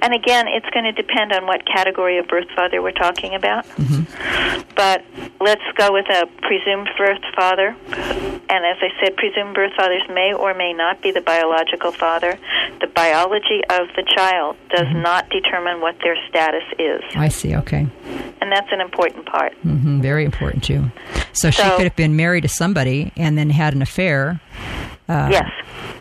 and 0.00 0.14
again, 0.14 0.46
it's 0.48 0.68
going 0.70 0.84
to 0.84 0.92
depend 0.92 1.32
on 1.32 1.46
what 1.46 1.66
category 1.66 2.18
of 2.18 2.26
birth 2.28 2.46
father 2.54 2.80
we're 2.80 2.92
talking 2.92 3.34
about. 3.34 3.64
Mm-hmm. 3.66 4.62
But 4.76 5.04
let's 5.40 5.62
go 5.76 5.92
with 5.92 6.06
a 6.08 6.26
presumed 6.42 6.88
birth 6.96 7.22
father. 7.36 7.74
And 7.90 8.64
as 8.64 8.76
I 8.80 8.88
said, 9.00 9.16
presumed 9.16 9.54
birth 9.54 9.72
fathers 9.76 10.02
may 10.08 10.32
or 10.32 10.54
may 10.54 10.72
not 10.72 11.02
be 11.02 11.10
the 11.10 11.20
biological 11.20 11.92
father. 11.92 12.38
The 12.80 12.86
biology 12.86 13.60
of 13.70 13.88
the 13.96 14.04
child 14.16 14.56
does 14.70 14.86
Mm-hmm. 14.86 15.02
not 15.02 15.28
determine 15.30 15.80
what 15.80 15.96
their 16.02 16.16
status 16.28 16.64
is, 16.78 17.02
I 17.14 17.28
see. 17.28 17.54
Okay. 17.56 17.86
and 18.40 18.50
that's 18.52 18.70
an 18.72 18.80
important 18.80 19.26
part. 19.26 19.52
hmm 19.58 20.00
Very 20.00 20.24
important 20.24 20.64
too. 20.64 20.90
So, 21.32 21.50
she 21.50 21.62
could 21.62 21.82
have 21.84 21.96
been 21.96 22.16
married 22.16 22.42
to 22.42 22.48
somebody 22.48 23.12
and 23.16 23.36
then 23.38 23.50
had 23.50 23.74
an 23.74 23.82
affair. 23.82 24.40
Uh, 25.08 25.28
yes. 25.30 25.50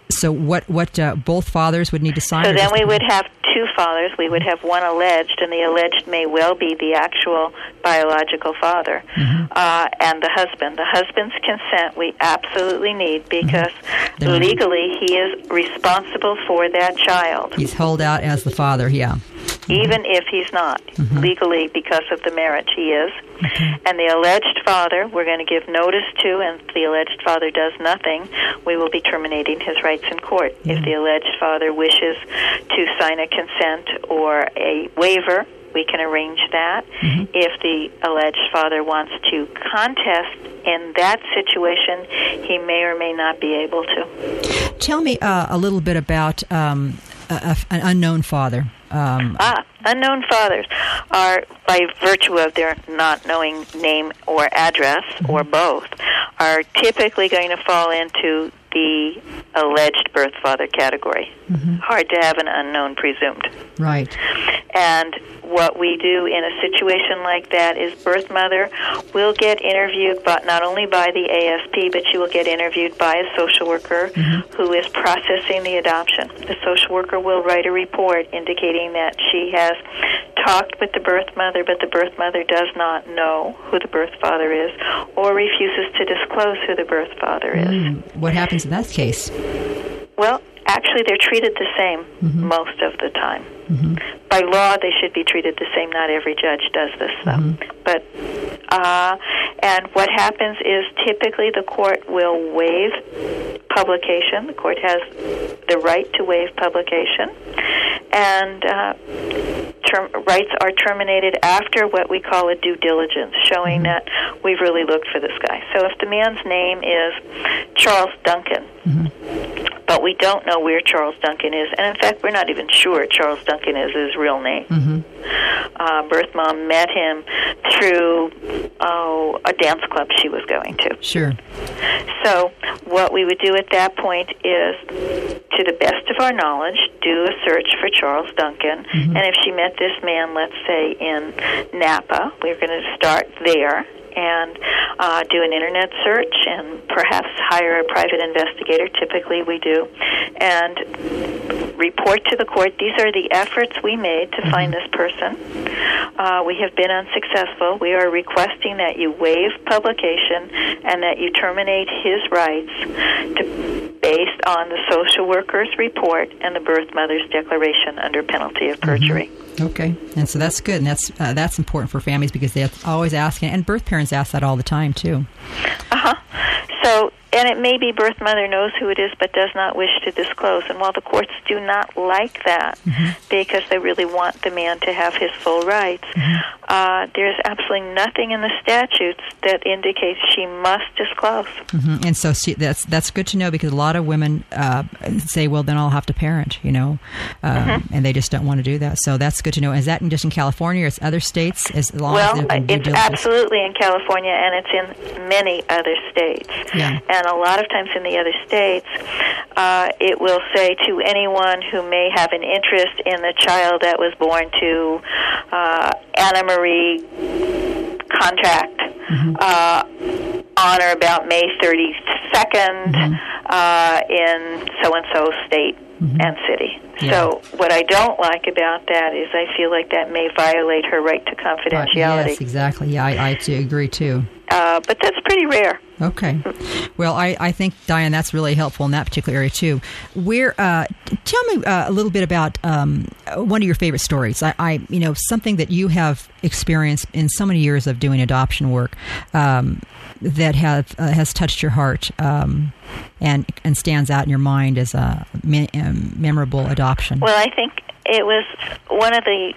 So 0.09 0.31
what? 0.31 0.67
What? 0.69 0.97
Uh, 0.99 1.15
both 1.15 1.49
fathers 1.49 1.91
would 1.91 2.01
need 2.03 2.15
to 2.15 2.21
sign. 2.21 2.45
So 2.45 2.53
then 2.53 2.69
we 2.73 2.83
would 2.85 3.01
have 3.07 3.25
two 3.53 3.65
fathers. 3.75 4.11
We 4.17 4.29
would 4.29 4.43
have 4.43 4.63
one 4.63 4.83
alleged, 4.83 5.37
and 5.41 5.51
the 5.51 5.61
alleged 5.63 6.07
may 6.07 6.25
well 6.25 6.55
be 6.55 6.75
the 6.79 6.93
actual 6.95 7.53
biological 7.83 8.53
father, 8.59 9.03
Mm-hmm. 9.15 9.45
uh, 9.51 9.87
and 9.99 10.21
the 10.21 10.29
husband. 10.33 10.77
The 10.77 10.85
husband's 10.85 11.35
consent 11.43 11.97
we 11.97 12.13
absolutely 12.19 12.93
need 12.93 13.27
because 13.29 13.71
Then- 14.19 14.39
legally 14.41 14.97
he 14.99 15.15
is 15.17 15.49
responsible 15.49 16.37
for 16.47 16.69
that 16.69 16.97
child, 16.97 17.53
He's 17.55 17.73
held 17.73 18.01
out 18.01 18.21
as 18.23 18.43
the 18.43 18.51
father. 18.51 18.87
Yeah. 18.89 19.15
Even 19.69 20.05
if 20.05 20.25
he's 20.31 20.51
not 20.53 20.81
Mm-hmm. 20.97 21.19
legally 21.19 21.67
because 21.71 22.03
of 22.11 22.19
the 22.23 22.31
marriage 22.31 22.67
he 22.75 22.89
is. 22.89 23.11
And 23.85 23.99
the 23.99 24.07
alleged 24.17 24.61
father, 24.65 25.07
we're 25.07 25.25
going 25.25 25.37
to 25.37 25.45
give 25.45 25.67
notice 25.69 26.03
to, 26.23 26.39
and 26.39 26.59
if 26.59 26.73
the 26.73 26.85
alleged 26.85 27.21
father 27.23 27.51
does 27.51 27.73
nothing, 27.79 28.27
we 28.65 28.75
will 28.77 28.89
be 28.89 28.99
terminating 28.99 29.59
his 29.59 29.77
rights 29.83 30.03
in 30.09 30.17
court. 30.19 30.55
If 30.65 30.83
the 30.83 30.93
alleged 30.93 31.37
father 31.39 31.71
wishes 31.71 32.17
to 32.17 32.85
sign 32.99 33.19
a 33.19 33.27
consent 33.27 34.09
or 34.09 34.49
a 34.57 34.89
waiver, 34.97 35.45
we 35.75 35.85
can 35.85 35.99
arrange 36.01 36.39
that. 36.51 36.83
If 37.35 37.61
the 37.61 37.91
alleged 38.01 38.49
father 38.51 38.83
wants 38.83 39.13
to 39.29 39.45
contest 39.71 40.35
in 40.65 40.93
that 40.97 41.19
situation, 41.35 42.43
he 42.43 42.57
may 42.57 42.81
or 42.83 42.97
may 42.97 43.13
not 43.13 43.39
be 43.39 43.53
able 43.53 43.83
to. 43.83 44.73
Tell 44.79 45.01
me 45.01 45.19
uh, 45.19 45.45
a 45.49 45.57
little 45.59 45.81
bit 45.81 45.95
about 45.95 46.41
um, 46.51 46.97
a, 47.29 47.35
a, 47.35 47.57
an 47.69 47.81
unknown 47.83 48.23
father. 48.23 48.65
Um, 48.91 49.35
Ah, 49.39 49.63
unknown 49.85 50.23
fathers 50.29 50.65
are, 51.11 51.43
by 51.67 51.79
virtue 52.01 52.37
of 52.37 52.53
their 52.53 52.75
not 52.89 53.25
knowing 53.27 53.65
name 53.79 54.11
or 54.25 54.47
address, 54.53 55.03
or 55.27 55.43
both, 55.43 55.87
are 56.39 56.63
typically 56.75 57.27
going 57.29 57.49
to 57.49 57.57
fall 57.57 57.91
into 57.91 58.51
the 58.71 59.21
alleged 59.55 60.09
birth 60.13 60.33
father 60.43 60.67
category. 60.67 61.31
Hard 61.81 62.09
to 62.09 62.17
have 62.21 62.37
an 62.37 62.47
unknown 62.47 62.95
presumed. 62.95 63.47
right. 63.79 64.15
And 64.75 65.15
what 65.41 65.79
we 65.79 65.97
do 65.97 66.25
in 66.27 66.43
a 66.43 66.61
situation 66.61 67.23
like 67.23 67.49
that 67.51 67.77
is 67.77 67.95
birth 68.03 68.29
mother 68.29 68.69
will 69.13 69.33
get 69.33 69.59
interviewed, 69.61 70.19
but 70.23 70.45
not 70.45 70.61
only 70.61 70.85
by 70.85 71.09
the 71.11 71.25
ASP, 71.25 71.91
but 71.93 72.03
she 72.11 72.17
will 72.19 72.27
get 72.29 72.45
interviewed 72.45 72.95
by 72.97 73.15
a 73.15 73.35
social 73.35 73.65
worker 73.67 74.07
who 74.57 74.73
is 74.73 74.85
processing 74.89 75.63
the 75.63 75.77
adoption. 75.77 76.27
The 76.41 76.57
social 76.63 76.93
worker 76.93 77.19
will 77.19 77.41
write 77.43 77.65
a 77.65 77.71
report 77.71 78.27
indicating 78.33 78.76
that 78.93 79.15
she 79.31 79.51
has 79.53 79.73
talked 80.45 80.79
with 80.79 80.91
the 80.93 80.99
birth 80.99 81.27
mother, 81.35 81.63
but 81.65 81.77
the 81.81 81.87
birth 81.87 82.13
mother 82.17 82.43
does 82.43 82.69
not 82.75 83.07
know 83.09 83.55
who 83.65 83.79
the 83.79 83.87
birth 83.87 84.13
father 84.21 84.51
is 84.53 84.71
or 85.15 85.33
refuses 85.33 85.87
to 85.97 86.05
disclose 86.05 86.57
who 86.67 86.75
the 86.75 86.85
birth 86.85 87.11
father 87.19 87.51
is. 87.53 87.67
Mm, 87.67 88.15
What 88.15 88.33
happens 88.33 88.63
in 88.65 88.71
that 88.71 88.87
case? 88.87 89.29
Well, 90.17 90.41
actually, 90.67 91.03
they're 91.07 91.17
treated 91.19 91.53
the 91.55 91.67
same 91.77 92.05
most 92.47 92.79
of 92.81 92.93
the 92.99 93.09
time. 93.09 93.43
By 94.29 94.39
law, 94.41 94.77
they 94.81 94.91
should 95.01 95.13
be 95.13 95.23
treated 95.23 95.55
the 95.57 95.65
same. 95.75 95.89
Not 95.89 96.09
every 96.09 96.35
judge 96.35 96.61
does 96.73 96.91
this, 96.99 97.11
though. 97.25 97.53
But 97.83 98.03
uh, 98.69 99.17
and 99.59 99.87
what 99.93 100.09
happens 100.09 100.57
is 100.65 100.83
typically 101.05 101.49
the 101.55 101.63
court 101.63 102.07
will 102.09 102.51
waive 102.53 102.91
publication. 103.69 104.47
The 104.47 104.53
court 104.53 104.77
has 104.81 104.99
the 105.67 105.77
right 105.83 106.11
to 106.13 106.23
waive 106.23 106.55
publication, 106.55 107.29
and 108.11 108.65
uh, 108.65 108.93
term, 109.87 110.11
rights 110.27 110.51
are 110.61 110.71
terminated 110.71 111.37
after 111.43 111.87
what 111.87 112.09
we 112.09 112.19
call 112.19 112.49
a 112.49 112.55
due 112.55 112.75
diligence, 112.75 113.33
showing 113.45 113.83
that 113.83 114.07
we've 114.43 114.59
really 114.59 114.83
looked 114.83 115.07
for 115.07 115.19
this 115.19 115.37
guy. 115.47 115.63
So 115.73 115.85
if 115.85 115.97
the 115.99 116.07
man's 116.07 116.39
name 116.45 116.83
is 116.83 117.13
Charles 117.75 118.11
Duncan, 118.23 119.11
but 119.87 120.03
we 120.03 120.13
don't 120.15 120.45
know 120.45 120.59
where 120.59 120.81
Charles 120.81 121.15
Duncan 121.21 121.53
is, 121.53 121.69
and 121.77 121.95
in 121.95 122.01
fact, 122.01 122.21
we're 122.21 122.31
not 122.31 122.49
even 122.49 122.67
sure 122.69 123.05
Charles 123.07 123.43
Duncan 123.45 123.56
is 123.65 123.93
his 123.95 124.15
real 124.15 124.41
name. 124.41 125.03
Uh, 125.79 126.07
birth 126.09 126.33
mom 126.33 126.67
met 126.67 126.89
him 126.89 127.23
through 127.73 128.31
oh 128.79 129.39
a 129.45 129.53
dance 129.53 129.81
club 129.91 130.07
she 130.19 130.29
was 130.29 130.43
going 130.45 130.75
to. 130.77 130.97
Sure. 131.01 131.33
So, 132.23 132.51
what 132.85 133.13
we 133.13 133.25
would 133.25 133.39
do 133.39 133.55
at 133.55 133.69
that 133.71 133.95
point 133.95 134.29
is, 134.43 134.75
to 134.87 135.63
the 135.63 135.77
best 135.79 136.09
of 136.09 136.17
our 136.19 136.33
knowledge, 136.33 136.77
do 137.01 137.25
a 137.25 137.31
search 137.45 137.67
for 137.79 137.89
Charles 137.89 138.29
Duncan. 138.35 138.85
And 138.93 139.17
if 139.17 139.35
she 139.43 139.51
met 139.51 139.75
this 139.77 139.91
man, 140.03 140.33
let's 140.33 140.55
say 140.65 140.91
in 140.99 141.33
Napa, 141.79 142.33
we're 142.41 142.59
going 142.59 142.81
to 142.81 142.95
start 142.95 143.27
there 143.45 143.85
and 144.17 144.57
uh, 144.99 145.23
do 145.29 145.43
an 145.43 145.53
internet 145.53 145.91
search 146.03 146.35
and 146.47 146.87
perhaps 146.89 147.29
hire 147.37 147.79
a 147.79 147.83
private 147.85 148.19
investigator. 148.19 148.89
Typically, 148.99 149.43
we 149.43 149.59
do. 149.59 149.87
And 150.41 151.77
report 151.77 152.25
to 152.25 152.35
the 152.35 152.45
court 152.45 152.73
these 152.79 152.93
are 152.99 153.11
the 153.11 153.29
efforts 153.31 153.77
we 153.83 153.95
made 153.95 154.31
to 154.31 154.41
find 154.49 154.73
this 154.73 154.87
person. 154.91 155.37
Uh, 156.17 156.43
we 156.45 156.57
have 156.59 156.75
been 156.75 156.89
unsuccessful. 156.89 157.77
We 157.79 157.93
are 157.93 158.09
requesting 158.09 158.77
that 158.77 158.97
you 158.97 159.11
waive 159.11 159.51
publication 159.65 160.49
and 160.83 161.03
that 161.03 161.19
you 161.19 161.29
terminate 161.31 161.87
his 161.87 162.19
rights 162.31 162.73
to, 163.37 163.93
based 164.01 164.41
on 164.47 164.69
the 164.69 164.79
social 164.89 165.27
worker's 165.27 165.69
report 165.77 166.29
and 166.41 166.55
the 166.55 166.59
birth 166.59 166.93
mother's 166.95 167.29
declaration 167.29 167.99
under 167.99 168.23
penalty 168.23 168.69
of 168.69 168.81
perjury. 168.81 169.29
Okay, 169.59 169.95
and 170.15 170.29
so 170.29 170.37
that's 170.37 170.61
good, 170.61 170.75
and 170.75 170.85
that's 170.87 171.11
uh, 171.19 171.33
that's 171.33 171.57
important 171.57 171.89
for 171.89 171.99
families 171.99 172.31
because 172.31 172.53
they're 172.53 172.69
always 172.85 173.13
asking, 173.13 173.49
and 173.49 173.65
birth 173.65 173.85
parents 173.85 174.13
ask 174.13 174.31
that 174.33 174.43
all 174.43 174.55
the 174.55 174.63
time 174.63 174.93
too. 174.93 175.25
Uh 175.91 175.97
huh. 175.97 176.15
So, 176.83 177.11
and 177.33 177.47
it 177.49 177.59
may 177.59 177.77
be 177.77 177.91
birth 177.91 178.19
mother 178.21 178.47
knows 178.47 178.71
who 178.79 178.89
it 178.89 178.99
is 178.99 179.11
but 179.19 179.33
does 179.33 179.49
not 179.55 179.75
wish 179.75 179.89
to 180.05 180.11
disclose. 180.11 180.63
And 180.69 180.79
while 180.79 180.93
the 180.93 181.01
courts 181.01 181.31
do 181.47 181.59
not 181.59 181.95
like 181.97 182.43
that 182.45 182.79
because 183.29 183.63
they 183.69 183.77
really 183.77 184.05
want 184.05 184.41
the 184.41 184.51
man 184.51 184.79
to 184.81 184.93
have 184.93 185.15
his 185.15 185.31
full 185.31 185.61
rights, 185.65 186.05
uh, 186.67 187.07
there's 187.15 187.35
absolutely 187.45 187.93
nothing 187.93 188.31
in 188.31 188.41
the 188.41 188.51
statutes 188.61 189.21
that 189.43 189.65
indicates 189.65 190.19
she 190.35 190.45
must 190.45 190.85
disclose. 190.95 191.47
hmm 191.71 191.97
And 192.05 192.15
so 192.15 192.33
see, 192.33 192.53
that's 192.53 192.85
that's 192.85 193.11
good 193.11 193.27
to 193.27 193.37
know 193.37 193.51
because 193.51 193.71
a 193.71 193.75
lot 193.75 193.95
of 193.95 194.05
women 194.05 194.43
uh, 194.51 194.83
say, 195.19 195.47
"Well, 195.47 195.63
then 195.63 195.77
I'll 195.77 195.89
have 195.89 196.05
to 196.07 196.13
parent," 196.13 196.59
you 196.63 196.71
know, 196.71 196.99
um, 197.43 197.87
and 197.91 198.05
they 198.05 198.13
just 198.13 198.31
don't 198.31 198.45
want 198.45 198.59
to 198.59 198.63
do 198.63 198.77
that. 198.79 198.97
So 198.99 199.17
that's 199.17 199.41
good 199.41 199.53
to 199.55 199.61
know. 199.61 199.71
Is 199.71 199.85
that 199.85 200.01
in 200.01 200.09
just 200.09 200.23
in 200.23 200.29
California 200.29 200.83
or 200.83 200.87
is 200.87 200.99
other 201.01 201.19
states? 201.19 201.69
As 201.71 201.93
long 201.93 202.13
Well, 202.15 202.45
as 202.49 202.63
it's 202.69 202.87
absolutely 202.87 203.63
in 203.63 203.73
California, 203.73 204.31
and 204.31 204.65
it's 204.65 204.69
in 205.17 205.27
many 205.29 205.63
other 205.69 205.95
states. 206.11 206.49
Yeah. 206.73 206.99
And 207.09 207.16
a 207.25 207.35
lot 207.35 207.59
of 207.59 207.69
times 207.69 207.89
in 207.95 208.03
the 208.03 208.17
other 208.17 208.33
states, 208.45 208.87
uh, 209.55 209.89
it 209.99 210.19
will 210.19 210.41
say 210.53 210.75
to 210.87 210.99
anyone 210.99 211.61
who 211.71 211.87
may 211.89 212.09
have 212.13 212.31
an 212.31 212.43
interest 212.43 213.01
in 213.05 213.21
the 213.21 213.33
child 213.37 213.81
that 213.81 213.97
was 213.97 214.13
born 214.19 214.49
to 214.59 215.01
uh, 215.51 215.91
Anna 216.15 216.43
Marie 216.43 217.03
contract 218.09 218.79
uh, 219.39 219.83
on 220.57 220.81
or 220.81 220.91
about 220.91 221.27
May 221.27 221.43
32nd 221.61 223.19
uh, 223.45 224.01
in 224.09 224.69
so 224.83 224.93
and 224.95 225.05
so 225.13 225.31
state 225.47 225.77
and 225.99 226.37
city. 226.47 226.79
So, 227.09 227.41
what 227.57 227.71
I 227.71 227.83
don't 227.83 228.19
like 228.19 228.45
about 228.47 228.85
that 228.87 229.15
is 229.15 229.29
I 229.33 229.45
feel 229.55 229.69
like 229.69 229.91
that 229.91 230.11
may 230.11 230.29
violate 230.35 230.85
her 230.85 231.01
right 231.01 231.23
to 231.25 231.31
Right, 231.31 231.57
confidentiality. 231.57 232.27
yes, 232.29 232.41
exactly. 232.41 232.89
Yeah, 232.89 233.05
I, 233.05 233.11
I 233.29 233.51
agree 233.51 233.87
too. 233.87 234.23
Uh, 234.49 234.79
but 234.87 234.97
that's 235.01 235.19
pretty 235.25 235.45
rare. 235.45 235.79
Okay. 236.01 236.39
Well, 236.95 237.15
I, 237.15 237.35
I 237.39 237.51
think 237.51 237.73
Diane, 237.85 238.11
that's 238.11 238.33
really 238.33 238.53
helpful 238.53 238.85
in 238.85 238.91
that 238.91 239.05
particular 239.07 239.37
area 239.37 239.49
too. 239.49 239.81
Where 240.15 240.53
uh, 240.59 240.85
tell 241.25 241.43
me 241.45 241.63
uh, 241.65 241.89
a 241.89 241.91
little 241.91 242.11
bit 242.11 242.23
about 242.23 242.57
um, 242.63 243.07
one 243.35 243.61
of 243.61 243.65
your 243.65 243.75
favorite 243.75 243.99
stories. 243.99 244.41
I, 244.43 244.53
I, 244.59 244.79
you 244.89 244.99
know, 244.99 245.13
something 245.15 245.57
that 245.57 245.71
you 245.71 245.87
have 245.89 246.29
experienced 246.43 247.07
in 247.13 247.29
so 247.29 247.45
many 247.45 247.59
years 247.59 247.87
of 247.87 247.99
doing 247.99 248.21
adoption 248.21 248.71
work 248.71 248.95
um, 249.33 249.81
that 250.21 250.55
have 250.55 250.95
uh, 250.97 251.11
has 251.11 251.33
touched 251.33 251.61
your 251.61 251.71
heart 251.71 252.11
um, 252.19 252.73
and 253.19 253.45
and 253.63 253.77
stands 253.77 254.09
out 254.09 254.23
in 254.23 254.29
your 254.29 254.39
mind 254.39 254.77
as 254.77 254.93
a 254.93 255.25
me- 255.43 255.69
um, 255.73 256.13
memorable 256.15 256.65
adoption. 256.67 257.19
Well, 257.19 257.37
I 257.37 257.53
think 257.55 257.73
it 258.07 258.25
was 258.25 258.45
one 258.89 259.13
of 259.13 259.23
the 259.23 259.53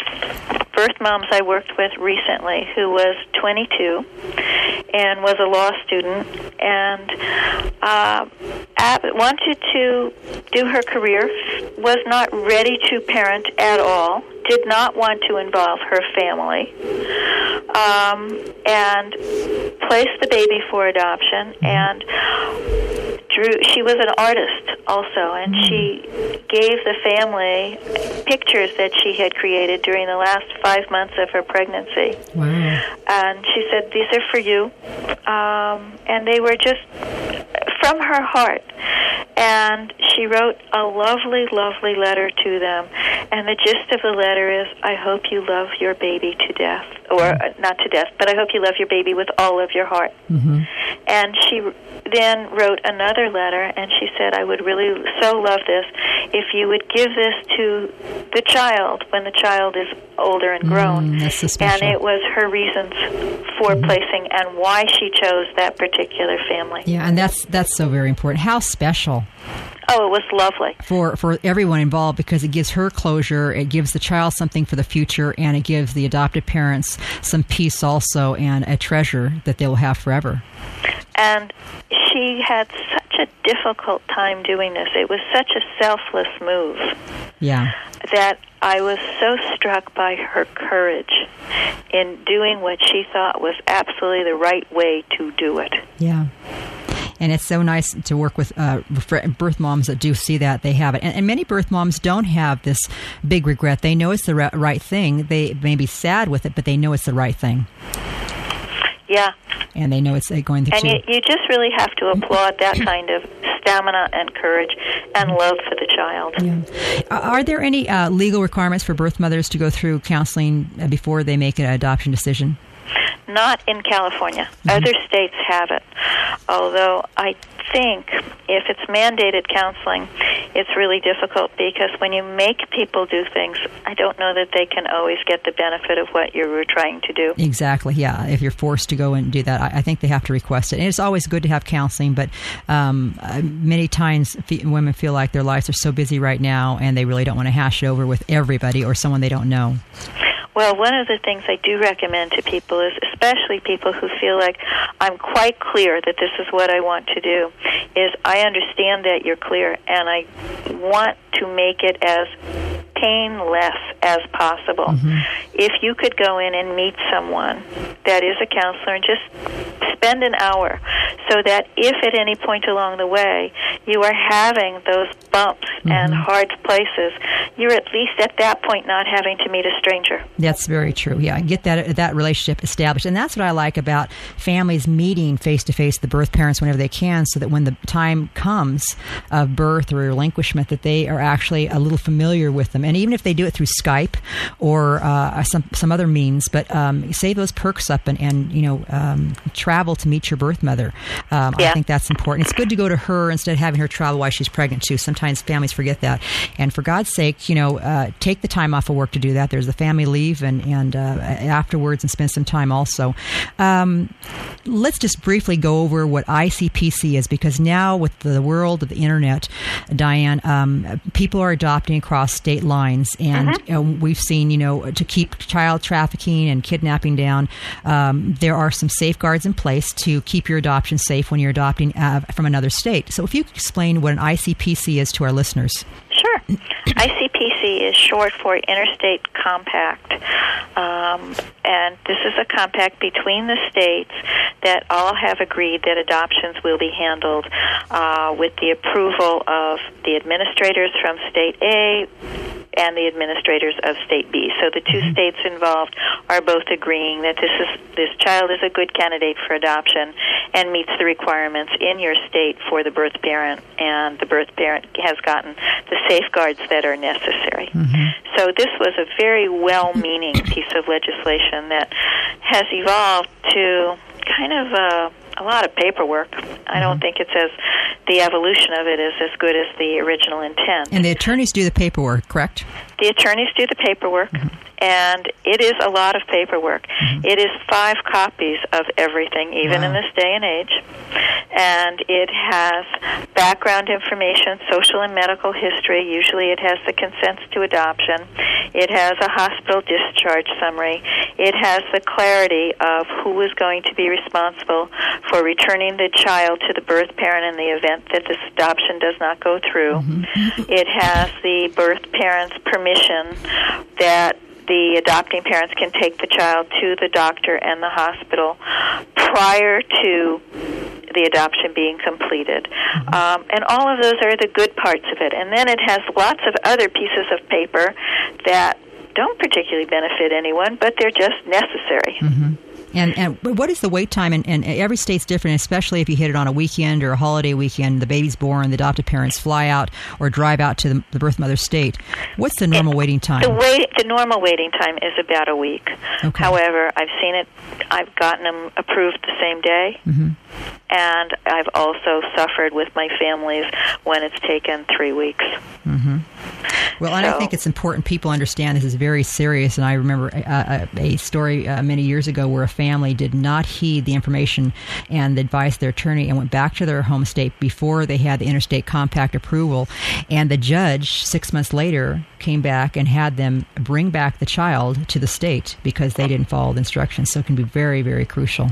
first 0.77 1.01
moms 1.01 1.27
I 1.31 1.43
worked 1.43 1.73
with 1.77 1.93
recently 1.99 2.69
who 2.75 2.91
was 2.91 3.17
22 3.41 4.05
and 4.93 5.23
was 5.23 5.37
a 5.39 5.45
law 5.45 5.71
student. 5.87 6.27
And 6.61 7.11
uh, 7.83 8.27
wanted 9.21 9.59
to 9.73 10.13
do 10.53 10.67
her 10.67 10.83
career, 10.83 11.29
was 11.79 11.99
not 12.07 12.33
ready 12.33 12.79
to 12.89 13.01
parent 13.01 13.47
at 13.59 13.81
all, 13.81 14.23
did 14.49 14.67
not 14.67 14.97
want 14.97 15.23
to 15.29 15.37
involve 15.37 15.79
her 15.81 16.01
family, 16.19 16.73
um, 17.77 18.33
and 18.67 19.13
placed 19.89 20.17
the 20.21 20.29
baby 20.31 20.61
for 20.71 20.87
adoption 20.89 21.55
and 21.63 22.05
drew 23.29 23.63
she 23.63 23.83
was 23.83 23.95
an 23.95 24.11
artist 24.19 24.83
also 24.89 25.35
and 25.39 25.55
she 25.67 26.03
gave 26.49 26.79
the 26.83 26.97
family 27.05 27.79
pictures 28.41 28.71
that 28.77 28.93
she 29.03 29.17
had 29.17 29.35
created 29.35 29.83
during 29.83 30.07
the 30.07 30.17
last 30.17 30.47
five 30.63 30.91
months 30.91 31.15
of 31.19 31.31
her 31.31 31.43
pregnancy. 31.43 32.17
Wow. 32.35 32.47
and 33.07 33.45
she 33.55 33.67
said 33.71 33.91
these 33.93 34.07
are 34.13 34.23
for 34.31 34.39
you. 34.39 34.71
Um, 35.27 35.99
and 36.07 36.27
they 36.27 36.41
were 36.41 36.57
just 36.57 36.81
from 37.81 37.99
her 37.99 38.23
heart. 38.23 38.63
And 39.37 39.93
she 40.11 40.27
wrote 40.27 40.57
a 40.73 40.83
lovely 40.83 41.47
lovely 41.51 41.95
letter 41.97 42.31
to 42.31 42.59
them. 42.59 42.89
And 43.33 43.47
the 43.49 43.57
gist 43.65 43.91
of 43.93 44.01
the 44.03 44.11
letter 44.17 44.63
is 44.63 44.67
i 44.83 44.95
hope 44.95 45.23
you 45.31 45.47
love 45.47 45.69
your 45.81 45.95
baby 45.95 46.37
to 46.47 46.53
death 46.55 46.85
or 47.11 47.23
uh, 47.23 47.53
not 47.59 47.79
to 47.79 47.89
death 47.89 48.09
but 48.19 48.29
i 48.29 48.35
hope 48.35 48.49
you 48.53 48.63
love 48.63 48.75
your 48.79 48.89
baby 48.89 49.15
with 49.15 49.29
all 49.39 49.61
of 49.63 49.71
your 49.73 49.87
heart. 49.87 50.11
Mm-hmm. 50.31 50.63
and 51.07 51.37
she 51.49 51.61
then 52.13 52.51
wrote 52.51 52.81
another 52.85 53.31
letter 53.31 53.63
and 53.63 53.91
she 53.99 54.09
said, 54.19 54.35
I 54.35 54.43
would 54.45 54.65
really 54.65 54.91
so 55.21 55.39
love 55.41 55.61
this 55.67 55.85
if 56.35 56.47
you 56.55 56.69
would 56.69 56.85
give 56.93 57.15
this 57.15 57.35
to 57.57 57.93
the 58.33 58.43
child 58.43 59.05
when 59.11 59.25
the 59.25 59.33
child 59.33 59.77
is 59.77 59.87
older 60.19 60.53
and 60.53 60.69
grown. 60.69 61.19
Mm, 61.19 61.61
and 61.61 61.83
it 61.83 62.01
was 62.01 62.23
her 62.35 62.49
reasons 62.49 62.93
for 63.59 63.75
mm-hmm. 63.75 63.85
placing 63.85 64.29
and 64.31 64.57
why 64.57 64.85
she 64.87 65.11
chose 65.15 65.47
that 65.57 65.77
particular 65.77 66.39
family. 66.49 66.83
Yeah, 66.87 67.07
and 67.07 67.17
that's 67.17 67.45
that's 67.47 67.75
so 67.75 67.89
very 67.89 68.09
important. 68.09 68.41
How 68.41 68.59
special. 68.61 69.25
Oh, 69.93 70.07
it 70.07 70.11
was 70.11 70.23
lovely 70.33 70.77
for 70.85 71.17
for 71.17 71.39
everyone 71.43 71.81
involved 71.81 72.17
because 72.17 72.45
it 72.45 72.49
gives 72.49 72.71
her 72.71 72.91
closure, 72.91 73.53
it 73.53 73.69
gives 73.69 73.93
the 73.93 73.99
child 73.99 74.35
something 74.35 74.65
for 74.65 74.77
the 74.77 74.85
future, 74.85 75.35
and 75.37 75.57
it 75.57 75.65
gives 75.65 75.95
the 75.95 76.07
adopted 76.07 76.47
parents 76.47 76.97
some 77.23 77.43
peace 77.43 77.83
also 77.83 78.35
and 78.37 78.65
a 78.69 78.77
treasure 78.77 79.33
that 79.45 79.59
they 79.59 79.67
will 79.67 79.77
have 79.77 79.99
forever. 79.99 80.43
And 81.21 81.53
she 81.91 82.41
had 82.41 82.67
such 82.95 83.29
a 83.29 83.29
difficult 83.45 84.01
time 84.09 84.43
doing 84.43 84.73
this. 84.73 84.89
It 84.97 85.11
was 85.11 85.21
such 85.35 85.51
a 85.51 85.61
selfless 85.79 86.29
move. 86.41 86.79
Yeah. 87.41 87.73
That 88.13 88.39
I 88.63 88.81
was 88.81 88.99
so 89.21 89.37
struck 89.55 89.95
by 89.95 90.15
her 90.15 90.47
courage 90.47 91.13
in 91.93 92.19
doing 92.25 92.63
what 92.63 92.79
she 92.83 93.05
thought 93.13 93.43
was 93.43 93.55
absolutely 93.67 94.25
the 94.25 94.35
right 94.35 94.71
way 94.73 95.05
to 95.19 95.31
do 95.33 95.59
it. 95.59 95.75
Yeah 95.99 96.29
and 97.21 97.33
it's 97.33 97.45
so 97.47 97.61
nice 97.61 97.95
to 98.05 98.17
work 98.17 98.39
with 98.39 98.51
uh, 98.57 98.81
birth 99.37 99.61
moms 99.61 99.89
that 99.89 99.99
do 99.99 100.15
see 100.15 100.39
that 100.39 100.63
they 100.63 100.73
have 100.73 100.95
it. 100.95 101.03
And, 101.05 101.15
and, 101.15 101.27
many 101.27 101.45
birth 101.45 101.71
moms 101.71 101.99
don't 101.99 102.25
have 102.25 102.63
this 102.63 102.79
big 103.29 103.47
regret. 103.47 103.83
They 103.83 103.95
know 103.95 104.11
it's 104.11 104.25
the 104.25 104.35
right 104.35 104.81
thing. 104.81 105.25
They 105.25 105.53
may 105.53 105.77
be 105.77 105.85
sad 105.85 106.29
with 106.29 106.47
it, 106.47 106.55
but 106.55 106.65
they 106.65 106.79
know 106.79 106.95
it's 106.95 107.05
the 107.05 107.13
right 107.13 107.37
thing. 107.37 107.67
Yeah. 109.11 109.33
And 109.75 109.93
they 109.93 110.01
know 110.01 110.15
it's 110.15 110.31
going 110.31 110.65
through. 110.65 110.79
And 110.79 110.87
you, 110.87 111.15
you 111.15 111.21
just 111.21 111.49
really 111.49 111.71
have 111.77 111.91
to 111.97 112.11
applaud 112.11 112.57
that 112.61 112.77
kind 112.77 113.11
of 113.11 113.29
stamina 113.61 114.09
and 114.13 114.33
courage 114.35 114.71
and 115.17 115.33
love 115.33 115.57
for 115.69 115.75
the 115.75 115.89
child. 115.95 116.35
Yeah. 116.41 117.03
Are 117.11 117.43
there 117.43 117.61
any 117.61 117.89
uh, 117.89 118.09
legal 118.09 118.41
requirements 118.41 118.85
for 118.85 118.95
birth 118.95 119.19
mothers 119.19 119.49
to 119.51 119.59
go 119.59 119.69
through 119.69 120.01
counseling 120.01 120.71
uh, 120.81 120.87
before 120.87 121.25
they 121.25 121.37
make 121.37 121.59
an 121.59 121.67
adoption 121.67 122.13
decision? 122.13 122.57
Not 123.27 123.61
in 123.67 123.83
California. 123.83 124.49
Mm-hmm. 124.65 124.71
Other 124.71 124.95
states 125.09 125.35
have 125.49 125.71
it. 125.71 125.83
Although 126.49 127.05
I 127.17 127.35
think 127.73 128.07
if 128.49 128.65
it's 128.69 128.81
mandated 128.89 129.47
counseling, 129.49 130.09
it's 130.55 130.71
really 130.77 131.01
difficult 131.01 131.53
because 131.57 131.91
when 131.99 132.13
you 132.13 132.23
make 132.23 132.59
people 132.71 133.07
do 133.07 133.25
things, 133.33 133.57
I 133.87 133.95
don't 133.95 134.19
know 134.19 134.35
that 134.35 134.49
they 134.53 134.67
can 134.67 134.87
always 134.87 135.19
get 135.27 135.45
the 135.45 135.53
benefit 135.53 135.99
of 135.99 136.09
what 136.09 136.35
you 136.35 136.49
were 136.49 136.65
trying 136.69 137.01
to 137.03 137.13
do. 137.13 137.35
Exactly, 137.39 137.95
yeah. 137.95 138.27
If 138.27 138.43
you're 138.43 138.51
forced 138.51 138.89
to 138.91 138.97
go 138.97 139.15
and 139.15 139.31
do 139.31 139.43
that, 139.45 139.61
I, 139.61 139.79
I 139.79 139.83
think 139.83 140.01
they 140.01 140.09
have 140.09 140.25
to 140.25 140.33
request 140.33 140.73
it. 140.73 140.79
And 140.79 140.89
it's 140.89 140.99
always 140.99 141.27
good 141.27 141.43
to 141.45 141.49
have 141.49 141.65
counseling, 141.65 142.15
but 142.15 142.31
um, 142.69 143.19
uh, 143.21 143.41
many 143.43 143.89
times 143.89 144.37
women 144.65 144.93
feel 144.93 145.13
like 145.13 145.33
their 145.33 145.43
lives 145.43 145.69
are 145.69 145.75
so 145.75 145.93
busy 145.93 146.19
right 146.19 146.41
now 146.41 146.79
and 146.81 146.97
they 146.97 147.05
really 147.05 147.25
don't 147.25 147.37
want 147.37 147.47
to 147.47 147.53
hash 147.53 147.83
it 147.83 147.87
over 147.87 148.07
with 148.07 148.25
everybody 148.29 148.85
or 148.85 148.95
someone 148.95 149.21
they 149.21 149.29
don't 149.29 149.49
know. 149.49 149.77
Well, 150.55 150.77
one 150.77 150.95
of 150.95 151.07
the 151.07 151.19
things 151.25 151.45
I 151.47 151.57
do 151.57 151.79
recommend 151.79 152.33
to 152.33 152.43
people 152.43 152.81
is, 152.81 152.93
especially 153.13 153.61
people 153.61 153.93
who 153.93 154.09
feel 154.21 154.37
like 154.37 154.59
I'm 155.01 155.17
quite 155.17 155.61
clear 155.61 156.01
that 156.01 156.17
this 156.19 156.31
is 156.39 156.47
what 156.53 156.71
I 156.71 156.81
want 156.81 157.07
to 157.09 157.21
do, 157.21 157.53
is 157.97 158.11
I 158.25 158.41
understand 158.41 159.05
that 159.05 159.25
you're 159.25 159.37
clear 159.37 159.79
and 159.87 160.09
I 160.09 160.27
want 160.75 161.17
to 161.35 161.47
make 161.55 161.83
it 161.83 161.99
as 162.03 162.27
painless 163.01 163.77
as 164.03 164.19
possible. 164.33 164.87
Mm-hmm. 164.87 165.19
If 165.55 165.83
you 165.83 165.95
could 165.95 166.17
go 166.17 166.39
in 166.39 166.55
and 166.55 166.77
meet 166.77 166.95
someone 167.13 167.63
that 168.05 168.23
is 168.23 168.37
a 168.43 168.47
counselor 168.47 168.95
and 168.95 169.05
just 169.05 169.23
spend 169.93 170.23
an 170.23 170.35
hour 170.35 170.81
so 171.29 171.43
that 171.45 171.69
if 171.77 171.97
at 172.05 172.19
any 172.19 172.35
point 172.35 172.65
along 172.67 172.99
the 172.99 173.07
way 173.07 173.53
you 173.87 174.03
are 174.03 174.15
having 174.15 174.81
those 174.87 175.09
bumps 175.31 175.69
mm-hmm. 175.79 175.93
and 175.93 176.15
hard 176.15 176.51
places, 176.65 177.13
you're 177.57 177.73
at 177.73 177.87
least 177.93 178.19
at 178.19 178.35
that 178.39 178.63
point 178.63 178.87
not 178.87 179.07
having 179.07 179.37
to 179.39 179.49
meet 179.51 179.67
a 179.67 179.73
stranger. 179.79 180.25
That's 180.41 180.67
very 180.67 180.93
true. 180.93 181.19
Yeah, 181.19 181.41
get 181.41 181.65
that 181.65 181.97
that 181.97 182.15
relationship 182.15 182.65
established, 182.65 183.07
and 183.07 183.17
that's 183.17 183.37
what 183.37 183.45
I 183.45 183.51
like 183.51 183.77
about 183.77 184.11
families 184.37 184.89
meeting 184.89 185.37
face 185.37 185.63
to 185.65 185.73
face 185.73 185.99
the 185.99 186.09
birth 186.09 186.33
parents 186.33 186.61
whenever 186.61 186.79
they 186.79 186.89
can, 186.89 187.27
so 187.27 187.39
that 187.41 187.51
when 187.51 187.65
the 187.65 187.77
time 187.87 188.31
comes 188.35 188.97
of 189.31 189.55
birth 189.55 189.93
or 189.93 189.97
relinquishment, 189.97 190.69
that 190.69 190.83
they 190.83 191.09
are 191.09 191.21
actually 191.21 191.67
a 191.67 191.79
little 191.79 191.99
familiar 191.99 192.51
with 192.51 192.73
them, 192.73 192.85
and 192.85 192.97
even 192.97 193.13
if 193.13 193.23
they 193.23 193.35
do 193.35 193.45
it 193.45 193.53
through 193.53 193.67
Skype 193.67 194.15
or 194.59 195.03
uh, 195.03 195.43
some 195.43 195.65
some 195.73 195.93
other 195.93 196.07
means, 196.07 196.49
but 196.49 196.73
um, 196.75 197.13
save 197.13 197.37
those 197.37 197.53
perks 197.53 197.91
up 197.91 198.09
and, 198.09 198.21
and 198.21 198.53
you 198.53 198.63
know 198.63 198.85
um, 198.89 199.35
travel 199.53 199.95
to 199.97 200.09
meet 200.09 200.31
your 200.31 200.39
birth 200.39 200.63
mother. 200.63 200.95
Um, 201.31 201.55
yeah. 201.59 201.71
I 201.71 201.75
think 201.75 201.87
that's 201.87 202.09
important. 202.09 202.47
It's 202.47 202.57
good 202.57 202.71
to 202.71 202.77
go 202.77 202.89
to 202.89 202.97
her 202.97 203.31
instead 203.31 203.53
of 203.53 203.59
having 203.59 203.81
her 203.81 203.89
travel 203.89 204.21
while 204.21 204.31
she's 204.31 204.49
pregnant 204.49 204.83
too. 204.83 204.97
Sometimes 204.97 205.43
families 205.43 205.73
forget 205.73 206.01
that, 206.01 206.23
and 206.57 206.73
for 206.73 206.83
God's 206.83 207.13
sake, 207.13 207.49
you 207.49 207.55
know, 207.55 207.79
uh, 207.79 208.11
take 208.21 208.41
the 208.41 208.49
time 208.49 208.73
off 208.75 208.89
of 208.89 208.97
work 208.97 209.11
to 209.13 209.19
do 209.19 209.35
that. 209.35 209.51
There's 209.51 209.67
the 209.67 209.73
family 209.73 210.07
leave 210.07 210.30
leave 210.31 210.43
and, 210.43 210.65
and 210.67 210.97
uh, 210.97 210.99
afterwards 210.99 212.05
and 212.05 212.11
spend 212.11 212.31
some 212.31 212.45
time 212.45 212.73
also. 212.73 213.15
Um, 213.59 214.13
let's 214.67 214.99
just 214.99 215.23
briefly 215.23 215.57
go 215.57 215.83
over 215.83 216.07
what 216.07 216.27
ICPC 216.27 217.15
is 217.15 217.27
because 217.27 217.59
now 217.61 217.97
with 217.97 218.17
the 218.21 218.43
world 218.43 218.83
of 218.83 218.89
the 218.89 218.97
internet, 218.97 219.49
Diane, 219.95 220.41
um, 220.45 221.01
people 221.13 221.41
are 221.41 221.51
adopting 221.51 221.97
across 221.97 222.33
state 222.33 222.63
lines, 222.63 223.17
and 223.19 223.49
uh-huh. 223.49 223.79
uh, 223.79 223.81
we've 223.81 224.19
seen, 224.19 224.51
you 224.51 224.59
know, 224.59 224.91
to 224.91 225.05
keep 225.05 225.37
child 225.39 225.83
trafficking 225.83 226.49
and 226.49 226.63
kidnapping 226.63 227.17
down, 227.17 227.49
um, 227.85 228.35
there 228.41 228.57
are 228.57 228.71
some 228.71 228.89
safeguards 228.89 229.45
in 229.45 229.55
place 229.55 229.93
to 229.95 230.21
keep 230.23 230.49
your 230.49 230.59
adoption 230.59 230.99
safe 230.99 231.31
when 231.31 231.41
you're 231.41 231.51
adopting 231.51 231.97
uh, 231.97 232.21
from 232.33 232.47
another 232.47 232.71
state. 232.71 233.13
So, 233.13 233.25
if 233.25 233.35
you 233.35 233.45
could 233.45 233.55
explain 233.55 234.01
what 234.01 234.13
an 234.13 234.19
ICPC 234.19 235.01
is 235.01 235.13
to 235.13 235.25
our 235.25 235.33
listeners. 235.33 235.85
Sure. 236.21 236.39
ICPC 236.87 237.89
is 237.89 237.97
short 237.97 238.33
for 238.33 238.57
Interstate 238.57 239.33
Compact. 239.33 240.13
Um, 240.77 241.35
and 241.65 241.97
this 242.07 242.19
is 242.25 242.35
a 242.39 242.45
compact 242.45 243.01
between 243.01 243.47
the 243.47 243.57
states 243.71 244.11
that 244.63 244.85
all 244.91 245.15
have 245.15 245.41
agreed 245.41 245.83
that 245.85 245.97
adoptions 245.97 246.63
will 246.63 246.79
be 246.79 246.91
handled 246.91 247.47
uh, 247.91 248.35
with 248.39 248.55
the 248.57 248.71
approval 248.71 249.43
of 249.47 249.79
the 250.05 250.17
administrators 250.17 250.91
from 251.01 251.17
state 251.31 251.57
A 251.63 252.07
and 252.77 252.97
the 252.97 253.07
administrators 253.07 253.75
of 253.83 253.97
state 254.07 254.31
B. 254.31 254.51
So 254.61 254.71
the 254.73 254.81
2 254.81 254.87
mm-hmm. 254.87 255.13
states 255.13 255.39
involved 255.45 255.97
are 256.29 256.41
both 256.41 256.65
agreeing 256.71 257.23
that 257.23 257.37
this 257.37 257.51
is 257.51 257.97
this 257.97 258.11
child 258.19 258.51
is 258.51 258.63
a 258.63 258.71
good 258.71 258.95
candidate 258.95 259.37
for 259.47 259.55
adoption 259.55 260.15
and 260.55 260.73
meets 260.73 260.91
the 260.99 261.05
requirements 261.05 261.73
in 261.81 261.99
your 261.99 262.15
state 262.29 262.57
for 262.69 262.85
the 262.85 262.91
birth 262.91 263.21
parent 263.23 263.61
and 263.79 264.19
the 264.21 264.27
birth 264.27 264.55
parent 264.57 264.87
has 264.97 265.19
gotten 265.21 265.55
the 265.91 265.97
safeguards 266.09 266.61
that 266.71 266.85
are 266.85 266.97
necessary. 266.97 267.69
Mm-hmm. 267.75 268.37
So 268.37 268.53
this 268.57 268.71
was 268.79 268.95
a 268.97 269.07
very 269.19 269.49
well-meaning 269.49 270.35
piece 270.45 270.71
of 270.75 270.87
legislation 270.89 271.69
that 271.71 271.93
has 272.41 272.65
evolved 272.71 273.29
to 273.51 273.99
kind 274.25 274.53
of 274.53 274.73
uh, 274.73 275.11
a 275.41 275.43
lot 275.43 275.65
of 275.65 275.75
paperwork. 275.75 276.29
I 276.67 276.79
don't 276.79 276.97
mm-hmm. 276.97 277.01
think 277.01 277.17
it's 277.19 277.31
as 277.35 277.51
the 278.07 278.21
evolution 278.21 278.73
of 278.79 278.87
it 278.87 279.01
is 279.01 279.15
as 279.21 279.37
good 279.39 279.57
as 279.57 279.67
the 279.79 279.99
original 279.99 280.41
intent. 280.43 280.89
And 280.93 281.05
the 281.05 281.11
attorneys 281.11 281.53
do 281.53 281.65
the 281.65 281.71
paperwork, 281.71 282.29
correct? 282.29 282.65
The 283.01 283.09
attorneys 283.09 283.49
do 283.57 283.67
the 283.67 283.77
paperwork, 283.77 284.31
mm-hmm. 284.31 284.49
and 284.79 285.33
it 285.45 285.61
is 285.61 285.75
a 285.83 285.89
lot 285.89 286.17
of 286.17 286.23
paperwork. 286.29 286.87
Mm-hmm. 286.87 287.25
It 287.25 287.39
is 287.39 287.51
five 287.69 287.97
copies 288.05 288.59
of 288.73 288.87
everything, 288.97 289.53
even 289.55 289.83
in 289.83 289.93
this 289.93 290.07
day 290.17 290.35
and 290.35 290.45
age. 290.45 290.73
And 291.53 291.99
it 292.09 292.31
has 292.31 292.85
background 293.35 293.89
information, 293.89 294.61
social 294.71 295.01
and 295.03 295.15
medical 295.15 295.53
history. 295.53 296.13
Usually 296.13 296.53
it 296.53 296.61
has 296.61 296.79
the 296.87 296.93
consents 296.93 297.43
to 297.53 297.63
adoption. 297.63 298.23
It 298.73 298.91
has 298.91 299.15
a 299.21 299.29
hospital 299.29 299.81
discharge 299.81 300.47
summary. 300.61 301.03
It 301.39 301.55
has 301.57 301.83
the 301.93 302.01
clarity 302.01 302.73
of 302.79 303.07
who 303.25 303.41
is 303.41 303.53
going 303.55 303.83
to 303.85 303.95
be 303.95 304.09
responsible 304.09 304.89
for 305.29 305.43
returning 305.43 305.97
the 305.97 306.11
child 306.15 306.61
to 306.69 306.73
the 306.75 306.83
birth 306.83 307.17
parent 307.17 307.45
in 307.51 307.57
the 307.57 307.73
event 307.75 308.05
that 308.13 308.23
this 308.29 308.39
adoption 308.53 309.01
does 309.01 309.19
not 309.19 309.41
go 309.41 309.59
through. 309.59 309.99
Mm-hmm. 309.99 310.71
It 310.71 310.87
has 310.87 311.31
the 311.43 311.73
birth 311.75 312.13
parent's 312.13 312.57
permission 312.65 312.90
that 313.99 314.39
the 314.67 314.97
adopting 314.99 315.43
parents 315.43 315.75
can 315.75 315.91
take 315.91 316.19
the 316.19 316.27
child 316.27 316.67
to 316.81 316.97
the 317.01 317.09
doctor 317.09 317.57
and 317.57 317.83
the 317.83 317.91
hospital 317.91 318.57
prior 319.17 319.83
to 319.83 320.41
the 321.13 321.25
adoption 321.27 321.73
being 321.75 321.99
completed. 321.99 322.69
Um, 323.13 323.45
and 323.51 323.65
all 323.69 323.89
of 323.89 324.01
those 324.03 324.15
are 324.23 324.37
the 324.37 324.49
good 324.55 324.77
parts 324.77 325.05
of 325.11 325.19
it. 325.21 325.35
And 325.35 325.51
then 325.51 325.69
it 325.69 325.81
has 325.83 326.01
lots 326.17 326.41
of 326.47 326.55
other 326.65 326.89
pieces 326.89 327.27
of 327.33 327.49
paper 327.49 327.95
that 328.47 328.79
don't 329.15 329.39
particularly 329.39 329.87
benefit 329.87 330.33
anyone, 330.33 330.79
but 330.81 330.95
they're 330.99 331.11
just 331.11 331.45
necessary. 331.47 332.17
And 332.95 333.17
and 333.17 333.39
what 333.59 333.71
is 333.71 333.81
the 333.81 333.89
wait 333.89 334.11
time? 334.11 334.33
And, 334.33 334.47
and 334.49 334.65
every 334.65 334.97
state's 334.97 335.25
different, 335.25 335.55
especially 335.57 336.01
if 336.01 336.09
you 336.09 336.17
hit 336.17 336.31
it 336.31 336.37
on 336.37 336.47
a 336.47 336.53
weekend 336.53 337.03
or 337.05 337.13
a 337.13 337.17
holiday 337.17 337.55
weekend. 337.55 338.01
The 338.03 338.07
baby's 338.07 338.37
born, 338.37 338.71
the 338.71 338.75
adoptive 338.75 339.07
parents 339.07 339.39
fly 339.39 339.69
out 339.69 339.91
or 340.19 340.31
drive 340.31 340.61
out 340.61 340.79
to 340.79 340.95
the, 340.95 341.05
the 341.13 341.19
birth 341.19 341.39
mother 341.39 341.57
state. 341.57 341.97
What's 342.37 342.59
the 342.59 342.67
normal 342.67 342.95
waiting 342.95 343.21
time? 343.21 343.43
The 343.43 343.51
wait, 343.51 343.89
the 343.97 344.05
normal 344.05 344.41
waiting 344.41 344.71
time 344.73 344.97
is 344.99 345.13
about 345.19 345.49
a 345.49 345.57
week. 345.57 345.89
Okay. 346.25 346.43
However, 346.45 346.91
I've 346.97 347.09
seen 347.21 347.35
it. 347.35 347.49
I've 347.91 348.15
gotten 348.17 348.45
them 348.45 348.71
approved 348.77 349.19
the 349.23 349.37
same 349.41 349.61
day, 349.61 350.01
Mm-hmm. 350.07 350.29
and 350.91 351.37
I've 351.47 351.69
also 351.75 352.23
suffered 352.37 352.73
with 352.73 352.89
my 352.97 353.09
families 353.21 353.65
when 354.05 354.23
it's 354.23 354.39
taken 354.41 354.85
three 354.97 355.13
weeks. 355.13 355.45
Well, 357.01 357.15
and 357.15 357.25
I 357.25 357.39
think 357.39 357.55
it's 357.55 357.67
important 357.67 358.05
people 358.05 358.31
understand 358.31 358.77
this 358.77 358.85
is 358.85 358.95
very 358.95 359.23
serious. 359.23 359.79
And 359.79 359.87
I 359.87 359.95
remember 359.95 360.29
a, 360.29 360.89
a, 360.97 361.01
a 361.01 361.17
story 361.17 361.67
uh, 361.67 361.83
many 361.83 362.03
years 362.03 362.29
ago 362.29 362.47
where 362.47 362.63
a 362.63 362.69
family 362.69 363.15
did 363.15 363.33
not 363.33 363.65
heed 363.65 364.05
the 364.05 364.15
information 364.15 364.73
and 365.09 365.37
the 365.37 365.41
advice 365.41 365.75
of 365.75 365.81
their 365.81 365.91
attorney 365.91 366.29
and 366.29 366.37
went 366.37 366.51
back 366.51 366.75
to 366.77 366.87
their 366.87 367.03
home 367.03 367.25
state 367.25 367.59
before 367.59 368.05
they 368.05 368.19
had 368.19 368.39
the 368.39 368.47
interstate 368.47 368.85
compact 368.85 369.35
approval. 369.35 369.89
And 370.29 370.51
the 370.51 370.59
judge, 370.59 371.25
six 371.25 371.53
months 371.53 371.73
later, 371.73 372.25
came 372.39 372.61
back 372.61 372.97
and 372.97 373.09
had 373.09 373.37
them 373.37 373.65
bring 373.77 374.11
back 374.11 374.39
the 374.39 374.47
child 374.47 375.09
to 375.09 375.19
the 375.19 375.27
state 375.27 375.77
because 375.83 376.15
they 376.15 376.29
didn't 376.29 376.49
follow 376.49 376.73
the 376.73 376.79
instructions. 376.79 377.31
So 377.31 377.41
it 377.41 377.47
can 377.47 377.57
be 377.57 377.63
very, 377.63 378.03
very 378.03 378.27
crucial. 378.27 378.71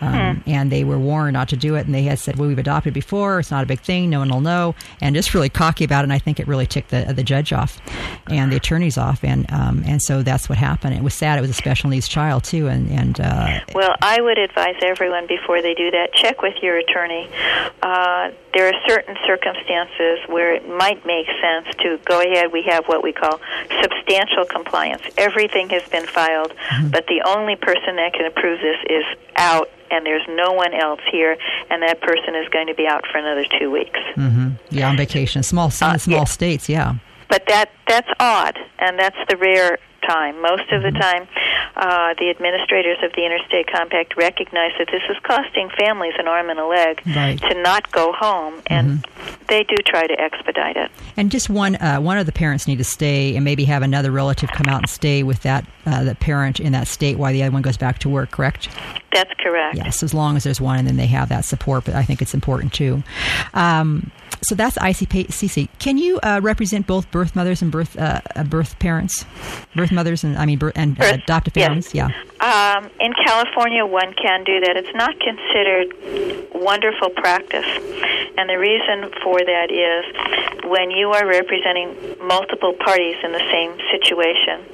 Um, 0.00 0.42
And 0.46 0.70
they 0.72 0.84
were 0.84 0.98
warned 0.98 1.34
not 1.34 1.48
to 1.50 1.56
do 1.56 1.76
it. 1.76 1.86
And 1.86 1.94
they 1.94 2.02
had 2.02 2.18
said, 2.18 2.36
well, 2.36 2.48
we've 2.48 2.58
adopted 2.58 2.92
before. 2.92 3.38
It's 3.38 3.50
not 3.50 3.62
a 3.62 3.66
big 3.66 3.80
thing. 3.80 4.10
No 4.10 4.18
one 4.18 4.28
will 4.28 4.40
know. 4.40 4.74
And 5.00 5.14
just 5.14 5.34
really 5.34 5.48
cocky 5.48 5.84
about 5.84 6.00
it. 6.00 6.04
And 6.04 6.12
I 6.12 6.18
think 6.18 6.40
it 6.40 6.48
really 6.48 6.66
ticked 6.66 6.90
the, 6.90 7.03
the 7.12 7.22
judge 7.22 7.52
off 7.52 7.80
and 8.28 8.50
the 8.52 8.56
attorneys 8.56 8.96
off. 8.98 9.22
And 9.24 9.50
um, 9.52 9.82
and 9.86 10.00
so 10.00 10.22
that's 10.22 10.48
what 10.48 10.58
happened. 10.58 10.94
It 10.94 11.02
was 11.02 11.14
sad. 11.14 11.38
It 11.38 11.42
was 11.42 11.50
a 11.50 11.54
special 11.54 11.90
needs 11.90 12.08
child, 12.08 12.44
too. 12.44 12.68
And, 12.68 12.90
and 12.90 13.20
uh, 13.20 13.60
Well, 13.74 13.94
I 14.00 14.20
would 14.20 14.38
advise 14.38 14.76
everyone 14.82 15.26
before 15.26 15.62
they 15.62 15.74
do 15.74 15.90
that, 15.90 16.12
check 16.14 16.42
with 16.42 16.54
your 16.62 16.78
attorney. 16.78 17.28
Uh, 17.82 18.30
there 18.54 18.68
are 18.68 18.80
certain 18.88 19.16
circumstances 19.26 20.20
where 20.28 20.54
it 20.54 20.68
might 20.68 21.04
make 21.04 21.26
sense 21.26 21.74
to 21.82 21.98
go 22.04 22.20
ahead. 22.20 22.52
We 22.52 22.62
have 22.68 22.86
what 22.86 23.02
we 23.02 23.12
call 23.12 23.40
substantial 23.82 24.44
compliance. 24.44 25.02
Everything 25.16 25.68
has 25.70 25.86
been 25.88 26.06
filed, 26.06 26.52
but 26.90 27.06
the 27.06 27.22
only 27.26 27.56
person 27.56 27.96
that 27.96 28.12
can 28.14 28.26
approve 28.26 28.60
this 28.60 28.76
is 28.88 29.04
out, 29.36 29.68
and 29.90 30.06
there's 30.06 30.26
no 30.28 30.52
one 30.52 30.72
else 30.72 31.00
here, 31.10 31.36
and 31.70 31.82
that 31.82 32.00
person 32.00 32.34
is 32.36 32.48
going 32.50 32.68
to 32.68 32.74
be 32.74 32.86
out 32.86 33.04
for 33.10 33.18
another 33.18 33.44
two 33.58 33.70
weeks. 33.70 33.98
Yeah, 34.80 34.88
on 34.88 34.96
vacation. 34.96 35.42
Small, 35.42 35.70
some 35.70 35.90
the 35.90 35.96
uh, 35.96 35.98
small 35.98 36.18
yeah. 36.18 36.24
states, 36.24 36.68
yeah. 36.68 36.94
but 37.28 37.44
that 37.48 37.70
that's 37.86 38.08
odd, 38.20 38.58
and 38.78 38.98
that's 38.98 39.16
the 39.28 39.36
rare 39.36 39.78
time. 40.08 40.40
Most 40.40 40.70
of 40.72 40.82
the 40.82 40.88
mm-hmm. 40.88 40.98
time, 40.98 41.28
uh, 41.76 42.14
the 42.18 42.30
administrators 42.30 42.98
of 43.02 43.12
the 43.12 43.24
Interstate 43.24 43.66
Compact 43.72 44.16
recognize 44.16 44.72
that 44.78 44.88
this 44.90 45.02
is 45.10 45.16
costing 45.22 45.68
families 45.78 46.14
an 46.18 46.28
arm 46.28 46.50
and 46.50 46.58
a 46.58 46.66
leg 46.66 47.00
Right. 47.14 47.40
to 47.40 47.54
not 47.62 47.90
go 47.92 48.12
home, 48.12 48.62
and 48.66 49.04
they 49.48 49.64
do 49.64 49.76
try 49.86 50.06
to 50.06 50.18
expedite 50.20 50.76
it. 50.76 50.90
And 51.16 51.30
just 51.30 51.48
one 51.50 51.76
uh, 51.76 51.98
one 51.98 52.18
of 52.18 52.26
the 52.26 52.32
parents 52.32 52.66
need 52.66 52.78
to 52.78 52.84
stay 52.84 53.34
and 53.36 53.44
maybe 53.44 53.64
have 53.64 53.82
another 53.82 54.10
relative 54.10 54.50
come 54.50 54.66
out 54.68 54.80
and 54.82 54.88
stay 54.90 55.22
with 55.22 55.42
that 55.42 55.66
uh, 55.86 56.04
the 56.04 56.14
parent 56.14 56.60
in 56.60 56.72
that 56.72 56.86
state 56.88 57.18
while 57.18 57.32
the 57.32 57.42
other 57.42 57.52
one 57.52 57.62
goes 57.62 57.76
back 57.76 57.98
to 58.00 58.08
work. 58.08 58.30
Correct? 58.30 58.68
That's 59.12 59.32
correct. 59.38 59.76
Yes, 59.76 60.02
as 60.02 60.12
long 60.14 60.36
as 60.36 60.44
there's 60.44 60.60
one, 60.60 60.78
and 60.78 60.88
then 60.88 60.96
they 60.96 61.06
have 61.06 61.28
that 61.28 61.44
support. 61.44 61.84
But 61.84 61.94
I 61.94 62.02
think 62.02 62.20
it's 62.22 62.34
important 62.34 62.72
too. 62.72 63.02
Um, 63.52 64.10
so 64.42 64.54
that's 64.54 64.76
ICPC. 64.76 65.68
Can 65.78 65.96
you 65.96 66.18
uh, 66.22 66.40
represent 66.42 66.86
both 66.86 67.10
birth 67.10 67.34
mothers 67.36 67.62
and 67.62 67.70
birth 67.72 67.96
uh, 67.98 68.20
uh, 68.36 68.42
birth 68.44 68.78
parents, 68.78 69.24
birth 69.74 69.92
mothers 69.92 70.24
and 70.24 70.36
I 70.36 70.44
mean 70.46 70.58
birth, 70.58 70.72
and 70.76 71.00
uh, 71.00 71.12
Birth- 71.12 71.26
yes. 71.54 71.94
Yeah. 71.94 72.08
Um, 72.40 72.90
in 73.00 73.12
California, 73.26 73.86
one 73.86 74.12
can 74.14 74.44
do 74.44 74.60
that. 74.60 74.76
It's 74.76 74.94
not 74.94 75.14
considered 75.20 76.52
wonderful 76.54 77.10
practice. 77.10 77.66
And 78.36 78.50
the 78.50 78.58
reason 78.58 79.10
for 79.22 79.38
that 79.38 79.70
is 79.70 80.64
when 80.64 80.90
you 80.90 81.12
are 81.12 81.26
representing 81.26 81.94
multiple 82.26 82.72
parties 82.72 83.16
in 83.22 83.32
the 83.32 83.44
same 83.52 83.78
situation, 83.92 84.66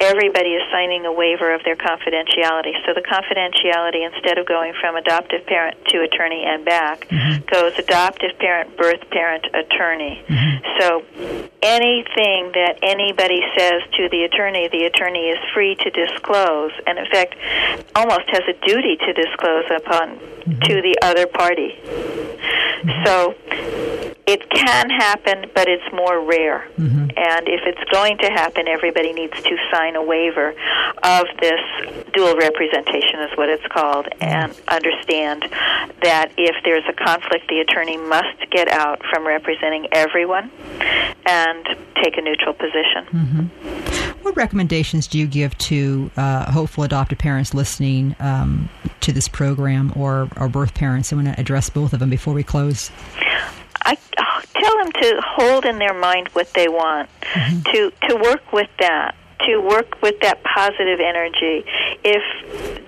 everybody 0.00 0.54
is 0.54 0.62
signing 0.72 1.04
a 1.04 1.12
waiver 1.12 1.54
of 1.54 1.62
their 1.64 1.76
confidentiality. 1.76 2.72
So 2.86 2.94
the 2.94 3.04
confidentiality, 3.04 4.06
instead 4.06 4.38
of 4.38 4.46
going 4.46 4.72
from 4.80 4.96
adoptive 4.96 5.46
parent 5.46 5.84
to 5.86 6.02
attorney 6.02 6.44
and 6.46 6.64
back, 6.64 7.06
goes 7.46 7.76
adoptive 7.78 8.38
parent, 8.38 8.76
birth 8.76 9.08
parent, 9.10 9.46
attorney. 9.52 10.24
So 10.80 11.04
anything 11.62 12.52
that 12.54 12.78
anybody 12.82 13.42
says 13.56 13.82
to 13.98 14.08
the 14.08 14.24
attorney, 14.24 14.68
the 14.72 14.84
attorney 14.84 15.28
is 15.28 15.38
free 15.52 15.76
to 15.76 15.90
disclose, 15.90 16.21
and 16.86 16.98
in 16.98 17.06
fact, 17.06 17.34
almost 17.94 18.28
has 18.28 18.42
a 18.48 18.66
duty 18.66 18.96
to 18.96 19.12
disclose 19.12 19.64
upon 19.76 20.18
mm-hmm. 20.18 20.58
to 20.60 20.82
the 20.82 20.96
other 21.02 21.26
party. 21.26 21.78
Mm-hmm. 21.82 23.04
So 23.06 23.34
it 24.26 24.48
can 24.50 24.90
happen, 24.90 25.50
but 25.54 25.68
it's 25.68 25.92
more 25.92 26.24
rare. 26.24 26.68
Mm-hmm. 26.78 27.10
And 27.16 27.48
if 27.48 27.60
it's 27.66 27.90
going 27.90 28.18
to 28.18 28.30
happen, 28.30 28.68
everybody 28.68 29.12
needs 29.12 29.34
to 29.42 29.56
sign 29.72 29.96
a 29.96 30.02
waiver 30.02 30.54
of 31.02 31.26
this 31.40 31.60
dual 32.12 32.36
representation, 32.36 33.20
is 33.20 33.36
what 33.36 33.48
it's 33.48 33.66
called, 33.66 34.08
and 34.20 34.58
understand 34.68 35.42
that 36.02 36.32
if 36.36 36.56
there's 36.64 36.84
a 36.88 36.92
conflict, 36.92 37.48
the 37.48 37.60
attorney 37.60 37.96
must 37.96 38.50
get 38.50 38.68
out 38.68 39.02
from 39.10 39.26
representing 39.26 39.88
everyone 39.92 40.50
and 41.26 41.66
take 42.02 42.16
a 42.16 42.22
neutral 42.22 42.54
position. 42.54 43.50
What 44.22 44.36
recommendations 44.36 45.08
do 45.08 45.18
you 45.18 45.26
give 45.26 45.56
to 45.58 46.10
uh, 46.16 46.50
hopeful 46.50 46.84
adoptive 46.84 47.18
parents 47.18 47.54
listening 47.54 48.14
um, 48.20 48.68
to 49.00 49.12
this 49.12 49.26
program, 49.28 49.92
or 49.96 50.28
or 50.36 50.48
birth 50.48 50.74
parents? 50.74 51.12
I 51.12 51.16
want 51.16 51.28
to 51.28 51.38
address 51.40 51.68
both 51.68 51.92
of 51.92 51.98
them 51.98 52.08
before 52.08 52.32
we 52.32 52.44
close. 52.44 52.90
I 53.84 53.96
oh, 54.18 54.42
tell 54.54 54.76
them 54.84 54.92
to 54.92 55.20
hold 55.26 55.64
in 55.64 55.78
their 55.78 55.94
mind 55.94 56.28
what 56.34 56.52
they 56.54 56.68
want, 56.68 57.10
to 57.34 57.92
to 58.08 58.16
work 58.16 58.52
with 58.52 58.70
that, 58.78 59.16
to 59.40 59.58
work 59.58 60.00
with 60.02 60.20
that 60.20 60.42
positive 60.44 61.00
energy. 61.00 61.64
If 62.04 62.22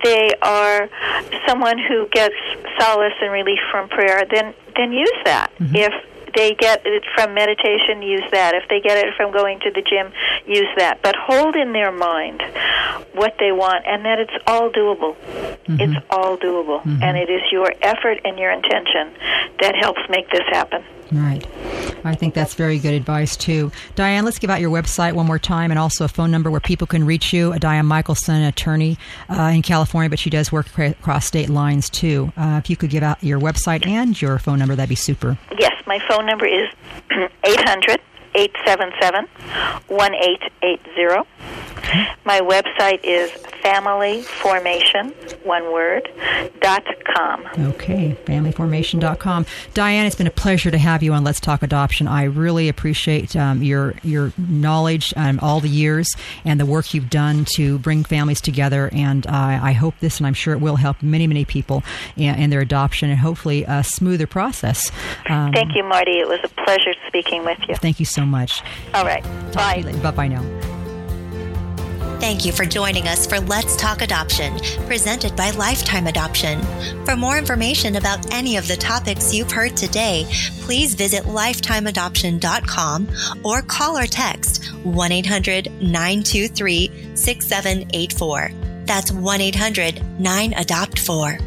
they 0.04 0.30
are 0.40 0.88
someone 1.48 1.78
who 1.78 2.08
gets 2.12 2.36
solace 2.78 3.14
and 3.20 3.32
relief 3.32 3.58
from 3.72 3.88
prayer, 3.88 4.22
then 4.30 4.54
then 4.76 4.92
use 4.92 5.10
that. 5.24 5.50
If 5.58 5.92
they 6.34 6.54
get 6.54 6.82
it 6.84 7.04
from 7.14 7.34
meditation, 7.34 8.02
use 8.02 8.24
that. 8.32 8.54
If 8.54 8.68
they 8.68 8.80
get 8.80 8.98
it 8.98 9.14
from 9.16 9.32
going 9.32 9.60
to 9.60 9.70
the 9.70 9.82
gym, 9.82 10.12
use 10.46 10.68
that. 10.76 11.02
But 11.02 11.16
hold 11.16 11.56
in 11.56 11.72
their 11.72 11.92
mind 11.92 12.42
what 13.12 13.36
they 13.38 13.52
want 13.52 13.86
and 13.86 14.04
that 14.04 14.18
it's 14.18 14.34
all 14.46 14.70
doable. 14.70 15.16
Mm-hmm. 15.16 15.80
It's 15.80 16.06
all 16.10 16.36
doable. 16.36 16.82
Mm-hmm. 16.82 17.02
And 17.02 17.16
it 17.16 17.30
is 17.30 17.42
your 17.52 17.72
effort 17.82 18.18
and 18.24 18.38
your 18.38 18.50
intention 18.50 19.14
that 19.60 19.74
helps 19.80 20.00
make 20.08 20.28
this 20.30 20.44
happen. 20.50 20.84
Right. 21.12 21.46
I 22.04 22.14
think 22.14 22.34
that's 22.34 22.54
very 22.54 22.78
good 22.78 22.94
advice, 22.94 23.36
too. 23.36 23.72
Diane, 23.94 24.24
let's 24.24 24.38
give 24.38 24.50
out 24.50 24.60
your 24.60 24.70
website 24.70 25.14
one 25.14 25.26
more 25.26 25.38
time 25.38 25.70
and 25.70 25.78
also 25.78 26.04
a 26.04 26.08
phone 26.08 26.30
number 26.30 26.50
where 26.50 26.60
people 26.60 26.86
can 26.86 27.04
reach 27.04 27.32
you. 27.32 27.52
A 27.52 27.58
Diane 27.58 27.86
Michaelson, 27.86 28.42
attorney 28.42 28.98
uh, 29.30 29.52
in 29.54 29.62
California, 29.62 30.10
but 30.10 30.18
she 30.18 30.30
does 30.30 30.52
work 30.52 30.66
across 30.78 31.26
state 31.26 31.48
lines, 31.48 31.88
too. 31.88 32.32
Uh, 32.36 32.60
if 32.62 32.68
you 32.68 32.76
could 32.76 32.90
give 32.90 33.02
out 33.02 33.22
your 33.22 33.40
website 33.40 33.86
and 33.86 34.20
your 34.20 34.38
phone 34.38 34.58
number, 34.58 34.74
that'd 34.74 34.88
be 34.88 34.94
super. 34.94 35.38
Yes, 35.58 35.72
my 35.86 35.98
phone 36.08 36.26
number 36.26 36.46
is 36.46 36.68
800 37.44 38.00
877 38.34 39.26
1880. 39.88 41.28
My 42.24 42.40
website 42.40 43.00
is 43.04 43.30
familyformation, 43.62 45.12
one 45.44 45.72
word, 45.72 46.08
dot 46.60 46.84
com. 47.14 47.44
Okay, 47.58 48.16
familyformation.com. 48.24 49.46
Diane, 49.74 50.06
it's 50.06 50.16
been 50.16 50.26
a 50.26 50.30
pleasure 50.30 50.70
to 50.70 50.78
have 50.78 51.02
you 51.02 51.12
on 51.12 51.24
Let's 51.24 51.40
Talk 51.40 51.62
Adoption. 51.62 52.08
I 52.08 52.24
really 52.24 52.68
appreciate 52.68 53.36
um, 53.36 53.62
your 53.62 53.94
your 54.02 54.32
knowledge 54.38 55.12
and 55.16 55.40
all 55.40 55.60
the 55.60 55.68
years 55.68 56.08
and 56.44 56.58
the 56.58 56.66
work 56.66 56.94
you've 56.94 57.10
done 57.10 57.44
to 57.56 57.78
bring 57.78 58.04
families 58.04 58.40
together. 58.40 58.88
And 58.92 59.26
uh, 59.26 59.30
I 59.62 59.72
hope 59.72 59.94
this, 60.00 60.18
and 60.18 60.26
I'm 60.26 60.34
sure 60.34 60.54
it 60.54 60.60
will 60.60 60.76
help 60.76 61.02
many, 61.02 61.26
many 61.26 61.44
people 61.44 61.82
in, 62.16 62.34
in 62.36 62.50
their 62.50 62.60
adoption 62.60 63.10
and 63.10 63.18
hopefully 63.18 63.64
a 63.68 63.84
smoother 63.84 64.26
process. 64.26 64.90
Um, 65.28 65.52
Thank 65.52 65.74
you, 65.74 65.84
Marty. 65.84 66.18
It 66.18 66.28
was 66.28 66.40
a 66.44 66.48
pleasure 66.64 66.94
speaking 67.06 67.44
with 67.44 67.58
you. 67.68 67.74
Thank 67.76 68.00
you 68.00 68.06
so 68.06 68.23
much. 68.24 68.62
All 68.94 69.04
right. 69.04 69.22
Bye. 69.52 69.82
Bye 70.02 70.10
bye 70.10 70.28
now. 70.28 70.42
Thank 72.20 72.46
you 72.46 72.52
for 72.52 72.64
joining 72.64 73.06
us 73.06 73.26
for 73.26 73.38
Let's 73.38 73.76
Talk 73.76 74.00
Adoption, 74.00 74.56
presented 74.86 75.36
by 75.36 75.50
Lifetime 75.50 76.06
Adoption. 76.06 76.58
For 77.04 77.16
more 77.16 77.36
information 77.36 77.96
about 77.96 78.32
any 78.32 78.56
of 78.56 78.66
the 78.66 78.76
topics 78.76 79.34
you've 79.34 79.52
heard 79.52 79.76
today, 79.76 80.24
please 80.60 80.94
visit 80.94 81.24
lifetimeadoption.com 81.24 83.08
or 83.44 83.60
call 83.60 83.98
or 83.98 84.06
text 84.06 84.72
1 84.84 85.12
800 85.12 85.66
923 85.82 87.14
6784. 87.14 88.50
That's 88.86 89.12
1 89.12 89.40
800 89.42 90.20
9 90.20 90.54
Adopt 90.54 90.98
4. 90.98 91.38